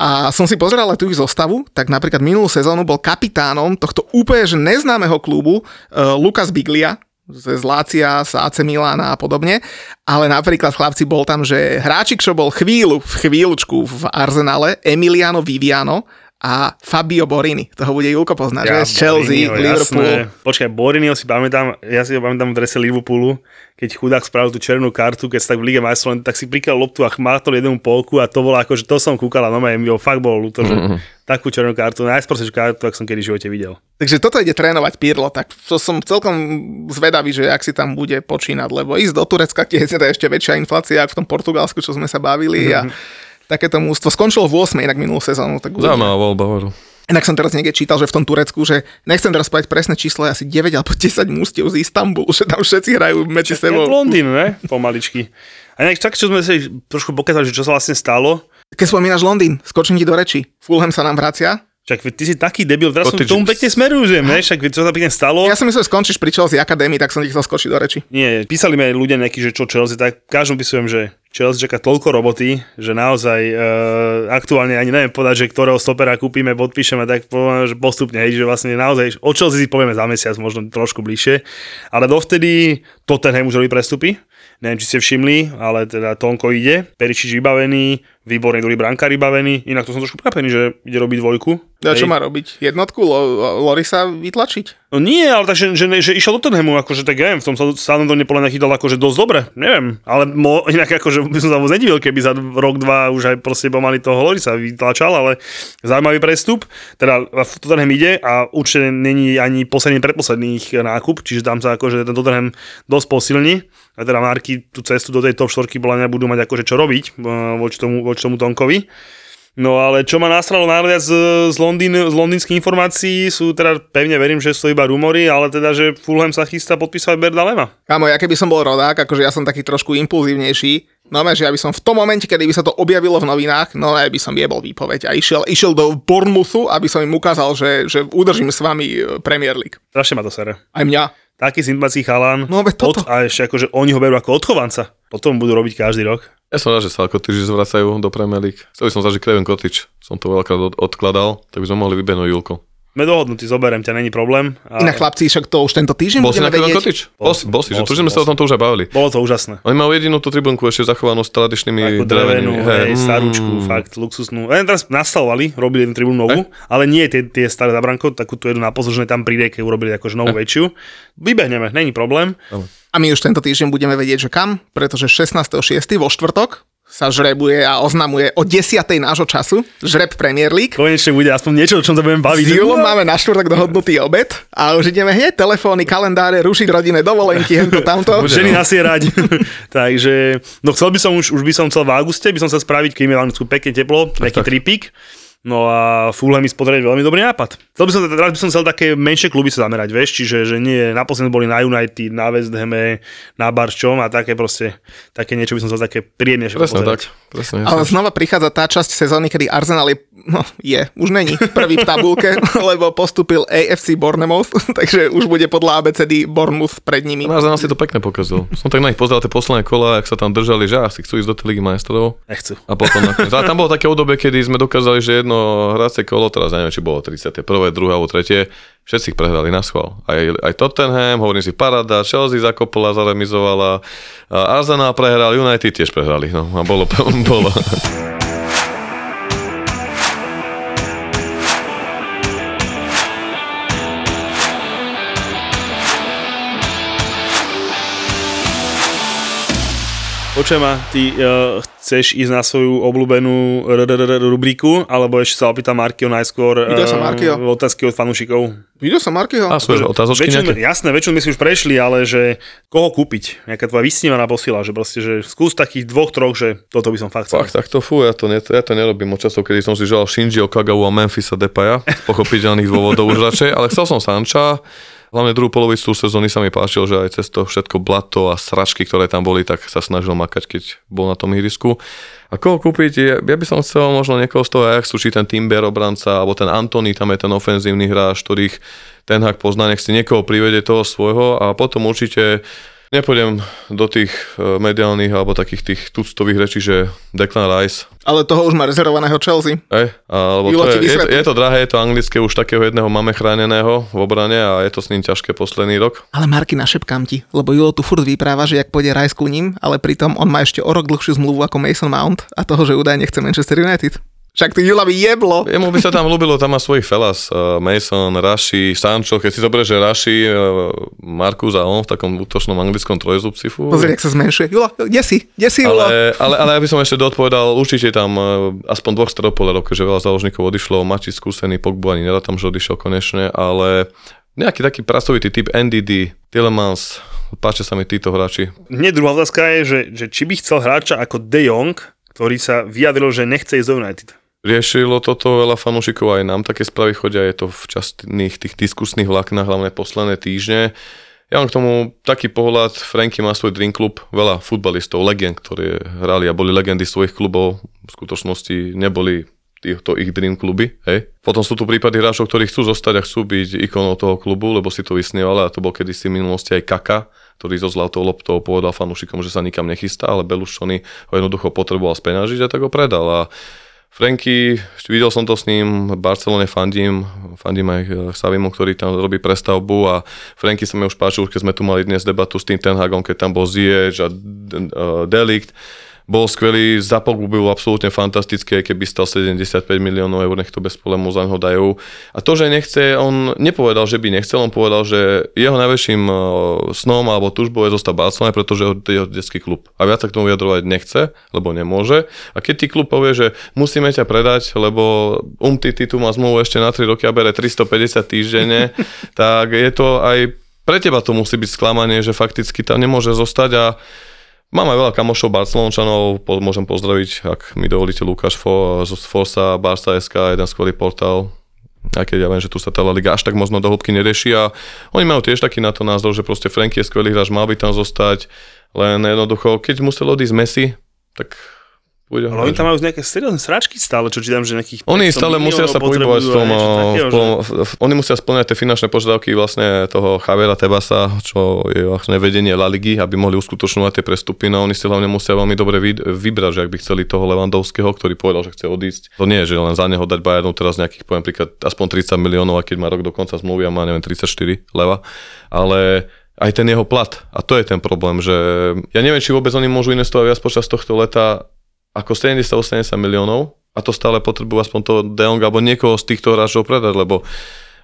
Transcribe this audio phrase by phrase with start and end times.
[0.02, 4.10] A som si pozeral ale tú ich zostavu, tak napríklad minulú sezónu bol kapitánom tohto
[4.10, 6.97] úplne že neznámeho klubu uh, Lukas Biglia,
[7.30, 9.62] z Lácia, z AC Milána a podobne,
[10.04, 15.39] ale napríklad chlapci bol tam, že hráčik, čo bol chvíľu, v chvíľučku v Arsenale, Emiliano
[15.39, 16.10] Viviano
[16.42, 17.70] a Fabio Borini.
[17.70, 18.89] Toho bude Julko poznať, Ja, že?
[18.89, 20.02] Z Chelsea, Borinio, Liverpool.
[20.02, 20.42] Jasné.
[20.42, 23.38] Počkaj, Borinio si pamätám, ja si ho pamätám v drese Liverpoolu,
[23.78, 26.78] keď chudák spravil tú červenú kartu, keď sa tak v Lige majstrov, tak si prikal
[26.78, 29.89] loptu a chmátol jednu polku a to bolo ako, že to som kúkala, no mi
[29.89, 30.98] ho fakt bolo ľúto, že Mhm.
[31.26, 33.78] takú červenú kartu, najsprostejšiu kartu, ak som kedy v živote videl.
[34.02, 36.34] Takže toto ide trénovať Pirlo, tak to som celkom
[36.89, 40.26] zvedavý, že ak si tam bude počínať, lebo ísť do Turecka, kde je teda ešte
[40.26, 42.89] väčšia inflácia ako v tom Portugalsku, čo sme sa bavili a
[43.52, 44.80] takéto mústvo skončilo v 8.
[44.80, 45.60] inak minulú sezónu.
[45.60, 45.76] Tak.
[45.76, 46.70] Zaujímavá voľba, hovoru.
[47.12, 50.24] Inak som teraz niekde čítal, že v tom Turecku, že nechcem teraz povedať presné číslo,
[50.24, 53.84] asi 9 alebo 10 mústiev z Istanbulu, že tam všetci hrajú medzi sebou.
[53.84, 54.56] Londýn, ne?
[54.72, 55.28] Pomaličky.
[55.76, 59.28] A inak tak, čo sme si trošku pokázali, že čo sa vlastne stalo, Keď spomínaš
[59.28, 60.47] Londýn, skočím ti do reči.
[60.64, 61.60] Fulham sa nám vracia.
[61.82, 63.28] Však ty si taký debil, teraz som Cottage.
[63.28, 64.38] k tomu pekne smerujem, ne?
[64.39, 65.49] Však čo sa pekne stalo.
[65.49, 67.99] Ja som myslel, že skončíš pri Chelsea Academy, tak som ti chcel skočiť do reči.
[68.14, 71.80] Nie, písali mi aj ľudia nejakí, že čo Chelsea, tak každom písujem, že Chelsea čaká
[71.80, 73.56] toľko roboty, že naozaj e,
[74.36, 77.32] aktuálne ani neviem povedať, že ktorého stopera kúpime, podpíšeme, tak
[77.66, 81.40] že postupne, hej, že vlastne naozaj o Chelsea si povieme za mesiac, možno trošku bližšie,
[81.88, 84.20] ale dovtedy Tottenham už robí prestupy,
[84.62, 89.89] neviem, či ste všimli, ale teda Tonko ide, Peričič vybavený, výborný druhý brankár vybavený, inak
[89.89, 91.51] to som trošku prekvapený, že ide robiť dvojku.
[91.82, 92.14] A čo Hej.
[92.14, 92.62] má robiť?
[92.62, 93.01] Jednotku?
[93.01, 94.93] Lo- Lorisa vytlačiť?
[94.93, 98.22] No nie, ale takže, že, že išiel do Tottenhamu, akože tak neviem, v tom Southamptone
[98.22, 101.82] podľa mňa chytal akože dosť dobre, neviem, ale mo, inak akože by som sa vôbec
[101.82, 105.41] nedivil, keby za rok, dva už aj proste pomaly toho Lorisa vytlačal, ale
[105.82, 106.70] zaujímavý prestup,
[107.01, 112.05] teda v Tottenham ide a určite není ani posledný predposledných nákup, čiže tam sa akože
[112.05, 112.53] ten Tottenham
[112.86, 113.66] dosť posilní
[113.96, 117.04] a teda Marky tú cestu do tej top 4 podľa mňa mať akože čo robiť
[117.12, 118.88] eh, voči tomu, voči tomu Tonkovi.
[119.60, 121.04] No ale čo ma nastralo najviac
[121.52, 125.76] z, Londýn, z londýnskych informácií sú teda, pevne verím, že sú iba rumory, ale teda,
[125.76, 127.68] že Fulham sa chystá podpísať Berda Lema.
[127.84, 131.51] Kámo, ja keby som bol rodák, akože ja som taký trošku impulzívnejší, no že ja
[131.51, 134.20] by som v tom momente, kedy by sa to objavilo v novinách, no ja by
[134.20, 138.49] som jebol výpoveď a išiel, išiel do Bournemouthu, aby som im ukázal, že, že udržím
[138.49, 139.78] s vami e, Premier League.
[139.91, 140.57] Strašne ma to sere.
[140.72, 141.12] Aj mňa.
[141.41, 142.45] Taký sympatický chalan.
[142.45, 143.01] No, veď toto.
[143.01, 144.93] Od, a ešte akože oni ho berú ako odchovanca.
[145.09, 146.22] Potom budú robiť každý rok.
[146.53, 148.62] Ja som rád, že sa Kotič zvracajú do Premier League.
[148.78, 149.89] Chcel by som zažiť Kevin Kotič.
[149.97, 152.62] Som to veľakrát od- odkladal, tak by sme mohli vybehnúť Julko.
[152.92, 154.60] Sme dohodnutí, zoberiem ťa, není problém.
[154.68, 156.76] A Inak chlapci, však to už tento týždeň Bol budeme vedieť.
[156.76, 156.98] Kotič?
[157.16, 158.84] Bol si, bol si, že Bol tu sme sa bol o tomto už aj bavili.
[158.92, 159.64] Bolo to úžasné.
[159.64, 163.00] Oni majú jedinú tú tribunku ešte zachovanú s tradičnými Takú drevenú, hej, mm.
[163.00, 164.52] starúčku, fakt, luxusnú.
[164.52, 168.52] Len teraz nastavovali, robili jednu tribúnu novú, ale nie tie, tie staré zabranko, takú tu
[168.52, 170.76] jednu na pozor, že tam pri rieke urobili akože novú väčšiu.
[171.16, 172.36] Vybehneme, není problém.
[172.92, 175.64] A my už tento týždeň budeme vedieť, že kam, pretože 16.6.
[175.96, 178.84] vo štvrtok sa žrebuje a oznamuje o 10.
[179.00, 180.76] nášho času žreb Premier League.
[180.76, 182.46] Konečne bude aspoň niečo, o čom sa budeme baviť.
[182.52, 187.00] S Julom máme na štvrtok dohodnutý obed a už ideme hneď telefóny, kalendáre, rušiť rodinné
[187.00, 188.28] dovolenky, hento tamto.
[188.28, 189.08] Ženy nasierať.
[189.72, 192.60] Takže, no chcel by som už, už by som chcel v auguste, by som chcel
[192.60, 194.48] spraviť, keď je Valnicku pekne teplo, nejaký tak.
[194.52, 194.92] tripík.
[195.42, 197.58] No a Fulham mi spodrieť veľmi dobrý nápad.
[197.74, 200.62] Chcel by som, teraz by som chcel také menšie kluby sa zamerať, vieš, čiže že
[200.62, 203.02] nie, naposledy boli na United, na West Hame,
[203.42, 204.78] na Barčom a také proste,
[205.18, 207.10] také niečo by som chcel také príjemnejšie Presne pozerať.
[207.10, 207.34] tak.
[207.34, 209.98] Presne, Ale znova prichádza tá časť sezóny, kedy Arsenal je,
[210.30, 212.38] no je, už není prvý v tabulke,
[212.70, 217.26] lebo postupil AFC Bournemouth, takže už bude podľa ABCD Bournemouth pred nimi.
[217.26, 218.46] Náš nás si to pekne pokazil.
[218.54, 221.18] Som tak na nich pozeral tie posledné kola, ak sa tam držali, že asi chcú
[221.18, 222.22] ísť do tej ligy majstrov.
[222.30, 222.54] Nechcú.
[222.70, 223.10] A potom.
[223.10, 225.31] A tam bolo také obdobie, kedy sme dokázali, že jedno
[225.78, 227.44] hracie kolo, teraz neviem, či bolo 31.
[227.44, 227.72] 2.
[227.92, 228.48] alebo 3.
[228.82, 230.02] Všetci ich prehrali na schvál.
[230.10, 233.86] Aj, aj Tottenham, hovorím si Parada, Chelsea zakopla, zaremizovala,
[234.32, 236.34] Arsenal prehral, United tiež prehrali.
[236.34, 236.90] No a bolo,
[237.30, 237.50] bolo.
[250.42, 255.38] Počujem ma, ty uh, chceš ísť na svoju obľúbenú r- r- r- rubriku, alebo ešte
[255.38, 257.38] sa opýta Markio najskôr Videl som Markio.
[257.46, 258.50] otázky od fanúšikov.
[258.82, 259.54] Videl som Markyho?
[259.54, 260.66] A sú otázočky Väčšinu, nejaké?
[260.66, 262.42] jasné, väčšinu my si už prešli, ale že
[262.74, 263.46] koho kúpiť?
[263.46, 267.14] Nejaká tvoja vysnívaná posila, že proste, že skús takých dvoch, troch, že toto by som
[267.14, 267.46] fakt chcel.
[267.46, 269.86] Fakt, tak to fú, ja to, ne, ja to nerobím od časov, kedy som si
[269.86, 274.58] želal Shinji Okagawa a Memphisa Depaja, z pochopiteľných dôvodov už radšej, ale chcel som Sancha,
[275.12, 278.88] hlavne druhú polovicu sezóny sa mi páčil, že aj cez to všetko blato a sračky,
[278.88, 281.76] ktoré tam boli, tak sa snažil makať, keď bol na tom ihrisku.
[282.32, 282.93] A koho kúpiť?
[282.95, 286.47] Ja, by som chcel možno niekoho z toho Ajaxu, či ten Timber obranca, alebo ten
[286.47, 288.55] Antony, tam je ten ofenzívny hráč, ktorých
[289.03, 292.47] ten hak pozná, nech si niekoho privede toho svojho a potom určite
[292.92, 293.39] Nepôjdem
[293.72, 298.52] do tých e, mediálnych alebo takých tých tuctových rečí, že Declan Rice, Ale toho už
[298.52, 299.64] má rezervovaného Chelsea.
[299.72, 302.92] Ej, alebo to je, je, to, je to drahé, je to anglické, už takého jedného
[302.92, 306.04] máme chráneného v obrane a je to s ním ťažké posledný rok.
[306.12, 309.56] Ale Marky, našepkám ti, lebo Julo tu furt vypráva, že jak pôjde Rice ku ním,
[309.64, 312.76] ale pritom on má ešte o rok dlhšiu zmluvu ako Mason Mount a toho, že
[312.76, 314.04] údajne chce Manchester United.
[314.32, 315.44] Však ty Jula by jeblo.
[315.44, 319.44] Jemu by sa tam ľúbilo, tam má svojich felas, uh, Mason, Rashi, Sancho, keď si
[319.44, 320.72] zoberieš, že Rashi, uh,
[321.04, 323.52] Markus a on v takom útočnom anglickom trojzubci.
[323.52, 324.48] Pozri, jak sa zmenšuje.
[324.48, 325.28] Jula, kde si?
[325.36, 325.92] Kde si, Jula?
[325.92, 328.24] Ale, ale, ale ja by som ešte doodpovedal, určite tam uh,
[328.72, 332.80] aspoň dvoch stredopolerov, keďže veľa záložníkov odišlo, Mači skúsený, Pogbu ani nedá tam, že odišiel
[332.80, 333.92] konečne, ale
[334.40, 337.04] nejaký taký pracovitý typ NDD, Tillemans,
[337.44, 338.48] páčia sa mi títo hráči.
[338.72, 341.76] Hneď druhá otázka je, že, že či by chcel hráča ako De Jong,
[342.16, 344.21] ktorý sa vyjadril, že nechce ísť do United.
[344.42, 349.06] Riešilo toto veľa fanúšikov, aj nám také správy chodia, je to v častných tých diskusných
[349.06, 350.74] vláknach, hlavne posledné týždne.
[351.30, 351.72] Ja mám k tomu
[352.02, 356.89] taký pohľad, Franky má svoj dream klub, veľa futbalistov, legend, ktorí hrali a boli legendy
[356.89, 359.30] svojich klubov, v skutočnosti neboli
[359.62, 360.74] to ich dream kluby.
[360.89, 361.14] Hej.
[361.22, 364.74] Potom sú tu prípady hráčov, ktorí chcú zostať a chcú byť ikonou toho klubu, lebo
[364.74, 367.00] si to vysnievali a to bol kedysi v minulosti aj Kaka,
[367.38, 371.94] ktorý zo zlatou loptou povedal fanúšikom, že sa nikam nechystá, ale Belušony ho jednoducho potreboval
[371.94, 373.06] speňažiť a tak ho predal.
[373.06, 373.20] A
[373.92, 374.56] Franky,
[374.88, 377.04] videl som to s ním, v Barcelone fandím,
[377.36, 379.96] fandím aj Savimu, ktorý tam robí prestavbu a
[380.39, 383.28] Franky sa mi už páčil, keď sme tu mali dnes debatu s tým Tenhagom, keď
[383.28, 384.08] tam bol Ziyech a
[385.12, 385.52] Delikt
[386.10, 390.78] bol skvelý, za Pogbu byl absolútne fantastické, keby stal 75 miliónov eur, nech to bez
[390.78, 391.68] problému za neho dajú.
[392.12, 396.14] A to, že nechce, on nepovedal, že by nechcel, on povedal, že jeho najväčším e,
[396.74, 399.70] snom alebo tužbou je zostať Barcelona, pretože je jeho detský klub.
[399.78, 402.10] A viac sa k tomu vyjadrovať nechce, lebo nemôže.
[402.36, 406.58] A keď ti klub povie, že musíme ťa predať, lebo Umtiti tu má zmluvu ešte
[406.58, 408.62] na 3 roky a bere 350 týždenne,
[409.20, 413.52] tak je to aj pre teba to musí byť sklamanie, že fakticky tam nemôže zostať
[413.58, 413.66] a
[414.52, 419.56] Mám aj veľa kamošov Barcelončanov, po, môžem pozdraviť, ak mi dovolíte, Lukáš Fo, z Forsa,
[419.56, 421.32] Barca.sk, jeden skvelý portál,
[421.95, 424.36] aj keď ja viem, že tu sa tá Liga až tak možno do hĺbky nerieši
[424.36, 424.52] a
[424.91, 427.56] oni majú tiež taký na to názor, že proste Franky je skvelý hráč, mal by
[427.56, 428.28] tam zostať,
[428.76, 430.66] len jednoducho, keď musel odísť Messi,
[431.16, 431.39] tak
[432.12, 434.84] bude Ale oni tam majú nejaké seriózne sračky stále, čo čítam, že nejakých...
[434.84, 437.80] Oni stále musia sa pohybovať v tom, takého, v tom že...
[437.80, 442.68] oni musia splňať tie finančné požiadavky vlastne toho Javiera Tebasa, čo je vlastne vedenie La
[442.68, 446.62] Ligy, aby mohli uskutočňovať tie prestupy, no oni si hlavne musia veľmi dobre vybrať, že
[446.68, 449.16] ak by chceli toho Levandovského, ktorý povedal, že chce odísť.
[449.16, 452.20] To nie je, že len za neho dať Bayernu teraz nejakých, poviem príklad, aspoň 30
[452.20, 454.99] miliónov, a keď má rok do konca zmluvy a má, neviem, 34 leva,
[455.47, 457.22] ale aj ten jeho plat.
[457.30, 458.34] A to je ten problém, že
[458.91, 461.45] ja neviem, či vôbec oni môžu investovať viac počas tohto leta
[461.92, 466.36] ako 70-80 miliónov a to stále potrebujú aspoň toho De Jong alebo niekoho z týchto
[466.36, 467.24] hráčov predať, lebo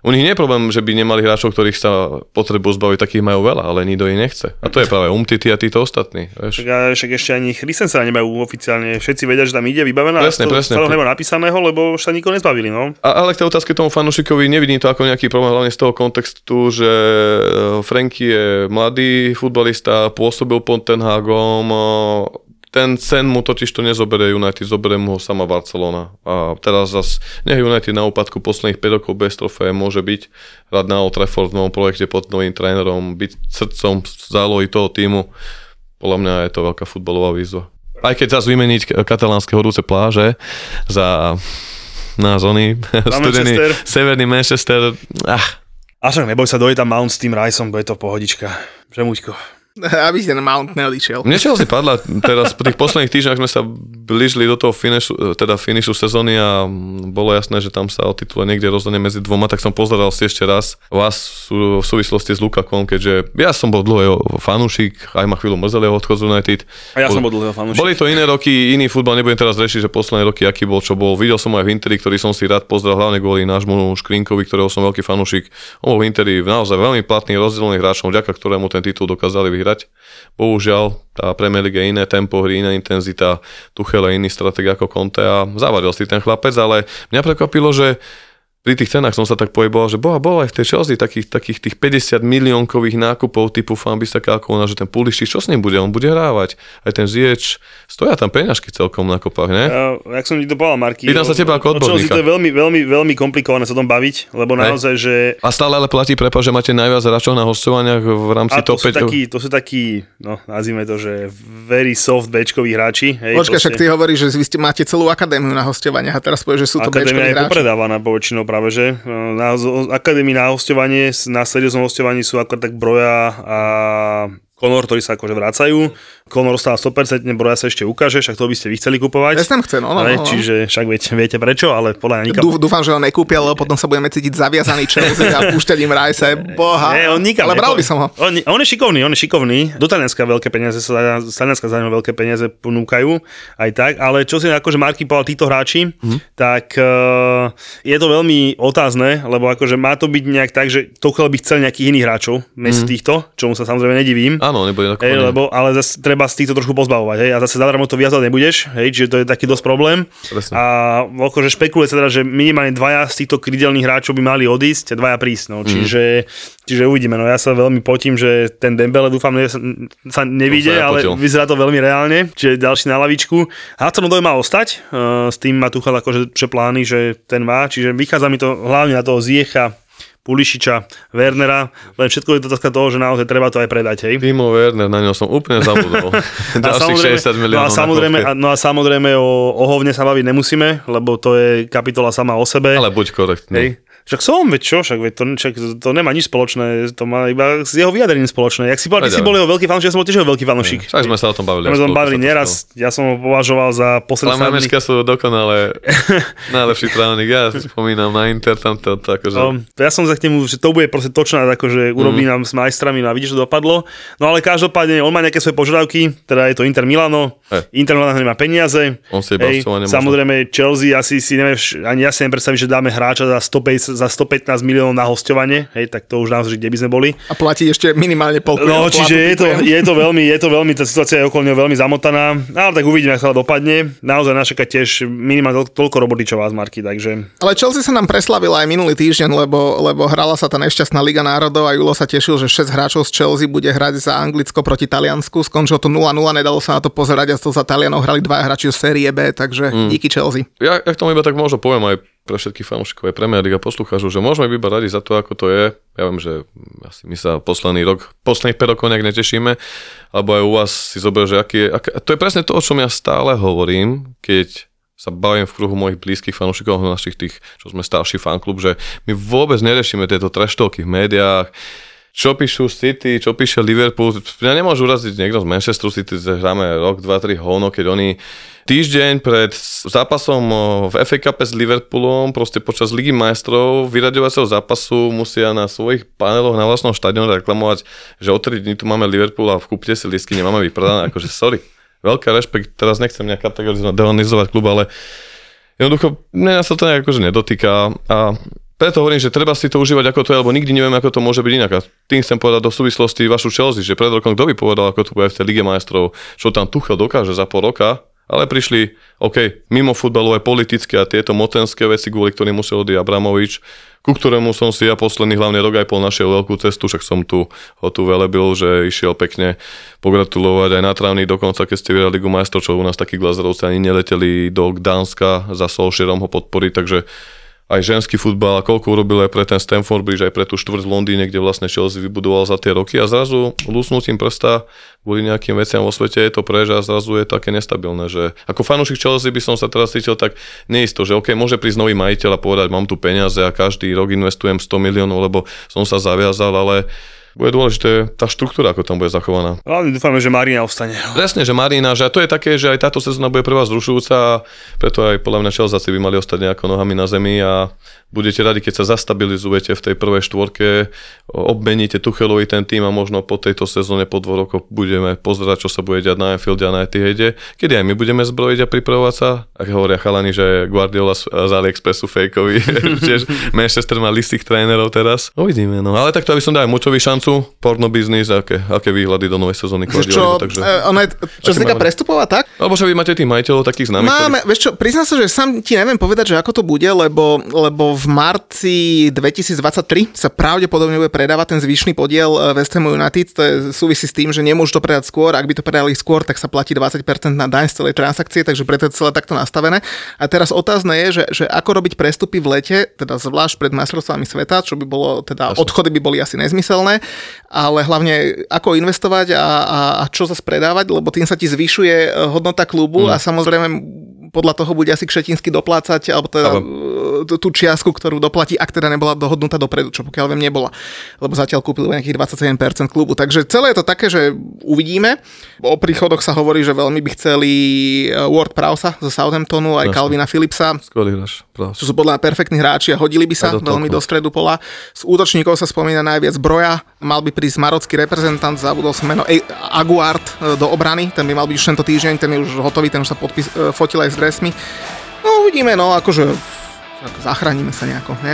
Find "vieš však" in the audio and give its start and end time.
6.38-6.70